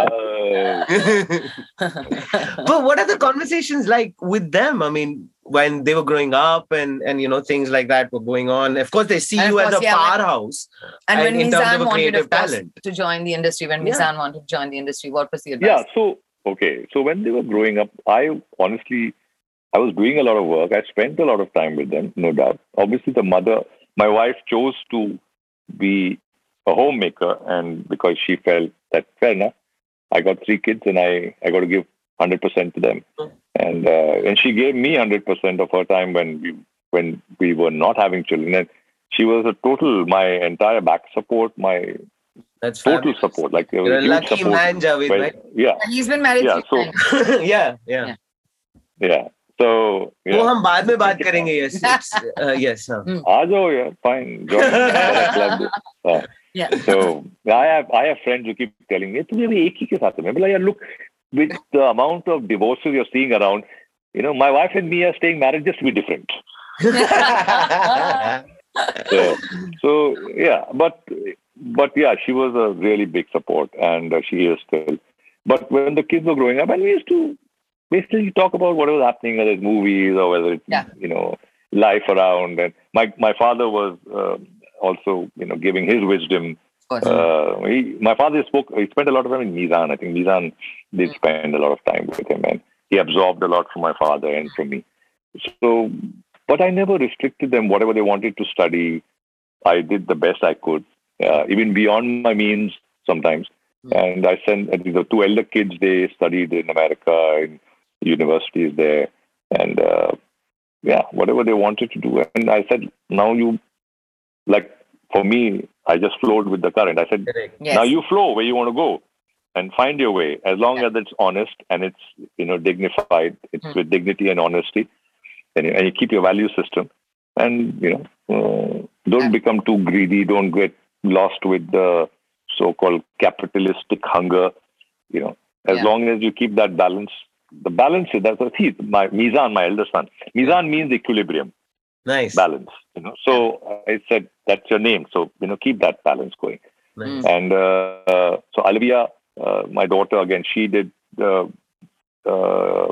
Uh, 0.02 0.31
but 1.78 2.84
what 2.84 2.98
are 2.98 3.06
the 3.06 3.18
conversations 3.18 3.86
like 3.86 4.14
with 4.20 4.52
them? 4.52 4.82
I 4.82 4.90
mean, 4.90 5.28
when 5.42 5.84
they 5.84 5.94
were 5.94 6.04
growing 6.04 6.34
up 6.34 6.70
and 6.72 7.02
and 7.02 7.20
you 7.20 7.28
know 7.28 7.40
things 7.40 7.70
like 7.70 7.88
that 7.88 8.12
were 8.12 8.20
going 8.20 8.48
on. 8.50 8.76
Of 8.76 8.90
course, 8.90 9.08
they 9.08 9.18
see 9.20 9.38
And 9.38 9.46
of 9.48 9.52
you 9.52 9.60
as 9.60 9.74
a 9.74 9.82
yeah, 9.82 9.94
powerhouse. 9.94 10.68
And 11.08 11.20
when 11.20 11.34
And 11.34 11.42
in 11.42 11.50
terms 11.50 11.66
Mizan 11.66 11.74
a 11.80 11.84
wanted, 11.84 11.92
creative 11.94 12.24
of 12.24 12.30
course, 12.30 12.50
talent. 12.52 12.72
to 12.82 12.90
join 12.92 13.24
the 13.24 13.34
industry, 13.34 13.66
when 13.66 13.86
Yeah. 13.86 13.92
Mizan 13.94 14.18
wanted 14.18 14.40
to 14.40 14.46
join 14.46 14.70
the 14.70 14.78
industry, 14.78 15.10
what 15.10 15.30
was 15.32 15.42
the 15.42 15.52
advice? 15.52 15.68
yeah. 15.68 15.82
So 15.94 16.18
okay, 16.46 16.86
so 16.92 17.02
when 17.02 17.22
they 17.24 17.30
were 17.30 17.42
growing 17.42 17.78
up, 17.78 17.90
I 18.06 18.28
honestly, 18.58 19.14
I 19.74 19.78
was 19.78 19.94
doing 19.94 20.18
a 20.18 20.22
lot 20.22 20.36
of 20.36 20.44
work. 20.46 20.72
I 20.72 20.82
spent 20.88 21.18
a 21.20 21.24
lot 21.24 21.40
of 21.40 21.52
time 21.54 21.76
with 21.76 21.90
them, 21.90 22.12
no 22.16 22.32
doubt. 22.32 22.60
Obviously, 22.76 23.12
the 23.12 23.22
mother, 23.22 23.58
my 23.96 24.08
wife, 24.08 24.36
chose 24.48 24.74
to 24.90 25.18
be 25.76 26.18
a 26.66 26.74
homemaker, 26.74 27.38
and 27.46 27.88
because 27.88 28.16
she 28.24 28.36
felt 28.36 28.70
that 28.92 29.06
fair 29.18 29.32
enough, 29.32 29.54
I 30.11 30.21
got 30.21 30.43
three 30.45 30.57
kids, 30.57 30.81
and 30.85 30.97
I 30.99 31.35
I 31.43 31.51
got 31.51 31.61
to 31.61 31.67
give 31.67 31.85
hundred 32.19 32.41
percent 32.41 32.73
to 32.75 32.79
them, 32.87 33.03
and 33.55 33.87
uh, 33.87 34.15
and 34.25 34.39
she 34.39 34.51
gave 34.53 34.75
me 34.75 34.95
hundred 34.95 35.25
percent 35.25 35.59
of 35.59 35.69
her 35.71 35.83
time 35.85 36.13
when 36.13 36.41
we 36.41 36.55
when 36.91 37.21
we 37.39 37.53
were 37.53 37.71
not 37.71 37.97
having 37.97 38.23
children, 38.23 38.53
and 38.55 38.67
she 39.11 39.25
was 39.25 39.45
a 39.45 39.53
total 39.67 40.05
my 40.05 40.25
entire 40.51 40.81
back 40.81 41.03
support, 41.13 41.51
my 41.57 41.95
That's 42.61 42.81
total 42.83 42.99
fabulous. 42.99 43.19
support. 43.21 43.53
Like 43.53 43.69
there 43.71 43.83
was 43.83 43.89
You're 43.89 43.97
a 43.99 44.01
huge 44.01 44.11
lucky 44.11 44.37
support. 44.37 44.53
man, 44.55 44.79
Javed. 44.85 45.09
Well, 45.09 45.19
right? 45.25 45.35
yeah, 45.55 45.75
And 45.83 45.93
he's 45.93 46.07
been 46.07 46.21
married 46.23 46.45
Yeah, 46.45 46.61
three 46.69 46.85
so- 46.85 46.91
times. 46.91 47.43
yeah, 47.53 47.75
yeah. 47.85 48.05
Yeah. 48.05 49.09
yeah. 49.09 49.27
So 49.59 49.67
वो 49.67 50.33
yeah. 50.33 50.43
हम 50.47 50.61
बाद 50.63 50.87
में 50.87 50.97
बात 50.97 51.21
करेंगे 51.23 51.53
yes 51.59 51.77
it's, 51.91 52.09
uh, 52.15 52.55
yes 52.63 52.83
हाँ. 52.89 52.99
आ 53.35 53.43
जाओ 53.51 53.69
यार 53.71 53.95
fine 54.05 54.47
Yeah. 56.54 56.68
So 56.86 57.24
I 57.46 57.64
have 57.66 57.90
I 57.90 58.04
have 58.06 58.18
friends 58.24 58.46
who 58.46 58.54
keep 58.54 58.74
telling 58.88 59.12
me, 59.12 59.22
"Tumhe 59.22 59.48
bhi 59.52 59.66
ek 59.68 59.76
hi 59.80 59.86
ke 59.92 60.00
saath 60.00 60.18
mein." 60.26 60.34
Like, 60.34 60.58
look, 60.60 60.82
with 61.32 61.52
the 61.72 61.84
amount 61.90 62.28
of 62.28 62.48
divorces 62.48 62.92
you're 62.98 63.12
seeing 63.12 63.32
around, 63.32 63.64
you 64.14 64.22
know, 64.22 64.34
my 64.34 64.50
wife 64.50 64.72
and 64.74 64.90
me 64.90 65.04
are 65.04 65.14
staying 65.16 65.38
married 65.38 65.64
just 65.64 65.78
to 65.78 65.84
be 65.84 65.90
different. 65.90 66.30
so, 69.10 69.36
so 69.80 70.16
yeah, 70.34 70.64
but 70.74 71.02
but 71.56 71.96
yeah, 71.96 72.14
she 72.24 72.32
was 72.32 72.54
a 72.54 72.72
really 72.78 73.06
big 73.06 73.26
support, 73.32 73.70
and 73.80 74.14
she 74.28 74.46
is 74.46 74.58
still. 74.66 74.98
But 75.44 75.70
when 75.72 75.94
the 75.94 76.02
kids 76.02 76.26
were 76.26 76.34
growing 76.34 76.60
up, 76.60 76.68
and 76.70 76.82
we 76.82 76.90
used 76.90 77.08
to 77.08 77.36
basically 77.90 78.30
talk 78.32 78.54
about 78.54 78.76
what 78.76 78.88
was 78.88 79.02
happening, 79.02 79.38
whether 79.38 79.50
it's 79.50 79.62
movies 79.62 80.16
or 80.16 80.30
whether 80.30 80.54
it's 80.54 80.64
you 80.98 81.08
know 81.08 81.36
life 81.72 82.02
around. 82.08 82.58
And 82.58 82.74
my 82.94 83.12
my 83.18 83.32
father 83.38 83.68
was 83.68 83.98
uh, 84.14 84.36
also 84.82 85.30
you 85.36 85.46
know 85.46 85.56
giving 85.56 85.86
his 85.86 86.04
wisdom. 86.04 86.58
Uh, 86.90 87.64
he, 87.64 87.96
my 88.02 88.14
father 88.14 88.44
spoke 88.46 88.66
he 88.76 88.86
spent 88.90 89.08
a 89.08 89.12
lot 89.12 89.24
of 89.24 89.32
time 89.32 89.40
in 89.40 89.54
Mizan 89.54 89.90
I 89.90 89.96
think 89.96 90.14
Mizan 90.14 90.52
did 90.94 91.14
spend 91.14 91.54
a 91.54 91.58
lot 91.58 91.72
of 91.72 91.82
time 91.86 92.06
with 92.06 92.30
him 92.30 92.44
and 92.46 92.60
he 92.90 92.98
absorbed 92.98 93.42
a 93.42 93.48
lot 93.48 93.66
from 93.72 93.80
my 93.80 93.94
father 93.98 94.28
and 94.28 94.50
from 94.54 94.68
me. 94.68 94.84
So 95.62 95.90
but 96.46 96.60
I 96.60 96.68
never 96.68 96.98
restricted 96.98 97.50
them 97.50 97.70
whatever 97.70 97.94
they 97.94 98.02
wanted 98.02 98.36
to 98.36 98.44
study 98.44 99.02
I 99.64 99.80
did 99.80 100.06
the 100.06 100.14
best 100.14 100.44
I 100.44 100.52
could 100.52 100.84
uh, 101.24 101.44
even 101.48 101.72
beyond 101.72 102.24
my 102.24 102.34
means 102.34 102.72
sometimes. 103.06 103.48
And 103.90 104.26
I 104.26 104.40
sent 104.44 104.70
the 104.70 105.06
two 105.10 105.24
elder 105.24 105.44
kids 105.44 105.72
they 105.80 106.12
studied 106.14 106.52
in 106.52 106.68
America 106.68 107.38
in 107.42 107.58
universities 108.02 108.74
there. 108.76 109.08
And 109.50 109.80
uh, 109.80 110.12
yeah 110.82 111.02
whatever 111.12 111.44
they 111.44 111.52
wanted 111.52 111.90
to 111.92 112.00
do. 112.00 112.24
And 112.34 112.50
I 112.50 112.64
said 112.68 112.90
now 113.08 113.32
you 113.32 113.58
like 114.46 114.70
for 115.12 115.24
me 115.24 115.68
I 115.86 115.98
just 115.98 116.18
flowed 116.20 116.48
with 116.48 116.62
the 116.62 116.70
current 116.70 116.98
I 116.98 117.06
said 117.08 117.26
yes. 117.60 117.74
now 117.76 117.82
you 117.82 118.02
flow 118.08 118.32
where 118.32 118.44
you 118.44 118.54
want 118.54 118.68
to 118.68 118.74
go 118.74 119.02
and 119.54 119.72
find 119.74 120.00
your 120.00 120.12
way 120.12 120.40
as 120.44 120.58
long 120.58 120.78
as 120.78 120.92
it's 120.94 121.12
honest 121.18 121.54
and 121.70 121.84
it's 121.84 122.04
you 122.38 122.44
know 122.46 122.58
dignified 122.58 123.36
it's 123.52 123.64
Hmm. 123.64 123.72
with 123.76 123.90
dignity 123.90 124.28
and 124.30 124.40
honesty 124.40 124.88
and, 125.56 125.66
and 125.66 125.86
you 125.86 125.92
keep 125.92 126.12
your 126.12 126.22
value 126.22 126.48
system 126.60 126.90
and 127.36 127.80
you 127.80 127.90
know, 127.90 128.04
uh, 128.28 128.86
don't 129.10 129.32
become 129.32 129.60
too 129.62 129.78
greedy. 129.84 130.24
Don't 130.24 130.50
get 130.50 130.74
lost 131.02 131.44
with 131.44 131.70
the 131.70 132.08
so-called 132.58 133.02
capitalistic 133.18 134.00
hunger. 134.04 134.50
You 135.10 135.20
know, 135.20 135.36
as 135.66 135.76
Yeah. 135.78 135.84
long 135.84 136.08
as 136.08 136.20
you 136.22 136.30
keep 136.32 136.54
that 136.56 136.76
balance, 136.76 137.10
the 137.62 137.70
balance 137.70 138.08
is 138.14 138.22
that's 138.22 138.38
what 138.38 138.54
he, 138.56 138.74
my 138.82 139.08
Mizan, 139.08 139.52
my 139.54 139.66
elder 139.66 139.86
son. 139.90 140.08
Mizan 140.36 140.68
means 140.68 140.92
equilibrium, 140.92 141.52
Nice. 142.04 142.34
balance. 142.34 142.70
You 142.94 143.02
know, 143.02 143.14
so 143.24 143.84
I 143.86 144.00
said 144.08 144.28
that's 144.46 144.68
your 144.70 144.78
name. 144.78 145.06
So 145.12 145.30
you 145.40 145.46
know, 145.46 145.56
keep 145.56 145.80
that 145.80 146.02
balance 146.04 146.34
going. 146.40 146.58
Nice. 146.96 147.24
And 147.24 147.52
uh, 147.52 148.38
so 148.54 148.62
Alvia, 148.62 149.08
uh, 149.40 149.62
my 149.70 149.86
daughter, 149.86 150.18
again, 150.18 150.44
she 150.52 150.66
did 150.66 150.92
the 151.16 151.50
uh, 152.26 152.88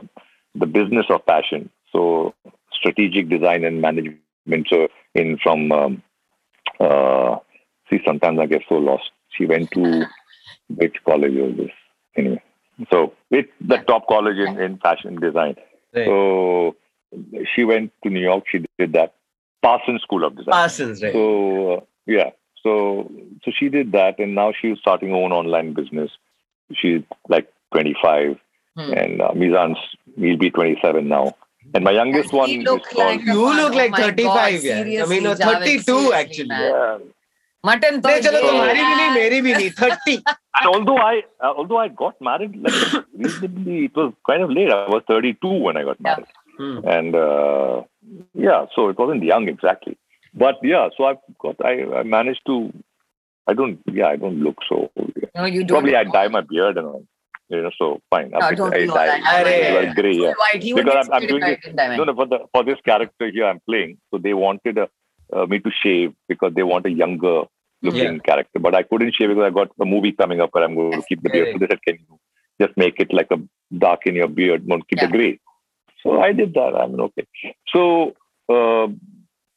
the 0.54 0.66
business 0.66 1.06
of 1.10 1.24
fashion. 1.24 1.70
So 1.92 2.34
strategic 2.72 3.28
design 3.28 3.64
and 3.64 3.80
management. 3.80 4.68
So 4.68 4.88
in 5.14 5.38
from 5.38 5.72
um, 5.72 6.02
uh, 6.78 7.38
see, 7.90 8.00
sometimes 8.04 8.38
I 8.38 8.46
get 8.46 8.62
so 8.68 8.76
lost. 8.76 9.10
She 9.36 9.46
went 9.46 9.70
to 9.72 10.06
which 10.76 10.96
college 11.04 11.34
was 11.34 11.56
this? 11.56 11.70
Anyway, 12.16 12.42
so 12.90 13.12
it's 13.30 13.50
the 13.60 13.78
top 13.78 14.06
college 14.08 14.36
in, 14.36 14.58
in 14.60 14.78
fashion 14.78 15.20
design. 15.20 15.56
Right. 15.94 16.06
So 16.06 16.76
she 17.55 17.63
went 17.63 17.91
to 18.03 18.09
New 18.09 18.19
York. 18.21 18.45
She 18.51 18.63
did 18.79 18.93
that 18.93 19.13
Parsons 19.61 20.01
School 20.01 20.23
of 20.25 20.35
Design. 20.35 20.51
Parsons, 20.51 21.01
right? 21.03 21.13
So 21.13 21.73
uh, 21.73 21.79
yeah, 22.05 22.31
so 22.63 23.09
so 23.43 23.51
she 23.57 23.69
did 23.69 23.91
that, 23.93 24.19
and 24.19 24.35
now 24.35 24.51
she's 24.59 24.77
starting 24.79 25.09
her 25.09 25.15
own 25.15 25.31
online 25.31 25.73
business. 25.73 26.11
She's 26.73 27.01
like 27.29 27.51
25, 27.73 28.37
Hmm. 28.77 28.91
and 28.93 29.21
uh, 29.21 29.29
Mizan's 29.31 29.77
he'll 30.17 30.37
be 30.37 30.49
27 30.51 31.07
now. 31.07 31.33
And 31.73 31.83
my 31.85 31.91
youngest 31.91 32.25
Does 32.25 32.33
one 32.33 32.49
he 32.49 32.57
is 32.57 32.63
look 32.65 32.83
called. 32.89 33.07
like- 33.07 33.21
You 33.25 33.45
look 33.55 33.73
Oh 33.73 33.77
like 33.77 33.91
my 33.91 33.97
God, 33.99 34.17
35, 34.17 34.63
yeah. 34.63 34.79
I 34.79 34.83
mean, 34.83 35.23
no, 35.23 35.33
seriously, 35.33 35.45
Javed, 35.45 35.53
32 35.53 35.81
seriously, 35.83 36.13
actually. 36.13 36.47
man. 36.49 36.71
Yeah. 36.71 36.97
Mutton 37.67 38.01
to 38.01 38.07
नहीं 38.07 38.21
चलो 38.25 38.39
ये 38.39 38.47
तुम्हारी 38.47 38.81
भी 38.81 38.95
नहीं 38.95 39.05
है। 39.05 39.13
मेरी 39.15 39.41
भी 39.41 39.53
नहीं 39.53 39.69
30 39.79 40.17
And 40.59 40.67
although 40.73 40.97
I 40.97 41.23
uh, 41.43 41.53
although 41.61 41.79
I 41.83 41.87
got 42.01 42.19
married 42.27 42.57
like 42.65 43.05
reasonably, 43.23 43.85
it 43.85 43.95
was 44.01 44.11
kind 44.29 44.43
of 44.43 44.51
late. 44.57 44.69
I 44.75 44.89
was 44.95 45.03
32 45.07 45.47
when 45.67 45.77
I 45.77 45.83
got 45.87 45.97
Yeah. 46.09 46.19
married, 46.60 46.82
Hmm. 46.84 46.88
and 46.88 47.14
uh, 47.14 47.82
yeah, 48.34 48.66
so 48.74 48.88
it 48.88 48.98
wasn't 48.98 49.22
young 49.22 49.48
exactly. 49.48 49.96
But 50.34 50.56
yeah, 50.62 50.88
so 50.96 51.04
I've 51.04 51.16
got 51.40 51.56
I, 51.64 51.84
I 52.00 52.02
managed 52.02 52.42
to. 52.46 52.72
I 53.46 53.54
don't. 53.54 53.80
Yeah, 53.92 54.06
I 54.08 54.16
don't 54.16 54.40
look 54.40 54.56
so. 54.68 54.90
old. 54.96 55.12
Yeah. 55.16 55.28
No, 55.34 55.44
you 55.46 55.60
don't. 55.64 55.68
Probably 55.78 55.96
I 55.96 56.04
dye 56.04 56.28
my 56.28 56.42
beard 56.42 56.78
and 56.78 56.86
all. 56.86 57.04
You 57.48 57.62
know, 57.62 57.70
so 57.76 58.00
fine. 58.10 58.30
No, 58.30 58.38
I, 58.38 58.54
don't 58.54 58.72
I 58.72 58.78
do 58.84 58.90
all 58.90 58.96
that. 58.96 59.22
dye 59.24 59.42
Arey. 59.42 59.70
it 59.70 59.86
was 59.86 59.94
grey. 59.96 60.12
Yeah. 60.12 60.32
White. 60.42 60.62
He 60.62 60.72
would 60.72 60.84
Because 60.84 61.06
get 61.08 61.12
I'm- 61.14 61.22
I'm 61.22 61.28
doing 61.28 61.42
scared 61.42 61.58
if 61.64 61.72
I 61.72 61.88
dye 61.88 61.96
No, 61.96 62.04
no. 62.04 62.14
For 62.14 62.26
the 62.26 62.38
for 62.52 62.62
this 62.64 62.78
character 62.84 63.28
here, 63.30 63.46
I'm 63.46 63.60
playing. 63.68 63.98
So 64.12 64.18
they 64.18 64.34
wanted 64.34 64.78
a, 64.78 64.88
uh, 65.32 65.46
me 65.46 65.58
to 65.58 65.70
shave 65.82 66.12
because 66.28 66.52
they 66.54 66.62
want 66.62 66.86
a 66.86 66.90
younger 66.90 67.42
looking 67.82 68.20
character. 68.20 68.60
But 68.60 68.76
I 68.76 68.84
couldn't 68.84 69.14
shave 69.16 69.30
because 69.30 69.42
I 69.44 69.50
got 69.50 69.70
a 69.80 69.84
movie 69.84 70.12
coming 70.12 70.40
up 70.40 70.50
where 70.52 70.62
I'm 70.64 70.76
going 70.76 70.92
to 70.92 71.02
keep 71.08 71.22
the 71.22 71.30
beard. 71.30 71.48
So 71.52 71.58
they 71.58 71.66
said, 71.66 71.82
can 71.82 71.98
you 72.08 72.18
just 72.64 72.76
make 72.76 73.00
it 73.00 73.12
like 73.12 73.30
a 73.32 73.38
dark 73.76 74.06
in 74.06 74.14
your 74.14 74.28
beard, 74.28 74.68
not 74.68 74.86
keep 74.88 74.98
Yeah. 75.00 75.06
the 75.06 75.12
grey. 75.16 75.40
So 76.02 76.20
I 76.20 76.32
did 76.32 76.54
that. 76.54 76.74
I 76.76 76.86
mean, 76.86 77.00
okay. 77.00 77.26
So. 77.74 78.14
Uh, 78.48 78.88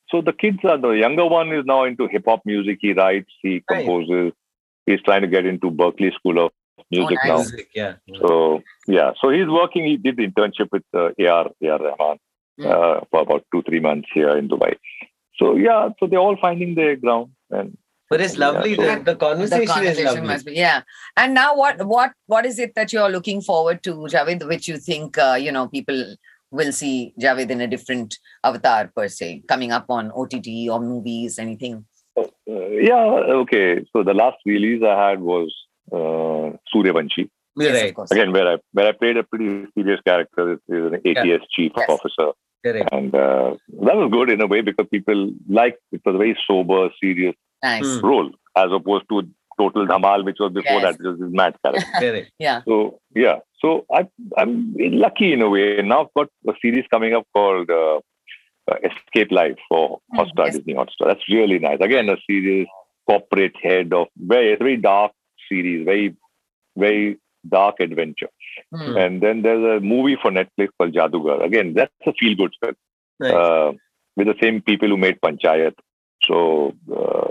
so 0.09 0.21
the 0.21 0.31
kids 0.33 0.59
are 0.63 0.77
the 0.77 0.89
younger 0.91 1.25
one 1.25 1.51
is 1.51 1.65
now 1.65 1.85
into 1.85 2.07
hip 2.07 2.25
hop 2.27 2.41
music. 2.45 2.77
He 2.81 2.93
writes, 2.93 3.31
he 3.41 3.63
Right. 3.67 3.83
composes. 3.83 4.33
He's 4.85 5.01
trying 5.01 5.21
to 5.23 5.27
get 5.27 5.47
into 5.47 5.71
Berklee 5.71 6.13
School 6.13 6.45
of 6.45 6.51
Music 6.91 7.17
nice. 7.23 7.27
now. 7.29 7.37
Music, 7.37 7.69
yeah. 7.73 7.93
So 8.21 8.61
yeah, 8.85 9.13
so 9.19 9.29
he's 9.31 9.47
working. 9.47 9.85
He 9.85 9.97
did 9.97 10.17
the 10.17 10.27
internship 10.27 10.69
with 10.71 10.83
uh, 10.93 11.09
AR 11.27 11.49
AR 11.65 11.79
Rahman 11.79 12.19
Mm. 12.59 12.67
uh, 12.69 13.01
for 13.09 13.21
about 13.21 13.43
two 13.51 13.63
three 13.63 13.79
months 13.79 14.07
here 14.13 14.37
in 14.37 14.47
Dubai. 14.47 14.75
So 15.39 15.55
yeah, 15.55 15.89
so 15.99 16.05
they're 16.05 16.19
all 16.19 16.37
finding 16.39 16.75
their 16.75 16.95
ground, 16.95 17.31
and 17.49 17.75
But 18.11 18.21
it's 18.21 18.37
lovely. 18.37 18.75
Yeah, 18.75 18.99
the, 18.99 19.05
the 19.05 19.15
conversation, 19.15 19.61
the 19.61 19.65
conversation 19.65 20.05
is 20.07 20.13
lovely. 20.13 20.27
must 20.27 20.45
be 20.45 20.53
yeah. 20.53 20.81
And 21.17 21.33
now, 21.33 21.55
what 21.55 21.83
what 21.87 22.11
what 22.27 22.45
is 22.45 22.59
it 22.59 22.75
that 22.75 22.93
you're 22.93 23.09
looking 23.09 23.41
forward 23.41 23.81
to, 23.85 23.95
Javed? 24.13 24.47
Which 24.47 24.67
you 24.67 24.77
think 24.77 25.17
uh, 25.17 25.33
you 25.45 25.51
know 25.51 25.67
people 25.67 25.99
will 26.53 26.71
see 26.71 27.13
Javed 27.19 27.49
in 27.49 27.61
a 27.61 27.67
different 27.67 28.17
avatar 28.43 28.91
per 28.95 29.07
se, 29.07 29.43
coming 29.47 29.71
up 29.71 29.85
on 29.89 30.11
OTT 30.15 30.47
or 30.69 30.79
movies, 30.79 31.39
anything? 31.39 31.85
uh, 32.17 32.23
yeah, 32.89 33.03
okay. 33.41 33.83
So 33.91 34.03
the 34.03 34.13
last 34.13 34.37
release 34.45 34.83
I 34.83 35.09
had 35.09 35.19
was 35.19 35.51
uh, 35.91 36.55
Suryavanshi 36.73 37.29
You're 37.57 37.73
Yes, 37.73 37.93
right. 37.97 38.11
again, 38.11 38.31
where 38.31 38.47
I 38.53 38.57
where 38.71 38.87
I 38.87 38.91
played 38.91 39.17
a 39.17 39.23
pretty 39.23 39.65
serious 39.75 39.99
character. 40.09 40.43
This 40.67 40.77
is 40.77 40.85
an 40.91 40.95
ATS 41.09 41.45
chief 41.55 41.71
Yes. 41.75 41.89
officer, 41.95 42.27
Correct. 42.65 42.89
and 42.91 43.13
uh, 43.15 43.55
that 43.87 43.95
was 44.01 44.09
good 44.11 44.29
in 44.35 44.41
a 44.41 44.47
way 44.53 44.61
because 44.61 44.87
people 44.91 45.31
liked 45.49 45.79
it 45.91 46.01
was 46.05 46.15
a 46.15 46.17
very 46.19 46.37
sober, 46.47 46.81
serious 47.01 47.35
Nice. 47.63 47.83
Mm. 47.97 48.03
role 48.03 48.29
as 48.63 48.69
opposed 48.77 49.05
to 49.09 49.23
Total 49.59 49.85
Dhamal, 49.87 50.25
which 50.25 50.37
was 50.39 50.51
before 50.53 50.79
Yes. 50.81 50.83
that, 50.83 50.99
which 50.99 51.07
was 51.11 51.19
this 51.19 51.29
mad 51.31 51.55
character. 51.65 52.27
Yeah. 52.39 52.61
So 52.67 52.99
yeah, 53.15 53.37
so 53.61 53.85
I 53.93 54.07
I'm 54.37 54.73
lucky 54.77 55.33
in 55.33 55.41
a 55.41 55.49
way. 55.49 55.81
Now 55.83 56.01
I've 56.03 56.13
got 56.15 56.29
a 56.47 56.53
series 56.61 56.85
coming 56.91 57.13
up 57.13 57.25
called 57.33 57.69
uh, 57.69 57.97
uh, 58.71 58.77
Escaype 58.87 59.31
Live 59.31 59.57
for 59.69 59.99
Hmm, 60.11 60.19
Hotstar 60.19 60.45
yes. 60.47 60.55
Disney 60.57 60.73
Hotstar. 60.73 61.07
That's 61.07 61.27
really 61.29 61.59
nice. 61.59 61.77
Again, 61.81 62.09
a 62.09 62.17
serious 62.29 62.67
corporate 63.07 63.55
head 63.61 63.93
of 63.93 64.07
very 64.17 64.55
very 64.55 64.77
dark 64.77 65.11
series, 65.49 65.85
very 65.85 66.15
very 66.77 67.17
dark 67.47 67.75
adventure. 67.79 68.29
Hmm. 68.73 68.97
And 68.97 69.21
then 69.21 69.41
there's 69.41 69.77
a 69.77 69.79
movie 69.83 70.17
for 70.21 70.31
Netflix 70.31 70.69
called 70.77 70.93
Jadugar. 70.93 71.43
Again, 71.43 71.73
that's 71.73 71.91
a 72.07 72.13
feel 72.13 72.35
good 72.35 72.53
film 72.61 72.75
Nice. 73.19 73.33
uh, 73.33 73.71
with 74.15 74.27
the 74.27 74.35
same 74.41 74.61
people 74.61 74.87
who 74.89 74.97
made 74.97 75.19
Panchayat. 75.21 75.73
So 76.23 76.73
uh, 76.95 77.22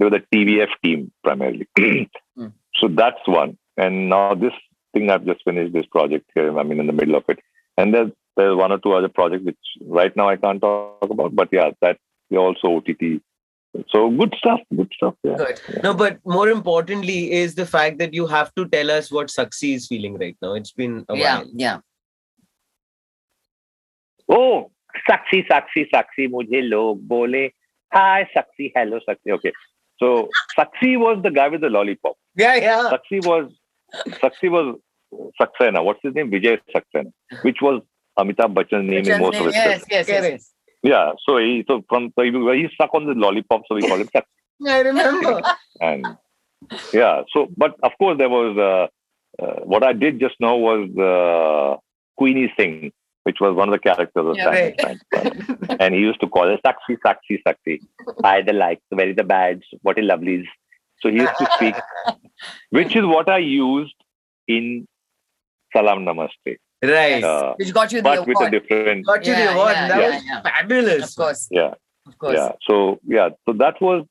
they 0.00 0.04
were 0.04 0.10
the 0.10 0.24
TVF 0.32 0.68
team 0.84 1.12
primarily. 1.22 1.68
Mm. 1.78 2.52
So 2.76 2.88
that's 2.88 3.26
one. 3.26 3.56
And 3.76 4.08
now 4.10 4.34
this 4.34 4.52
thing 4.92 5.10
I've 5.10 5.24
just 5.24 5.42
finished 5.44 5.72
this 5.72 5.86
project 5.86 6.30
here. 6.34 6.58
I 6.58 6.62
mean, 6.62 6.80
in 6.80 6.86
the 6.86 6.92
middle 6.92 7.14
of 7.16 7.24
it. 7.28 7.38
And 7.78 7.94
there's 7.94 8.10
there's 8.36 8.56
one 8.56 8.72
or 8.72 8.78
two 8.78 8.92
other 8.92 9.08
projects 9.08 9.44
which 9.44 9.56
right 9.86 10.14
now 10.16 10.28
I 10.28 10.36
can't 10.36 10.60
talk 10.60 11.08
about. 11.10 11.34
But 11.34 11.48
yeah, 11.52 11.70
that 11.80 11.98
they're 12.30 12.38
also 12.40 12.68
OTT. 12.76 13.22
So 13.88 14.10
good 14.10 14.34
stuff. 14.38 14.60
Good 14.74 14.92
stuff. 14.96 15.14
Yeah. 15.22 15.36
Good. 15.36 15.60
No, 15.82 15.94
but 15.94 16.18
more 16.24 16.48
importantly 16.48 17.32
is 17.32 17.54
the 17.54 17.66
fact 17.66 17.98
that 17.98 18.14
you 18.14 18.26
have 18.26 18.54
to 18.54 18.66
tell 18.68 18.90
us 18.90 19.10
what 19.10 19.28
Saksi 19.28 19.74
is 19.74 19.86
feeling 19.86 20.18
right 20.18 20.36
now. 20.42 20.54
It's 20.54 20.72
been 20.72 21.04
a 21.08 21.16
Yeah. 21.16 21.38
while. 21.38 21.50
Yeah. 21.54 21.78
Oh, 24.28 24.70
Saksi, 25.08 25.46
Saksi, 25.50 25.84
Saksi. 25.94 26.28
मुझे 26.30 26.60
लोग 26.68 27.06
बोले 27.08 27.46
hi, 27.94 28.22
Saksi, 28.34 28.72
hello, 28.76 28.98
Saksi. 29.08 29.32
Okay. 29.34 29.52
So 30.01 30.29
Saksi 30.57 30.97
was 30.97 31.21
the 31.23 31.31
guy 31.31 31.47
with 31.47 31.61
the 31.61 31.69
lollipop. 31.69 32.15
Yeah, 32.35 32.55
yeah. 32.55 32.89
Saksi 32.91 33.25
was 33.25 33.51
Saksi 34.21 34.49
was 34.49 34.79
Saxena. 35.39 35.83
What's 35.83 35.99
his 36.01 36.15
name? 36.15 36.31
Vijay 36.31 36.59
Saxena, 36.75 37.11
which 37.43 37.57
was 37.61 37.81
Amitabh 38.17 38.53
Bachchan's 38.55 38.89
name 38.89 39.07
in 39.07 39.21
most 39.21 39.37
of 39.37 39.45
his 39.45 39.55
yes, 39.55 39.67
films. 39.67 39.85
yes, 39.89 40.07
yes, 40.07 40.23
yes. 40.31 40.51
Yeah. 40.83 41.11
So 41.27 41.37
he 41.37 41.63
so 41.67 41.83
from 41.87 42.11
so 42.17 42.23
he, 42.23 42.31
he 42.31 42.67
stuck 42.73 42.93
on 42.95 43.05
the 43.05 43.13
lollipop, 43.13 43.61
so 43.67 43.75
we 43.75 43.81
call 43.81 43.99
him 43.99 44.07
Saksi. 44.07 44.67
I 44.67 44.79
remember. 44.79 45.41
And 45.81 46.05
yeah. 46.93 47.21
So, 47.33 47.47
but 47.55 47.75
of 47.83 47.91
course, 47.97 48.17
there 48.17 48.29
was 48.29 48.57
uh, 48.57 49.43
uh, 49.43 49.61
what 49.61 49.83
I 49.83 49.93
did 49.93 50.19
just 50.19 50.35
now 50.39 50.55
was 50.55 50.89
uh, 50.97 51.79
Queenie 52.17 52.53
Singh, 52.57 52.91
which 53.23 53.37
was 53.39 53.55
one 53.55 53.69
of 53.69 53.73
the 53.73 53.79
characters 53.79 54.25
of 54.29 54.35
Yeah, 54.35 54.45
Science 54.45 55.03
Science. 55.13 55.43
and 55.79 55.93
he 55.93 55.99
used 56.01 56.19
to 56.21 56.27
call 56.27 56.47
it 56.53 56.59
Saksi, 56.65 56.97
Saksi, 57.05 57.39
Saksi. 57.47 57.79
I 58.23 58.41
the 58.41 58.53
likes, 58.53 58.81
where 58.89 59.09
is 59.09 59.15
the 59.15 59.23
bads, 59.23 59.63
what 59.81 59.97
is 59.99 60.05
lovelies. 60.05 60.45
So 61.01 61.09
he 61.09 61.17
used 61.17 61.37
to 61.39 61.47
speak, 61.55 61.75
which 62.69 62.95
is 62.95 63.05
what 63.05 63.29
I 63.29 63.37
used 63.39 63.95
in 64.47 64.87
Salam 65.75 66.05
Namaste, 66.05 66.57
Right. 66.83 67.23
uh, 67.23 67.53
Which 67.57 67.73
got 67.73 67.91
you 67.91 67.99
the 67.99 68.03
but 68.03 68.27
with 68.27 68.41
a 68.41 68.49
different, 68.49 69.05
Got 69.05 69.25
you 69.25 69.35
the 69.35 69.53
award. 69.53 69.71
yeah, 69.73 69.87
that 69.87 69.99
yeah, 70.01 70.09
was 70.15 70.23
yeah. 70.25 70.41
fabulous. 70.41 71.09
Of 71.09 71.15
course. 71.15 71.47
yeah, 71.51 71.73
Of 72.07 72.17
course. 72.17 72.33
yeah. 72.35 72.51
So 72.67 72.99
yeah, 73.05 73.29
so 73.47 73.53
that 73.53 73.79
was 73.81 74.05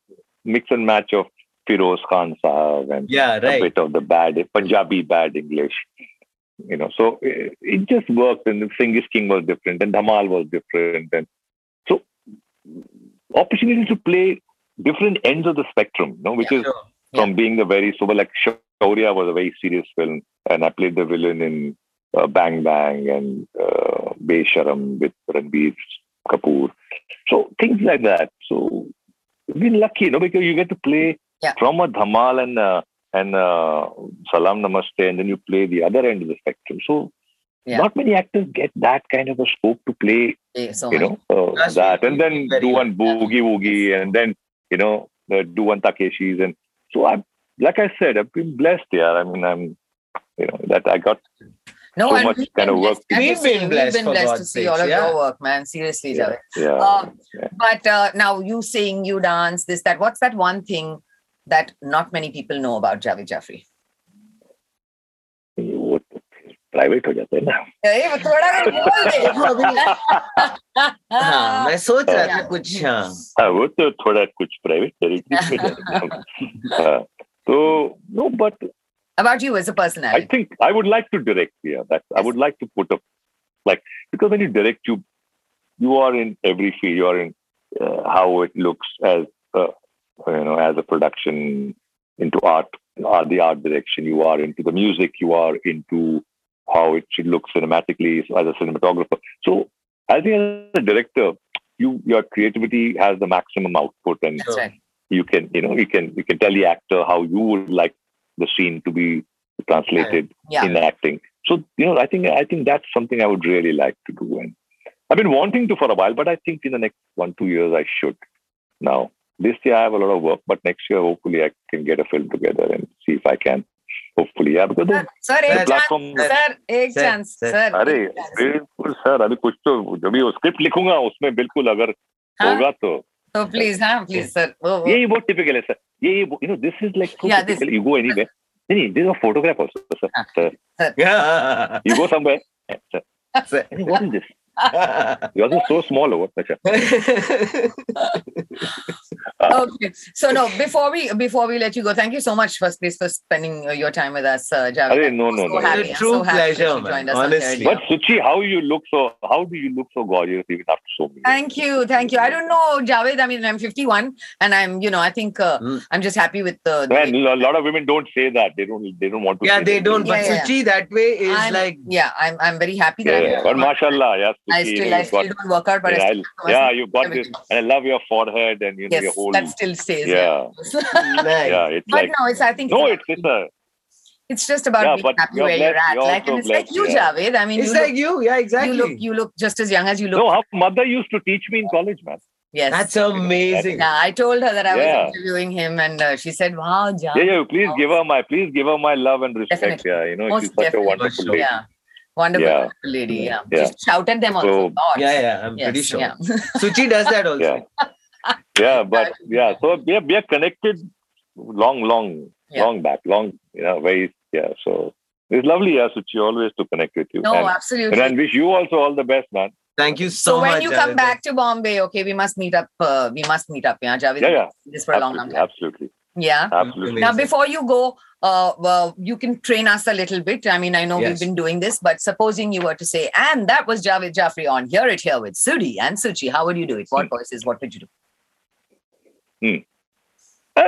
mix 0.45 0.67
and 0.71 0.87
match 0.87 1.13
of 1.13 1.27
Firoz 1.69 1.99
Khan 2.09 2.37
Sahab 2.45 2.91
and 2.97 3.11
Yeah, 3.11 3.37
a 3.37 3.41
bit 3.61 3.77
of 3.79 3.93
the 3.93 4.01
bad 4.01 4.37
Punjabi 4.55 5.03
bad 5.03 5.37
English. 5.37 5.75
You 6.69 6.77
know, 6.77 6.91
so 6.97 7.19
it, 7.23 7.57
it 7.61 7.89
just 7.89 8.09
worked. 8.11 8.47
And 8.47 8.63
the 8.63 8.69
Singh 8.79 8.97
Is 8.97 9.05
Kinng 9.15 9.29
was 9.29 9.45
different, 9.47 9.83
and 9.83 9.93
Dhamal 9.93 10.29
was 10.29 10.47
different, 10.51 11.09
and 11.13 11.27
so 11.89 12.03
opportunity 13.35 13.85
to 13.87 13.97
play 13.97 14.41
different 14.83 15.19
ends 15.25 15.47
of 15.47 15.57
the 15.57 15.65
spectrum. 15.71 16.15
You 16.19 16.23
know, 16.25 16.33
which 16.35 16.53
is 16.53 16.65
Sure. 16.65 16.75
from 17.15 17.35
being 17.35 17.59
a 17.61 17.65
very 17.65 17.95
sober, 17.99 18.15
like 18.15 18.31
Shaurya 18.45 19.15
was 19.15 19.29
a 19.29 19.33
very 19.33 19.55
serious 19.61 19.87
film, 19.97 20.23
and 20.49 20.65
I 20.65 20.71
played 20.71 20.95
the 20.97 21.05
villain 21.05 21.43
in 21.43 21.77
uh, 22.17 22.27
Bang 22.27 22.63
Bang 22.63 23.09
and 23.09 23.49
uh, 23.61 24.13
Besharam 24.25 24.99
with 25.01 25.13
Ranbir 25.33 25.75
Kapoor. 26.29 26.71
So 27.29 27.51
things 27.61 27.81
like 27.83 28.03
that. 28.03 28.31
So 28.49 28.87
we've 29.49 29.63
been 29.63 29.81
lucky, 29.81 30.05
you 30.07 30.11
know, 30.13 30.21
because 30.21 30.43
you 30.43 30.55
get 30.55 30.69
to 30.69 30.77
play 30.77 31.19
Yeah. 31.43 31.55
from 31.59 31.81
a 31.81 31.89
Dhamal 31.89 32.43
and 32.43 32.59
uh, 32.59 32.83
and 33.13 33.35
uh, 33.35 33.89
Salam 34.33 34.63
Namaste, 34.63 35.09
and 35.09 35.19
then 35.19 35.29
you 35.29 35.37
play 35.37 35.67
the 35.67 35.83
other 35.83 36.07
end 36.07 36.23
of 36.23 36.29
the 36.29 36.37
spectrum. 36.41 36.79
So 36.87 37.11
Yeah. 37.67 37.79
not 37.79 37.97
many 37.97 38.15
actors 38.15 38.47
get 38.59 38.71
that 38.77 39.03
kind 39.15 39.29
of 39.29 39.39
a 39.39 39.47
scope 39.47 39.81
to 39.87 39.95
play, 40.03 40.37
Yeah, 40.55 40.73
so 40.73 40.93
you 40.93 40.99
know, 40.99 41.19
uh, 41.29 41.69
that, 41.81 42.05
and 42.05 42.21
then 42.21 42.49
do 42.61 42.69
one 42.69 42.89
Yeah. 42.89 43.01
boogie 43.01 43.43
woogie, 43.49 44.01
and 44.01 44.13
then 44.13 44.35
you 44.71 44.79
know, 44.83 44.95
uh, 45.33 45.43
do 45.43 45.65
one 45.65 45.81
Takeshi's, 45.81 46.41
and 46.41 46.55
so 46.93 47.07
I'm 47.07 47.25
like 47.61 47.79
I 47.79 47.93
said, 47.99 48.17
I've 48.17 48.33
been 48.33 48.57
blessed. 48.57 48.87
Yeah, 48.93 49.13
I 49.13 49.25
mean, 49.25 49.45
I'm, 49.45 49.77
you 50.39 50.47
know, 50.47 50.59
that 50.69 50.89
I 50.89 50.99
got 50.99 51.21
No, 51.97 52.09
so 52.09 52.17
and 52.17 52.25
much 52.25 52.37
we've 52.39 52.53
kind 52.55 52.71
of 52.71 52.79
work. 52.79 52.99
We've 53.11 53.43
been 53.43 53.69
blessed, 53.69 53.97
We've 53.97 54.05
been 54.05 54.13
blessed 54.13 54.37
to 54.37 54.45
see 54.45 54.67
all 54.67 54.81
of 54.81 54.89
yeah. 54.89 55.09
your 55.09 55.17
work, 55.17 55.41
man. 55.41 55.67
Seriously, 55.67 56.17
yeah, 56.17 56.37
yeah. 56.57 56.79
Um, 56.79 57.19
yeah. 57.35 57.49
But 57.57 57.87
uh, 57.87 58.11
now 58.15 58.41
you 58.41 58.63
sing, 58.63 59.05
you 59.05 59.21
dance, 59.21 59.65
this, 59.65 59.83
that. 59.83 59.99
What's 59.99 60.21
that 60.21 60.35
one 60.35 60.63
thing 60.63 61.03
that 61.51 61.73
not 61.83 62.13
many 62.13 62.31
people 62.31 62.61
know 62.61 62.77
about 62.77 63.01
Jaaved 63.01 63.29
Jaaferi? 63.29 63.63
हो 66.77 67.13
जाते 67.13 67.37
हैं 67.37 67.45
ना। 67.45 68.17
थोड़ा 68.17 68.51
हाँ, 71.13 71.69
मैं 71.69 71.79
सोच 71.79 72.07
रहा 72.11 72.27
था 72.27 72.43
कुछ 72.43 72.85
वो 72.85 73.67
तो 73.67 73.91
थोड़ा 73.91 74.25
कुछ 74.25 74.57
about 79.21 79.43
you 79.43 79.57
as 79.57 79.69
a 79.69 79.75
person, 79.75 80.05
i 80.05 80.27
think 80.27 80.47
i 80.63 80.73
would 80.73 80.89
like 80.89 81.09
to 81.15 81.19
direct 81.19 81.53
yeah 81.65 81.83
that 81.83 82.01
yes. 82.01 82.17
i 82.17 82.23
would 82.25 82.39
like 82.45 82.57
to 82.59 82.69
put 82.79 82.93
up 82.93 83.03
like 83.69 83.83
because 84.13 84.31
when 84.31 84.41
you 84.41 84.49
direct 84.49 84.89
you 84.89 85.03
you 85.79 85.97
are 85.97 86.15
in 86.23 86.37
every 86.45 86.75
field 86.81 86.97
you 86.97 87.07
are 87.07 87.21
in 87.21 87.35
uh, 87.81 88.03
how 88.09 88.43
it 88.43 88.53
looks 88.57 88.89
as 89.05 89.27
uh, 89.55 89.73
you 90.27 90.45
know 90.45 90.57
as 90.57 90.77
a 90.77 90.83
production 90.83 91.75
into 92.19 92.41
art, 92.43 92.67
uh, 93.05 93.25
the 93.25 93.41
art 93.41 93.63
direction. 93.63 94.05
You 94.05 94.23
are 94.23 94.41
into 94.41 94.63
the 94.63 94.73
music. 94.73 95.13
You 95.21 95.33
are 95.33 95.57
into 95.65 96.23
how 96.73 96.95
it 96.95 97.07
should 97.11 97.27
look 97.27 97.45
cinematically 97.55 98.27
so 98.29 98.37
as 98.37 98.47
a 98.47 98.63
cinematographer. 98.63 99.19
So 99.45 99.69
as 100.09 100.25
a 100.25 100.81
director, 100.81 101.33
you 101.79 102.01
your 102.05 102.23
creativity 102.23 102.97
has 102.99 103.19
the 103.19 103.27
maximum 103.27 103.75
output, 103.77 104.19
and 104.23 104.43
right. 104.57 104.73
you 105.09 105.25
can 105.25 105.51
you 105.55 105.63
know 105.63 105.77
you 105.77 105.87
can 105.87 106.13
you 106.17 106.25
can 106.25 106.39
tell 106.39 106.53
the 106.53 106.67
actor 106.67 107.05
how 107.05 107.23
you 107.23 107.39
would 107.39 107.71
like 107.71 107.95
the 108.39 108.49
scene 108.57 108.83
to 108.85 108.93
be 108.93 109.25
translated 109.69 110.33
Yeah. 110.51 110.65
in 110.65 110.77
acting. 110.77 111.21
So 111.47 111.63
you 111.77 111.87
know, 111.87 111.97
I 111.99 112.07
think 112.07 112.29
I 112.29 112.45
think 112.45 112.67
that's 112.67 112.85
something 112.95 113.23
I 113.23 113.27
would 113.27 113.45
really 113.45 113.73
like 113.73 113.97
to 114.07 114.13
do, 114.13 114.41
and 114.41 114.55
I've 115.09 115.19
been 115.19 115.33
wanting 115.33 115.69
to 115.69 115.77
for 115.77 115.91
a 115.91 115.95
while, 115.95 116.15
but 116.15 116.29
I 116.29 116.37
think 116.45 116.61
in 116.65 116.73
the 116.73 116.79
next 116.79 116.97
one 117.15 117.35
two 117.39 117.47
years 117.47 117.73
I 117.75 117.85
should. 117.99 118.17
Now 118.81 119.11
this 119.40 119.58
year 119.66 119.76
I 119.76 119.84
have 119.84 119.94
a 119.94 119.98
lot 119.98 120.12
of 120.18 120.22
work, 120.22 120.42
but 120.48 120.60
next 120.64 120.90
year 120.90 121.00
hopefully 121.06 121.42
I 121.46 121.50
can 121.72 121.84
get 121.86 122.00
a 122.00 122.06
film 122.12 122.28
together 122.36 122.68
and 122.76 122.88
see 123.06 123.16
if 123.22 123.26
I 123.26 123.36
can. 123.48 123.64
Hopefully, 124.20 124.54
yeah, 124.56 124.66
because 124.68 124.88
the, 124.90 125.00
Sir, 125.28 125.38
the 125.42 125.50
एक 125.56 125.66
platform. 125.70 126.04
chance, 126.20 126.30
sir, 126.34 126.56
एक 126.76 126.92
Sir, 126.94 127.02
chance, 127.06 127.32
sir. 127.40 127.50
sir. 127.56 127.66
अरे 127.80 127.96
एक 128.04 128.14
chance. 128.20 128.38
बिल्कुल 128.42 128.94
sir 129.02 129.22
अभी 129.24 129.36
कुछ 129.48 129.56
तो 129.68 129.74
जब 130.06 130.14
भी 130.14 130.22
वो 130.22 130.32
स्क्रिप्ट 130.38 130.62
लिखूंगा 130.62 130.96
उसमें 131.10 131.34
बिल्कुल 131.36 131.68
अगर 131.76 131.94
हाँ? 132.42 132.54
होगा 132.54 132.72
तो 132.86 132.94
So 133.36 133.42
please, 133.54 133.80
huh? 133.84 133.96
Please, 134.10 134.30
sir. 134.38 134.46
वो- 134.66 134.78
वो- 134.80 134.88
यही 134.90 135.06
बहुत 135.14 135.24
टिपिकल 135.28 135.56
है 135.56 135.62
सर 135.62 135.76
ये 136.04 136.14
you 136.20 136.48
know 136.48 136.56
this 136.68 136.84
is 136.84 136.98
like 136.98 137.16
Yeah, 137.32 137.44
this- 137.50 137.64
you 137.74 137.82
go 137.90 137.98
anywhere 137.98 138.28
नहीं 138.72 138.80
नहीं 138.82 138.92
this 138.94 139.04
is 139.04 139.10
a 139.10 139.20
photograph 139.22 139.62
also 139.62 139.98
sir 140.06 140.10
sir 140.38 140.94
yeah. 141.04 141.82
you 141.90 141.98
go 142.02 142.08
somewhere 142.16 142.40
sir 142.94 143.02
Sir. 143.52 143.64
what 143.92 144.06
is 144.08 144.12
this 144.16 144.32
yours 145.40 145.54
is 145.60 145.68
so 145.72 145.82
small 145.92 146.14
or 146.16 146.20
what 146.22 146.32
Acha. 149.41 149.61
Okay. 149.63 149.93
So 150.15 150.31
no, 150.31 150.49
before 150.59 150.91
we 150.91 151.13
before 151.15 151.47
we 151.47 151.59
let 151.59 151.77
you 151.77 151.83
go, 151.83 151.95
thank 151.95 152.13
you 152.13 152.21
so 152.21 152.35
much 152.35 152.59
first 152.59 152.81
please 152.81 152.97
for 152.97 153.09
spending 153.09 153.69
uh, 153.69 153.73
your 153.73 153.91
time 153.91 154.13
with 154.13 154.25
us, 154.25 154.53
uh, 154.53 154.71
Javed. 154.75 154.93
Arey, 154.97 155.07
I'm 155.09 155.17
no, 155.17 155.31
so 155.31 155.37
no, 155.37 155.47
no. 155.47 155.61
happy. 155.61 155.81
It's 155.81 155.89
a 155.89 155.93
I'm 155.93 155.97
true 155.99 156.13
so 156.13 156.23
pleasure, 156.25 156.69
you 156.77 156.83
man. 156.83 157.09
us 157.09 157.17
Honestly. 157.17 157.65
But 157.65 157.79
Suchi 157.89 158.21
how 158.23 158.41
you 158.41 158.61
look 158.61 158.83
so 158.93 159.13
how 159.23 159.45
do 159.45 159.57
you 159.57 159.75
look 159.75 159.89
so 159.95 160.05
gorgeous 160.05 160.45
even 160.51 160.65
after 160.69 160.83
so 160.99 161.09
many 161.09 161.15
years? 161.17 161.23
Thank 161.27 161.57
you, 161.57 161.87
thank 161.87 162.13
you. 162.13 162.19
I 162.19 162.31
don't 162.31 162.49
know, 162.49 162.81
Javed. 162.93 163.21
I 163.21 163.27
mean, 163.27 163.45
I'm 163.45 163.59
51, 163.59 164.15
and 164.41 164.55
I'm, 164.55 164.81
you 164.81 164.91
know, 164.91 165.01
I 165.01 165.11
think 165.11 165.39
uh, 165.41 165.59
Mm. 165.61 165.83
I'm 165.91 166.01
just 166.01 166.17
happy 166.17 166.43
with 166.43 166.59
the. 166.65 166.87
the 166.89 166.95
Man, 166.95 167.15
a 167.15 167.37
lot 167.37 167.55
of 167.57 167.65
women 167.65 167.85
don't 167.85 168.09
say 168.15 168.31
that. 168.31 168.53
They 168.57 168.65
don't. 168.67 168.99
They 168.99 169.09
don't 169.09 169.23
want 169.23 169.41
to. 169.41 169.47
yeah, 169.47 169.59
say 169.59 169.65
they 169.65 169.75
that. 169.79 169.85
don't. 169.85 170.07
But 170.07 170.25
Yeah, 170.25 170.33
yeah. 170.35 170.45
Suchi 170.45 170.65
that 170.65 170.91
way 170.91 171.09
is 171.19 171.37
I'm- 171.37 171.53
like 171.53 171.79
yeah, 171.87 172.11
I'm, 172.19 172.37
I'm 172.41 172.59
very 172.59 172.77
happy 172.77 173.03
Yeah, 173.05 173.17
I'm 173.19 173.25
yeah. 173.25 173.41
But 173.43 173.59
mashallah, 173.59 174.19
yes. 174.19 174.35
I 174.51 174.63
still, 174.63 174.85
you 174.85 174.91
know, 174.91 174.97
I 174.97 174.99
you've 175.01 175.07
still 175.09 175.23
got- 175.25 175.37
don't 175.37 175.51
work 175.51 175.69
out, 175.69 175.83
but 175.83 175.93
yeah, 175.97 176.05
I 176.05 176.09
still 176.13 176.25
yeah, 176.49 176.71
you 176.71 176.87
got 176.87 177.11
this, 177.11 177.27
and 177.51 177.59
I 177.59 177.61
love 177.75 177.85
your 177.85 178.01
forehead 178.09 178.63
and 178.63 178.79
you 178.79 178.89
know 178.89 179.01
Yes, 179.01 179.10
your 179.11 179.25
whole. 179.25 179.33
that 179.33 179.49
still 179.49 179.75
stays. 179.75 180.07
yeah, 180.07 180.47
nice. 180.57 180.75
yeah. 180.75 181.67
It's 181.67 181.87
But 181.89 182.03
like 182.03 182.13
no, 182.19 182.27
it's 182.27 182.41
I 182.41 182.53
think 182.55 182.71
no, 182.71 182.87
it's, 182.87 183.03
it's 183.09 183.19
it's 183.19 183.25
a 183.25 183.47
it's 184.29 184.47
just 184.47 184.67
about 184.69 184.85
Yeah, 184.87 184.97
being 185.03 185.15
happy 185.19 185.37
you're 185.37 185.45
where 185.45 185.57
you're 185.57 185.73
blessed, 185.73 185.89
at. 185.91 185.95
you're 185.95 186.05
Like, 186.05 186.23
and 186.29 186.31
also 186.37 186.39
it's 186.39 186.49
like 186.49 186.73
you, 186.75 186.89
yeah. 186.89 187.13
Javed. 187.13 187.37
I 187.37 187.45
mean, 187.47 187.61
It's 187.61 187.69
you 187.69 187.75
like 187.81 187.95
you, 187.97 188.23
yeah, 188.23 188.39
exactly. 188.39 188.77
you 188.77 188.83
look, 188.83 188.93
you 189.07 189.15
look 189.15 189.33
just 189.37 189.59
as 189.59 189.71
young 189.73 189.89
as 189.89 190.01
you 190.01 190.07
look. 190.09 190.21
no. 190.21 190.31
Her 190.31 190.43
mother 190.53 190.85
used 190.85 191.11
to 191.11 191.21
teach 191.21 191.45
me 191.51 191.59
in 191.61 191.69
college, 191.69 191.99
man. 192.05 192.19
yes, 192.53 192.71
That's 192.71 192.95
amazing. 192.97 193.79
Yeah, 193.79 193.99
I 194.01 194.13
told 194.13 194.41
her 194.43 194.53
that 194.53 194.67
I 194.67 194.77
Yeah. 194.77 195.07
was 195.07 195.15
interviewing 195.17 195.51
him, 195.51 195.81
and 195.81 196.01
uh, 196.01 196.17
she 196.17 196.31
said, 196.31 196.57
"Wow, 196.57 196.93
Javed." 196.93 197.17
Yeah, 197.17 197.23
yeah. 197.25 197.45
Please 197.49 197.71
give 197.77 197.91
her 197.91 198.05
my 198.05 198.23
please 198.23 198.51
give 198.55 198.67
her 198.67 198.79
my 198.79 198.95
love 198.95 199.23
and 199.23 199.35
respect. 199.37 199.61
Definitely. 199.63 199.91
Yeah, 199.91 200.05
you 200.11 200.17
know 200.17 200.29
Most 200.29 200.43
she's 200.43 200.53
such 200.61 200.75
a 200.75 200.81
wonderful 200.81 201.25
For 201.25 201.31
lady. 201.33 201.39
Yeah. 201.49 201.61
Wonderful, 202.17 202.47
Yeah. 202.47 202.59
wonderful 202.59 202.91
lady. 202.99 203.15
Yeah. 203.31 203.41
Yeah. 203.51 203.67
She 203.67 203.73
shouted 203.85 204.21
them 204.21 204.37
also. 204.37 204.49
So- 204.49 204.75
lots. 204.83 204.99
Yeah, 204.99 205.21
yeah, 205.21 205.47
I'm 205.47 205.59
Yes, 205.59 205.67
pretty 205.67 205.83
sure. 205.83 206.01
Yeah. 206.01 206.15
Suchi 206.63 206.89
does 206.91 207.07
that 207.07 207.27
also. 207.33 207.67
Yeah. 208.27 208.35
Yeah, 208.59 208.83
but 208.95 209.13
yeah, 209.27 209.55
so 209.61 209.77
we 209.87 209.95
are, 209.97 210.01
we 210.03 210.15
are 210.17 210.23
connected 210.23 210.79
long, 211.37 211.83
long, 211.83 212.31
Yeah. 212.51 212.65
long 212.65 212.83
back, 212.83 213.01
long, 213.05 213.39
you 213.55 213.63
know, 213.63 213.81
very, 213.81 214.15
yeah. 214.33 214.49
So 214.65 214.95
it's 215.31 215.47
lovely, 215.47 215.77
yeah, 215.77 215.89
Suchi, 215.95 216.21
always 216.21 216.53
to 216.59 216.65
connect 216.67 216.97
with 216.97 217.09
you. 217.15 217.23
no, 217.23 217.35
and, 217.35 217.49
absolutely. 217.49 217.93
and 218.01 218.03
I 218.03 218.17
wish 218.17 218.35
you 218.35 218.51
also 218.51 218.77
all 218.77 218.95
the 218.95 219.05
best, 219.05 219.29
man. 219.33 219.51
Thank 219.79 220.01
you 220.01 220.11
so, 220.11 220.41
much. 220.41 220.41
so 220.41 220.41
when 220.43 220.51
much. 220.53 220.63
you 220.63 220.71
come 220.73 220.91
Javed. 220.91 220.97
back 220.97 221.23
to 221.23 221.33
Bombay, 221.33 221.81
okay, 221.83 222.03
we 222.05 222.13
must 222.13 222.37
meet 222.37 222.55
up. 222.55 222.69
Uh, 222.79 223.11
we 223.15 223.23
must 223.27 223.49
meet 223.49 223.65
up. 223.65 223.79
Yeah, 223.81 223.97
Javed. 223.97 224.21
Yeah, 224.21 224.29
yeah. 224.29 224.49
This 224.67 224.85
for 224.85 224.93
a 224.93 224.99
long, 225.01 225.15
long 225.17 225.33
Absolutely, 225.35 225.39
time. 225.39 225.43
absolutely, 225.49 225.91
Yeah. 226.17 226.49
absolutely. 226.53 227.01
Now, 227.01 227.15
before 227.15 227.47
you 227.47 227.67
go, 227.67 227.97
uh, 228.23 228.53
well, 228.59 228.95
you 228.99 229.17
can 229.17 229.41
train 229.41 229.67
us 229.69 229.87
a 229.87 229.95
little 229.95 230.21
bit. 230.21 230.47
I 230.47 230.59
mean, 230.59 230.75
I 230.75 230.85
know 230.85 230.99
we've 230.99 231.19
been 231.19 231.35
doing 231.35 231.61
this, 231.61 231.79
but 231.79 232.03
supposing 232.03 232.53
you 232.53 232.61
were 232.61 232.75
to 232.75 232.85
say, 232.85 233.11
and 233.17 233.49
that 233.49 233.67
was 233.67 233.81
Jaaved 233.83 234.15
Jaaferi 234.15 234.51
on 234.51 234.69
Hear 234.69 234.87
It 234.87 235.01
Here 235.01 235.19
with 235.21 235.35
Sudhi 235.35 235.77
and 235.81 235.97
Suchi, 235.97 236.31
how 236.31 236.45
would 236.45 236.59
you 236.59 236.67
do 236.67 236.77
it? 236.77 236.89
What 236.91 237.09
voices? 237.09 237.47
What 237.47 237.61
would 237.63 237.73
you 237.73 237.81
do? 237.81 237.87
Mm. 239.43 239.65
Uh, 240.57 240.63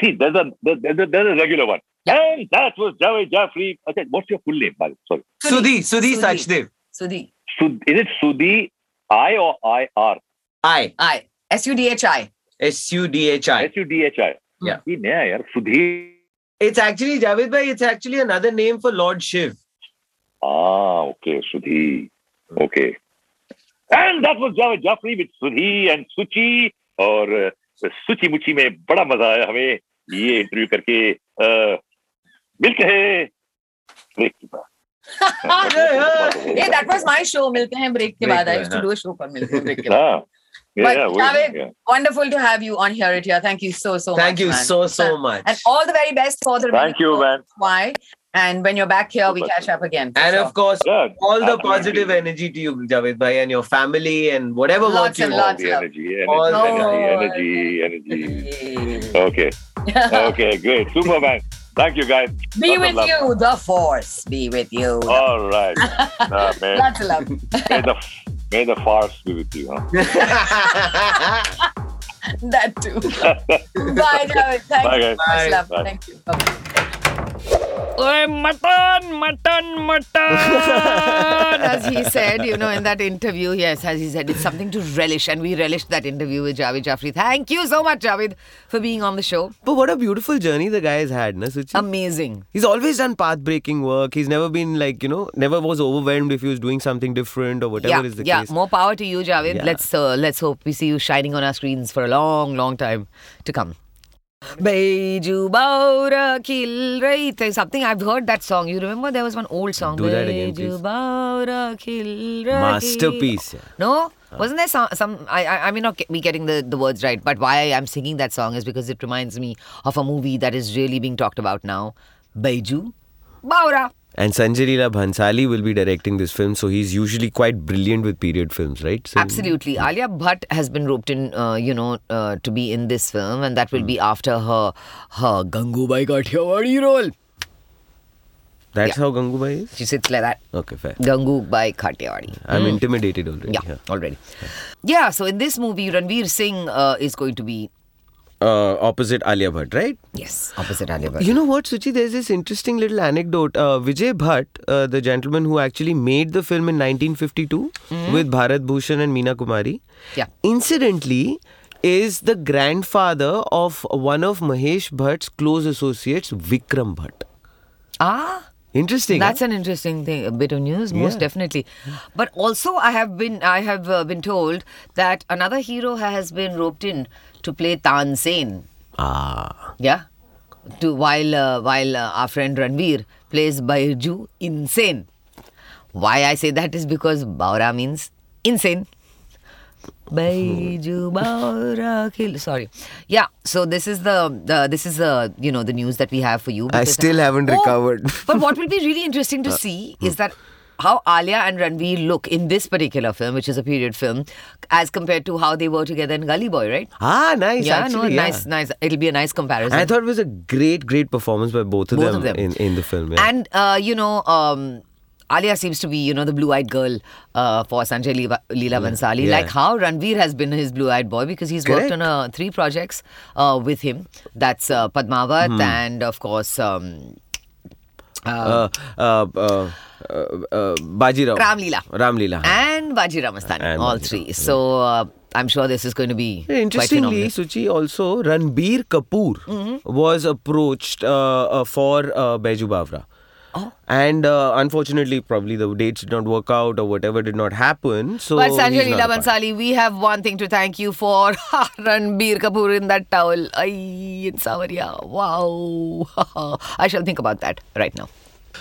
see, 0.00 0.12
there's 0.12 0.34
a, 0.34 0.52
there's 0.62 0.98
a 0.98 1.06
there's 1.06 1.26
a 1.26 1.36
regular 1.36 1.66
one. 1.66 1.80
Yeah. 2.04 2.34
And 2.34 2.48
that 2.52 2.74
was 2.78 2.94
Jaaved 3.02 3.32
Jaaferi. 3.32 3.78
I 3.88 3.92
said, 3.94 4.06
what's 4.10 4.30
your 4.30 4.38
full 4.40 4.56
name? 4.58 4.76
Sorry. 5.08 5.24
Sudhi. 5.44 5.78
Sudhi, 5.78 6.14
Sudhi. 6.14 6.22
Sachdev. 6.22 6.68
Sudhi. 6.94 7.32
Sud, 7.58 7.82
is 7.86 8.00
it 8.00 8.08
Sudhi 8.22 8.70
I 9.10 9.36
or 9.36 9.56
I 9.64 9.88
R? 9.96 10.18
I. 10.62 10.94
I. 10.98 11.26
S 11.50 11.66
U 11.66 11.74
D 11.74 11.88
H 11.88 12.04
I. 12.04 12.30
S 12.60 12.92
U 12.92 13.08
D 13.08 13.28
H 13.30 13.48
I. 13.48 13.64
S 13.64 13.72
U 13.74 13.84
D 13.84 14.04
H 14.04 14.18
I. 14.18 14.34
Yeah. 14.62 14.78
yeah. 14.86 15.38
Sudhi. 15.54 16.12
It's 16.60 16.78
actually, 16.78 17.18
Javed 17.18 17.50
bhai, 17.50 17.68
it's 17.70 17.82
actually 17.82 18.20
another 18.20 18.52
name 18.52 18.78
for 18.78 18.92
Lord 18.92 19.22
Shiv. 19.22 19.56
Ah, 20.42 21.02
okay. 21.06 21.42
Sudhi. 21.52 22.10
Okay. 22.60 22.96
And 23.90 24.24
that 24.24 24.38
was 24.38 24.54
Jaaved 24.54 24.84
Jaaferi 24.84 25.18
with 25.18 25.28
Sudhi 25.42 25.92
and 25.92 26.06
Suchi 26.16 26.70
or... 26.98 27.46
Uh, 27.46 27.50
सुची 27.84 28.28
मुची 28.28 28.52
में 28.54 28.68
बड़ा 28.90 29.04
मज़ा 29.04 29.32
आया 29.32 29.46
हमें 29.48 29.78
ये 30.14 30.40
interview 30.40 30.66
करके 30.74 31.12
uh, 31.12 31.76
मिलते 32.62 32.84
हैं 32.84 33.26
ब्रेक 34.18 34.32
के 34.40 34.46
बाद 34.46 34.64
that 36.70 36.86
was 36.88 37.04
my 37.04 37.22
show. 37.22 37.52
Hain 37.52 37.92
break 37.92 38.16
ke 38.16 38.20
Break 38.20 38.30
baad. 38.30 38.48
I 38.48 38.58
used 38.58 38.72
to 38.72 38.80
do 38.80 38.90
a 38.90 38.96
show 38.96 39.14
called 39.14 39.32
Milte 39.32 39.50
hain 39.50 39.64
break 39.64 39.78
ke 39.78 39.88
baad. 39.88 39.92
हाँ 39.92 40.24
yeah, 40.74 40.84
But 40.84 40.96
yeah, 40.96 41.08
Javed, 41.08 41.54
yeah. 41.54 41.68
Wonderful 41.88 42.30
to 42.30 42.38
have 42.38 42.62
you 42.62 42.78
on 42.78 42.92
Here. 42.92 43.40
Thank 43.40 43.62
you 43.62 43.72
so, 43.72 43.98
so 43.98 44.14
Thank 44.14 44.16
much. 44.16 44.24
Thank 44.24 44.40
you 44.40 44.48
man. 44.48 44.64
so, 44.64 44.86
so 44.86 45.16
much. 45.18 45.42
And 45.46 45.58
all 45.66 45.86
the 45.86 45.92
very 45.92 46.12
best 46.12 46.38
for 46.44 46.58
the 46.60 46.70
Thank 46.70 46.98
you, 46.98 47.18
man. 47.20 47.44
Why? 47.56 47.94
And 48.36 48.62
when 48.62 48.76
you're 48.76 48.86
back 48.86 49.12
here, 49.12 49.32
we 49.32 49.40
Super. 49.40 49.52
catch 49.54 49.68
up 49.70 49.82
again. 49.82 50.12
And 50.14 50.34
sure. 50.34 50.44
of 50.44 50.52
course, 50.52 50.78
Yeah, 50.84 51.08
all 51.22 51.40
the 51.44 51.56
positive 51.58 52.10
energy 52.10 52.50
to 52.50 52.60
you, 52.60 52.76
Javed 52.76 53.16
bhai, 53.18 53.38
and 53.42 53.50
your 53.50 53.62
family 53.62 54.30
and 54.30 54.54
whatever 54.54 54.84
work 54.86 54.94
Lots 54.94 55.18
you 55.18 55.24
and 55.26 55.32
do. 55.32 55.38
All 55.40 55.46
lots 55.46 55.62
the 55.62 55.70
of- 55.70 55.82
energy, 55.82 56.24
All 56.28 56.44
energy, 56.54 57.82
energy, 57.82 57.82
energy, 57.82 58.76
energy. 58.76 59.18
Okay, 59.18 59.50
okay, 60.30 60.56
great, 60.58 60.90
super 60.92 61.18
man. 61.18 61.40
Thank 61.76 61.96
you, 61.96 62.04
guys. 62.06 62.30
Be 62.60 62.76
Lots 62.76 62.88
of 62.90 62.94
with 62.96 63.06
you, 63.08 63.34
the 63.36 63.56
force. 63.56 64.24
Be 64.26 64.48
with 64.50 64.70
you. 64.72 65.00
All 65.08 65.48
right, 65.48 65.76
Ah, 65.78 66.52
man. 66.60 66.78
Lots 66.78 67.00
of 67.00 67.06
love. 67.06 67.28
May 67.70 67.80
the 67.88 67.94
may 68.52 68.64
the 68.64 68.76
farce 68.76 69.20
be 69.24 69.32
with 69.34 69.54
you, 69.54 69.68
huh? 69.72 69.80
that 72.54 72.72
too. 72.82 72.94
Bye, 73.94 74.26
Javed. 74.28 74.60
Thank 74.62 74.84
Bye, 74.84 74.96
you. 74.96 75.02
guys. 75.02 75.16
Much 75.16 75.26
Bye. 75.26 75.48
love. 75.48 75.68
Bye. 75.68 75.84
Thank 75.84 76.08
you. 76.08 76.16
Bye. 76.24 76.72
Oi, 77.98 78.26
mutton, 78.26 79.14
mutton, 79.18 79.86
mutton. 79.86 80.36
as 81.72 81.86
he 81.86 82.04
said, 82.04 82.44
you 82.44 82.56
know, 82.58 82.68
in 82.68 82.82
that 82.82 83.00
interview, 83.00 83.52
yes, 83.52 83.86
as 83.86 83.98
he 83.98 84.10
said, 84.10 84.28
it's 84.28 84.40
something 84.40 84.70
to 84.70 84.80
relish, 84.80 85.28
and 85.28 85.40
we 85.40 85.54
relished 85.54 85.88
that 85.88 86.04
interview 86.04 86.42
with 86.42 86.58
Jaaved 86.58 86.84
Jaaferi. 86.84 87.14
Thank 87.14 87.50
you 87.50 87.66
so 87.66 87.82
much, 87.82 88.00
Javed, 88.00 88.34
for 88.68 88.80
being 88.80 89.02
on 89.02 89.16
the 89.16 89.22
show. 89.22 89.52
But 89.64 89.76
what 89.76 89.88
a 89.88 89.96
beautiful 89.96 90.38
journey 90.38 90.68
the 90.68 90.82
guy 90.82 90.96
has 90.96 91.08
had, 91.08 91.38
na 91.38 91.46
Suchi? 91.46 91.72
Amazing. 91.74 92.44
He's 92.52 92.64
always 92.64 92.98
done 92.98 93.16
path 93.16 93.38
breaking 93.38 93.80
work. 93.82 94.12
He's 94.12 94.28
never 94.28 94.50
been 94.50 94.78
like, 94.78 95.02
you 95.02 95.08
know, 95.08 95.30
never 95.34 95.58
was 95.58 95.80
overwhelmed 95.80 96.32
if 96.32 96.42
he 96.42 96.48
was 96.48 96.60
doing 96.60 96.80
something 96.80 97.14
different 97.14 97.62
or 97.62 97.70
whatever 97.70 98.02
yeah, 98.02 98.10
is 98.10 98.16
the 98.16 98.26
yeah. 98.26 98.40
case. 98.40 98.50
Yeah, 98.50 98.54
more 98.54 98.68
power 98.68 98.94
to 98.94 99.06
you, 99.06 99.20
Javed. 99.20 99.54
Yeah. 99.54 99.64
Let's 99.64 99.94
uh, 99.94 100.16
let's 100.16 100.40
hope 100.40 100.60
we 100.66 100.72
see 100.72 100.88
you 100.88 100.98
shining 100.98 101.34
on 101.34 101.42
our 101.42 101.54
screens 101.54 101.92
for 101.92 102.04
a 102.04 102.08
long, 102.08 102.56
long 102.56 102.76
time 102.76 103.08
to 103.44 103.52
come. 103.52 103.74
Beju 104.54 105.50
Baura 105.50 106.42
Kil 106.42 107.00
Rahi 107.00 107.36
Thi. 107.36 107.50
Something 107.52 107.84
I've 107.84 108.00
heard 108.00 108.26
that 108.26 108.42
song. 108.42 108.68
You 108.68 108.80
remember 108.80 109.10
there 109.10 109.24
was 109.24 109.36
one 109.36 109.46
old 109.50 109.74
song. 109.74 109.96
Do 109.96 110.08
that 110.10 110.28
again, 110.28 110.54
Beju 110.54 110.56
please. 110.56 110.80
Baura 110.80 111.78
Kil. 111.78 112.44
Masterpiece. 112.44 113.54
No, 113.78 114.10
wasn't 114.38 114.58
there 114.58 114.68
some? 114.68 114.88
some 114.92 115.26
I, 115.28 115.44
I 115.44 115.68
I 115.68 115.70
may 115.72 115.80
not 115.80 116.00
be 116.10 116.20
getting 116.20 116.46
the, 116.46 116.64
the 116.66 116.78
words 116.78 117.02
right, 117.02 117.22
but 117.22 117.38
why 117.38 117.72
I'm 117.72 117.86
singing 117.86 118.16
that 118.18 118.32
song 118.32 118.54
is 118.54 118.64
because 118.64 118.88
it 118.88 119.02
reminds 119.02 119.38
me 119.38 119.56
of 119.84 119.96
a 119.96 120.04
movie 120.04 120.36
that 120.38 120.54
is 120.54 120.76
really 120.76 121.00
being 121.00 121.16
talked 121.16 121.38
about 121.38 121.64
now, 121.64 121.94
Baiju 122.38 122.92
Baura. 123.44 123.90
And 124.18 124.32
Sanjay 124.32 124.66
Leela 124.66 124.90
Bhansali 124.90 125.46
will 125.46 125.60
be 125.60 125.74
directing 125.74 126.16
this 126.16 126.32
film, 126.32 126.54
so 126.54 126.68
he's 126.68 126.94
usually 126.94 127.30
quite 127.30 127.66
brilliant 127.66 128.02
with 128.04 128.18
period 128.18 128.52
films, 128.52 128.82
right? 128.82 129.06
So 129.06 129.20
Absolutely, 129.20 129.76
Alia 129.76 130.08
Bhatt 130.08 130.44
has 130.50 130.70
been 130.70 130.86
roped 130.86 131.10
in, 131.10 131.34
uh, 131.34 131.54
you 131.56 131.74
know, 131.74 131.98
uh, 132.08 132.36
to 132.42 132.50
be 132.50 132.72
in 132.72 132.88
this 132.88 133.10
film, 133.10 133.42
and 133.42 133.56
that 133.58 133.72
will 133.72 133.82
be 133.82 133.98
after 134.00 134.38
her 134.38 134.72
her 135.10 135.44
Gangubai 135.44 136.06
Kathiawadi 136.06 136.80
role. 136.80 137.10
That's 138.72 138.96
Yeah. 138.96 139.02
how 139.04 139.10
Gangubai 139.10 139.52
is? 139.64 139.76
She 139.76 139.84
sits 139.84 140.10
like 140.10 140.22
that, 140.22 140.40
Okay, 140.62 140.76
fair. 140.76 140.94
Gangubai 140.94 141.74
Kathiawadi. 141.76 142.38
I'm 142.46 142.66
intimidated 142.66 143.28
already. 143.28 143.52
Yeah, 143.52 143.76
already. 143.90 144.16
Yeah, 144.82 145.10
so 145.10 145.24
in 145.26 145.38
this 145.38 145.58
movie, 145.58 145.90
Ranveer 145.90 146.28
Singh 146.30 146.68
uh, 146.68 146.96
is 147.00 147.14
going 147.16 147.34
to 147.36 147.42
be 147.42 147.70
Uh, 148.48 148.76
opposite 148.88 149.22
Alia 149.32 149.50
Bhatt, 149.54 149.74
right? 149.78 149.98
yes 150.22 150.34
opposite 150.62 150.90
Alia 150.96 151.10
Bhatt. 151.14 151.24
You 151.28 151.34
know 151.38 151.44
what, 151.50 151.64
Suchi? 151.70 151.92
There's 151.98 152.12
this 152.16 152.30
interesting 152.30 152.76
little 152.82 153.00
anecdote. 153.00 153.56
Uh, 153.56 153.78
Vijay 153.88 154.12
Bhatt, 154.22 154.46
uh, 154.68 154.86
the 154.86 155.00
gentleman 155.00 155.44
who 155.52 155.58
actually 155.58 155.94
made 155.94 156.32
the 156.38 156.42
film 156.42 156.68
in 156.74 156.78
1952 156.78 157.60
with 158.16 158.30
Bharat 158.36 158.66
Bhushan 158.72 159.00
and 159.06 159.16
Meena 159.16 159.34
Kumari, 159.44 159.74
Yeah. 160.22 160.26
incidentally, 160.42 161.38
is 161.82 162.20
the 162.32 162.34
grandfather 162.52 163.32
of 163.62 163.80
one 164.10 164.24
of 164.32 164.40
Mahesh 164.52 164.90
Bhatt's 165.02 165.28
close 165.28 165.66
associates, 165.72 166.30
Vikram 166.52 166.94
Bhatt. 167.00 167.26
Ah. 168.00 168.50
Interesting. 168.78 169.18
That's 169.20 169.40
huh? 169.40 169.46
an 169.46 169.52
interesting 169.52 170.04
thing, 170.04 170.26
a 170.26 170.30
bit 170.30 170.52
of 170.52 170.60
news, 170.60 170.92
most 170.92 171.14
Yeah. 171.14 171.18
definitely. 171.20 171.64
But 172.14 172.30
also, 172.34 172.74
I 172.76 172.90
have 172.96 173.16
been, 173.16 173.42
I 173.42 173.60
have 173.68 173.88
uh, 173.88 174.04
been 174.04 174.22
told 174.22 174.64
that 174.94 175.24
another 175.30 175.60
hero 175.60 175.96
has 175.96 176.32
been 176.32 176.58
roped 176.58 176.84
in 176.84 177.08
to 177.42 177.52
play 177.52 177.76
Tansen. 177.76 178.64
ah. 178.98 179.74
Yeah, 179.78 180.02
to 180.80 180.94
while 180.94 181.34
uh, 181.34 181.60
while 181.60 181.96
uh, 181.96 182.10
our 182.22 182.28
friend 182.28 182.56
Ranveer 182.58 183.04
plays 183.30 183.60
Baiju 183.60 184.26
insane. 184.40 185.06
Why 185.92 186.24
I 186.24 186.34
say 186.34 186.50
that 186.50 186.74
is 186.74 186.86
because 186.86 187.24
Baura 187.24 187.74
means 187.74 188.10
insane. 188.44 188.86
Baiju 190.10 191.12
Baura 191.12 192.12
kill. 192.12 192.38
Sorry. 192.38 192.68
Yeah. 193.08 193.26
So 193.44 193.64
this 193.64 193.86
is 193.86 194.02
the, 194.02 194.28
the 194.44 194.66
this 194.70 194.86
is 194.86 194.96
the 194.98 195.32
you 195.38 195.50
know 195.52 195.62
the 195.62 195.72
news 195.72 195.96
that 195.98 196.10
we 196.10 196.20
have 196.20 196.42
for 196.42 196.50
you. 196.52 196.68
I 196.72 196.84
still 196.84 197.16
haven't 197.16 197.50
Oh, 197.50 197.56
recovered. 197.58 198.10
but 198.26 198.38
what 198.40 198.56
will 198.56 198.68
be 198.68 198.78
really 198.78 199.04
interesting 199.04 199.42
to 199.44 199.52
see 199.64 199.96
is 200.00 200.16
that 200.16 200.32
how 200.78 201.00
Alia 201.08 201.36
and 201.38 201.58
Ranveer 201.58 202.06
look 202.06 202.28
in 202.28 202.48
this 202.48 202.66
particular 202.66 203.12
film, 203.14 203.34
which 203.34 203.48
is 203.48 203.56
a 203.56 203.62
period 203.62 203.96
film, 203.96 204.26
as 204.70 204.90
compared 204.90 205.24
to 205.24 205.38
how 205.38 205.56
they 205.56 205.68
were 205.68 205.86
together 205.86 206.14
in 206.14 206.26
Gully 206.26 206.50
Boy, 206.50 206.70
right? 206.70 206.88
Ah, 207.00 207.34
nice. 207.36 207.64
yeah, 207.64 207.78
actually, 207.78 208.10
no, 208.10 208.14
yeah. 208.14 208.22
nice, 208.24 208.44
nice. 208.44 208.70
It'll 208.82 208.98
be 208.98 209.08
a 209.08 209.12
nice 209.12 209.32
comparison. 209.32 209.72
And 209.72 209.80
I 209.80 209.86
thought 209.86 210.02
it 210.02 210.06
was 210.06 210.18
a 210.18 210.26
great, 210.26 210.84
great 210.84 211.10
performance 211.10 211.52
by 211.52 211.62
both 211.62 211.92
of, 211.92 211.98
Both 211.98 212.06
them, 212.08 212.16
of 212.16 212.22
them. 212.24 212.36
In, 212.36 212.52
in 212.56 212.74
the 212.74 212.82
film. 212.82 213.12
Yeah. 213.14 213.26
And 213.26 213.48
uh, 213.52 213.78
you 213.80 213.94
know, 213.94 214.22
um, 214.24 214.82
Alia 215.30 215.56
seems 215.56 215.78
to 215.80 215.88
be, 215.88 215.98
you 215.98 216.14
know, 216.14 216.24
the 216.24 216.32
blue-eyed 216.32 216.70
girl 216.70 216.98
uh, 217.34 217.64
for 217.64 217.82
Sanjay 217.82 218.14
Leela, 218.14 218.38
Leela 218.50 218.80
Bhansali, 218.80 219.24
Yeah. 219.26 219.40
like 219.40 219.48
how 219.48 219.76
Ranveer 219.76 220.16
has 220.16 220.34
been 220.34 220.52
his 220.52 220.70
blue-eyed 220.72 221.08
boy 221.08 221.26
because 221.26 221.48
he's 221.50 221.68
worked 221.68 221.90
on 221.90 222.00
uh, 222.02 222.28
three 222.32 222.50
projects 222.50 223.02
uh, 223.34 223.60
with 223.62 223.80
him. 223.80 224.06
That's 224.34 224.70
uh, 224.70 224.88
Padmavat 224.88 225.48
Hmm. 225.54 225.60
and 225.60 226.02
of 226.02 226.20
course 226.20 226.58
um, 226.60 227.16
uh, 228.24 228.68
uh, 228.98 229.26
uh, 229.38 229.70
Bajirao. 231.02 231.36
Ram 231.38 231.58
Leela. 231.58 231.82
Ram 231.92 232.16
Leela. 232.18 232.44
and 232.44 232.96
Bajirao 232.96 233.32
Mastani, 233.34 233.62
And 233.62 233.80
all 233.82 233.98
three. 233.98 234.32
So 234.32 234.80
uh, 234.80 235.04
I'm 235.34 235.48
sure 235.48 235.66
this 235.68 235.84
is 235.84 235.92
going 235.94 236.08
to 236.08 236.14
be 236.14 236.46
Interestingly. 236.48 237.26
Suchi 237.28 237.68
also 237.70 238.22
Ranbir 238.22 238.84
Kapoor 238.84 239.34
Mm-hmm. 239.46 239.92
was 239.92 240.24
approached 240.24 241.04
uh, 241.04 241.46
uh, 241.60 241.64
for 241.64 242.12
uh, 242.16 242.38
Baiju 242.38 242.68
Bavra. 242.68 243.04
Oh. 243.58 243.72
And 243.88 244.26
uh, 244.26 244.52
unfortunately, 244.56 245.20
probably 245.20 245.56
the 245.56 245.72
dates 245.74 246.02
did 246.02 246.10
not 246.10 246.24
work 246.24 246.50
out 246.50 246.78
or 246.78 246.84
whatever 246.88 247.22
did 247.22 247.36
not 247.36 247.52
happen. 247.52 248.18
So 248.18 248.36
But 248.36 248.50
Sanjay 248.50 248.84
Leela. 248.92 249.08
Bhansali, 249.12 249.56
we 249.56 249.70
have 249.70 249.96
one 249.96 250.22
thing 250.22 250.36
to 250.38 250.48
thank 250.48 250.78
you 250.78 250.92
for. 250.92 251.32
Ranbir 251.88 252.38
Kapoor 252.38 252.76
in 252.76 252.88
that 252.88 253.10
towel. 253.10 253.48
Ay, 253.54 254.28
in 254.28 254.36
Saawariya. 254.36 255.06
Wow. 255.06 256.58
I 256.78 256.86
shall 256.88 257.02
think 257.02 257.18
about 257.18 257.40
that 257.40 257.60
right 257.74 257.94
now. 257.96 258.08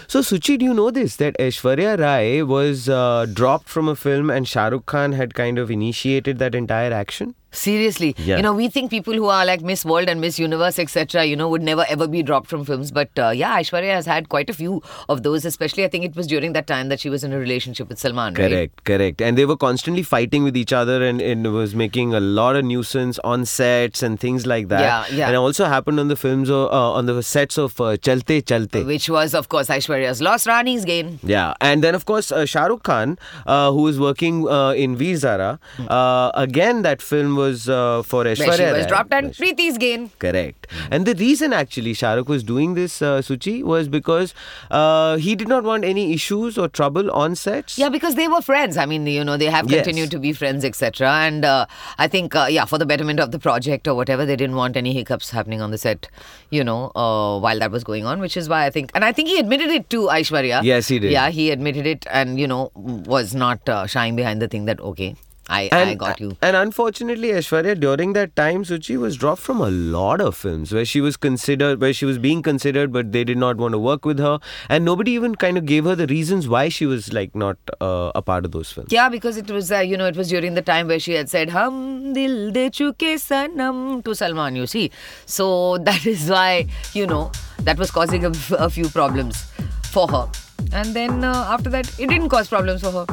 So, 0.08 0.20
Suchi, 0.20 0.58
do 0.58 0.66
you 0.66 0.74
know 0.74 0.92
this? 0.92 1.16
That 1.18 1.38
Aishwarya 1.38 2.00
Rai 2.00 2.44
was 2.44 2.88
uh, 2.88 3.26
dropped 3.32 3.68
from 3.68 3.88
a 3.90 3.96
film 3.96 4.30
and 4.30 4.48
Shah 4.48 4.68
Rukh 4.68 4.86
Khan 4.86 5.14
had 5.14 5.34
kind 5.34 5.58
of 5.58 5.72
initiated 5.72 6.38
that 6.40 6.56
entire 6.56 6.94
action? 6.94 7.36
Seriously, 7.56 8.16
Yeah. 8.18 8.38
you 8.38 8.44
know, 8.44 8.54
we 8.54 8.68
think 8.70 8.92
people 8.92 9.14
who 9.14 9.26
are 9.26 9.46
like 9.46 9.62
Miss 9.62 9.84
World 9.86 10.10
and 10.10 10.22
Miss 10.22 10.38
Universe, 10.40 10.78
etc., 10.80 11.26
you 11.26 11.36
know, 11.36 11.48
would 11.50 11.62
never 11.62 11.86
ever 11.90 12.08
be 12.08 12.22
dropped 12.24 12.48
from 12.48 12.66
films. 12.66 12.92
But 12.92 13.10
uh, 13.18 13.30
yeah, 13.30 13.60
Aishwarya 13.60 13.94
has 13.94 14.06
had 14.06 14.30
quite 14.30 14.50
a 14.50 14.54
few 14.54 14.82
of 15.10 15.24
those, 15.24 15.46
especially 15.46 15.86
I 15.86 15.88
think 15.88 16.06
it 16.06 16.16
was 16.16 16.28
during 16.28 16.54
that 16.54 16.68
time 16.68 16.90
that 16.90 17.00
she 17.00 17.10
was 17.10 17.24
in 17.24 17.34
a 17.34 17.38
relationship 17.40 17.90
with 17.90 18.00
Salman. 18.00 18.34
right? 18.34 18.50
Correct, 18.50 18.84
correct. 18.84 19.22
And 19.22 19.38
they 19.38 19.46
were 19.46 19.58
constantly 19.58 20.04
fighting 20.04 20.44
with 20.44 20.58
each 20.58 20.74
other 20.74 21.04
and, 21.04 21.22
and 21.22 21.46
it 21.46 21.50
was 21.50 21.76
making 21.76 22.14
a 22.14 22.20
lot 22.20 22.56
of 22.56 22.66
nuisance 22.66 23.20
on 23.34 23.46
sets 23.46 24.04
and 24.04 24.20
things 24.20 24.46
like 24.46 24.68
that. 24.70 24.82
Yeah, 24.82 25.16
yeah. 25.18 25.26
And 25.28 25.36
it 25.36 25.38
also 25.38 25.66
happened 25.66 26.00
on 26.00 26.08
the 26.08 26.16
films, 26.16 26.50
uh, 26.50 26.66
uh, 26.66 26.92
on 27.00 27.06
the 27.06 27.22
sets 27.24 27.58
of 27.58 27.80
uh, 27.80 27.98
Chalte 27.98 28.42
Chalte. 28.44 28.86
Which 28.86 29.10
was, 29.10 29.34
of 29.34 29.50
course, 29.50 29.68
Aishwarya's 29.68 30.22
lost 30.22 30.48
Rani's 30.48 30.86
gain. 30.86 31.20
Yeah, 31.24 31.54
and 31.62 31.84
then 31.84 31.96
of 31.96 32.06
course 32.06 32.32
uh, 32.32 32.46
Shah 32.46 32.66
Rukh 32.66 32.84
Khan, 32.84 33.18
uh, 33.46 33.72
who 33.72 33.82
was 33.84 34.00
working 34.00 34.48
uh, 34.50 34.72
in 34.72 34.96
Veer 34.96 35.16
Zara, 35.18 35.60
uh, 35.88 36.32
again 36.34 36.82
that 36.82 37.02
film 37.02 37.36
was 37.36 37.45
uh, 37.54 38.02
for 38.04 38.24
Aishwarya. 38.26 38.48
Where 38.48 38.58
she 38.58 38.64
was 38.64 38.82
Rai. 38.82 38.88
dropped 38.88 39.14
and 39.14 39.34
Preity's 39.34 39.78
gain. 39.78 40.10
Correct. 40.20 40.68
And 40.92 41.06
the 41.06 41.14
reason 41.16 41.54
actually 41.54 41.94
Shah 41.94 42.14
Rukh 42.14 42.28
was 42.30 42.44
doing 42.44 42.74
this, 42.76 43.02
uh, 43.02 43.22
Suchi, 43.22 43.64
was 43.64 43.88
because 43.88 44.34
uh, 44.72 45.18
he 45.18 45.36
did 45.36 45.48
not 45.48 45.64
want 45.64 45.84
any 45.84 46.14
issues 46.14 46.58
or 46.58 46.68
trouble 46.68 47.12
on 47.12 47.36
sets. 47.36 47.78
Yeah, 47.78 47.90
because 47.90 48.16
they 48.16 48.28
were 48.28 48.42
friends. 48.42 48.78
I 48.78 48.86
mean, 48.86 49.06
you 49.08 49.24
know, 49.24 49.38
they 49.38 49.46
have 49.58 49.70
Yes. 49.70 49.84
continued 49.86 50.12
to 50.12 50.20
be 50.20 50.34
friends, 50.34 50.64
etc. 50.66 51.10
And 51.28 51.46
uh, 51.46 51.66
I 51.98 52.08
think, 52.08 52.36
uh, 52.36 52.48
yeah, 52.50 52.66
for 52.66 52.78
the 52.78 52.86
betterment 52.86 53.20
of 53.20 53.32
the 53.32 53.40
project 53.40 53.88
or 53.88 53.96
whatever, 53.96 54.26
they 54.26 54.36
didn't 54.36 54.56
want 54.56 54.76
any 54.78 54.94
hiccups 54.94 55.32
happening 55.32 55.62
on 55.62 55.72
the 55.72 55.78
set, 55.78 56.08
you 56.50 56.64
know, 56.64 56.92
uh, 56.96 57.40
while 57.40 57.60
that 57.60 57.72
was 57.72 57.84
going 57.84 58.06
on, 58.06 58.20
which 58.20 58.38
is 58.38 58.50
why 58.50 58.66
I 58.66 58.70
think, 58.70 58.92
and 58.96 59.04
I 59.06 59.12
think 59.12 59.30
he 59.30 59.40
admitted 59.40 59.70
it 59.70 59.90
to 59.92 60.02
Aishwarya. 60.08 60.64
Yes, 60.64 60.88
he 60.88 61.00
did. 61.00 61.12
Yeah, 61.12 61.30
he 61.30 61.52
admitted 61.52 61.86
it 61.86 62.06
and, 62.10 62.40
you 62.40 62.48
know, 62.48 62.72
was 62.76 63.34
not 63.36 63.68
uh, 63.70 63.86
shying 63.88 64.16
behind 64.16 64.42
the 64.42 64.48
thing 64.48 64.66
that, 64.66 64.80
okay, 64.80 65.16
I, 65.48 65.70
I 65.72 65.94
got 65.94 66.20
you. 66.20 66.36
And 66.42 66.56
unfortunately, 66.56 67.30
Aishwarya 67.30 67.80
during 67.80 68.14
that 68.14 68.36
time, 68.36 68.64
Suchi 68.64 68.98
was 68.98 69.16
dropped 69.16 69.42
from 69.42 69.62
a 69.62 69.70
lot 69.70 70.20
of 70.22 70.36
films 70.36 70.74
where 70.74 70.86
she 70.86 71.02
was 71.02 71.18
considered, 71.18 71.80
where 71.80 71.94
she 71.94 72.06
was 72.06 72.18
being 72.18 72.42
considered, 72.42 72.92
but 72.92 73.12
they 73.12 73.24
did 73.24 73.38
not 73.38 73.58
want 73.58 73.74
to 73.74 73.80
work 73.80 74.06
with 74.06 74.20
her, 74.20 74.40
and 74.70 74.84
nobody 74.84 75.12
even 75.12 75.36
kind 75.36 75.58
of 75.58 75.66
gave 75.66 75.86
her 75.86 75.96
the 75.96 76.08
reasons 76.08 76.48
why 76.48 76.70
she 76.70 76.86
was 76.86 77.14
like 77.14 77.36
not 77.36 77.58
uh, 77.80 78.12
a 78.16 78.22
part 78.22 78.46
of 78.46 78.52
those 78.52 78.72
films. 78.72 78.92
Yeah, 78.92 79.10
because 79.10 79.38
it 79.38 79.50
was, 79.52 79.72
uh, 79.72 79.80
you 79.80 79.98
know, 79.98 80.08
it 80.08 80.16
was 80.16 80.30
during 80.30 80.56
the 80.56 80.62
time 80.62 80.88
where 80.88 81.00
she 81.00 81.14
had 81.14 81.30
said, 81.30 81.50
Hum 81.50 82.14
dil 82.14 82.52
de 82.52 82.70
chuke 82.70 83.16
sanam 83.16 84.04
to 84.04 84.16
Salman, 84.16 84.56
you 84.56 84.66
see. 84.66 84.92
So 85.26 85.78
that 85.90 86.06
is 86.06 86.30
why, 86.30 86.68
you 86.94 87.06
know, 87.06 87.32
that 87.60 87.78
was 87.78 87.92
causing 87.92 88.26
a, 88.26 88.32
a 88.58 88.70
few 88.70 88.90
problems 88.90 89.44
for 89.92 90.08
her. 90.08 90.28
And 90.74 90.96
then 90.96 91.24
uh, 91.24 91.48
after 91.50 91.70
that, 91.70 91.88
it 92.00 92.08
didn't 92.10 92.30
cause 92.30 92.48
problems 92.48 92.82
for 92.82 92.92
her. 92.92 93.06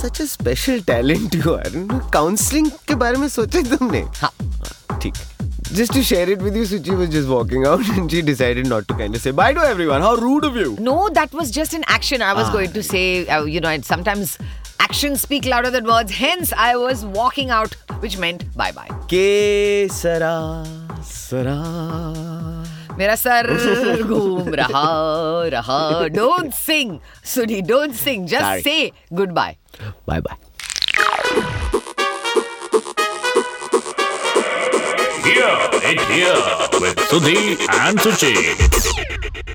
Such 0.00 0.20
a 0.20 0.26
special 0.26 0.80
talent 0.82 1.34
you 1.34 1.54
are. 1.54 1.70
Counseling 2.16 2.70
के 2.88 2.94
बारे 3.02 3.18
में 3.18 3.28
सोचा 3.28 3.62
तुमने? 3.76 4.02
हाँ. 4.20 4.30
ठीक. 5.02 5.14
Just 5.76 5.92
to 5.94 6.02
share 6.08 6.28
it 6.32 6.42
with 6.46 6.56
you, 6.56 6.62
Suchi 6.72 6.96
was 6.98 7.08
just 7.14 7.28
walking 7.28 7.64
out 7.66 7.88
and 7.96 8.10
she 8.10 8.20
decided 8.22 8.68
not 8.72 8.86
to 8.88 8.94
kind 8.94 9.14
of 9.16 9.20
say 9.20 9.30
bye 9.40 9.52
to 9.52 9.60
everyone. 9.60 10.00
How 10.00 10.14
rude 10.14 10.44
of 10.44 10.56
you! 10.56 10.76
No, 10.88 11.08
that 11.20 11.32
was 11.32 11.50
just 11.50 11.74
an 11.78 11.84
action. 11.96 12.22
I 12.22 12.34
was 12.40 12.48
Ah. 12.48 12.52
going 12.52 12.72
to 12.76 12.82
say, 12.90 13.26
uh, 13.38 13.42
you 13.56 13.60
know, 13.64 13.72
and 13.78 13.84
sometimes 13.84 14.36
actions 14.86 15.20
speak 15.26 15.44
louder 15.54 15.70
than 15.78 15.90
words. 15.92 16.12
Hence, 16.20 16.52
I 16.68 16.76
was 16.76 17.04
walking 17.18 17.50
out, 17.50 17.74
which 18.04 18.16
meant 18.26 18.46
bye 18.62 18.70
bye. 18.78 18.88
के 19.14 19.26
सरा 19.98 20.34
सरा 21.10 21.56
मेरा 22.98 23.14
सर 23.22 23.46
घूम 24.02 24.54
रहा 24.54 24.82
रहा। 25.54 26.08
Don't 26.14 26.52
sing 26.54 26.98
Sunny 27.34 27.60
don't 27.70 27.94
sing 28.04 28.26
just 28.28 28.64
say 28.64 28.90
goodbye 29.40 29.56
bye 30.08 30.20
bye 30.20 30.44
Here, 35.26 35.56
it 35.90 36.00
here 36.10 36.42
with 36.82 37.00
Sudhi 37.08 37.56
and 37.78 37.98
Suchi. 37.98 39.45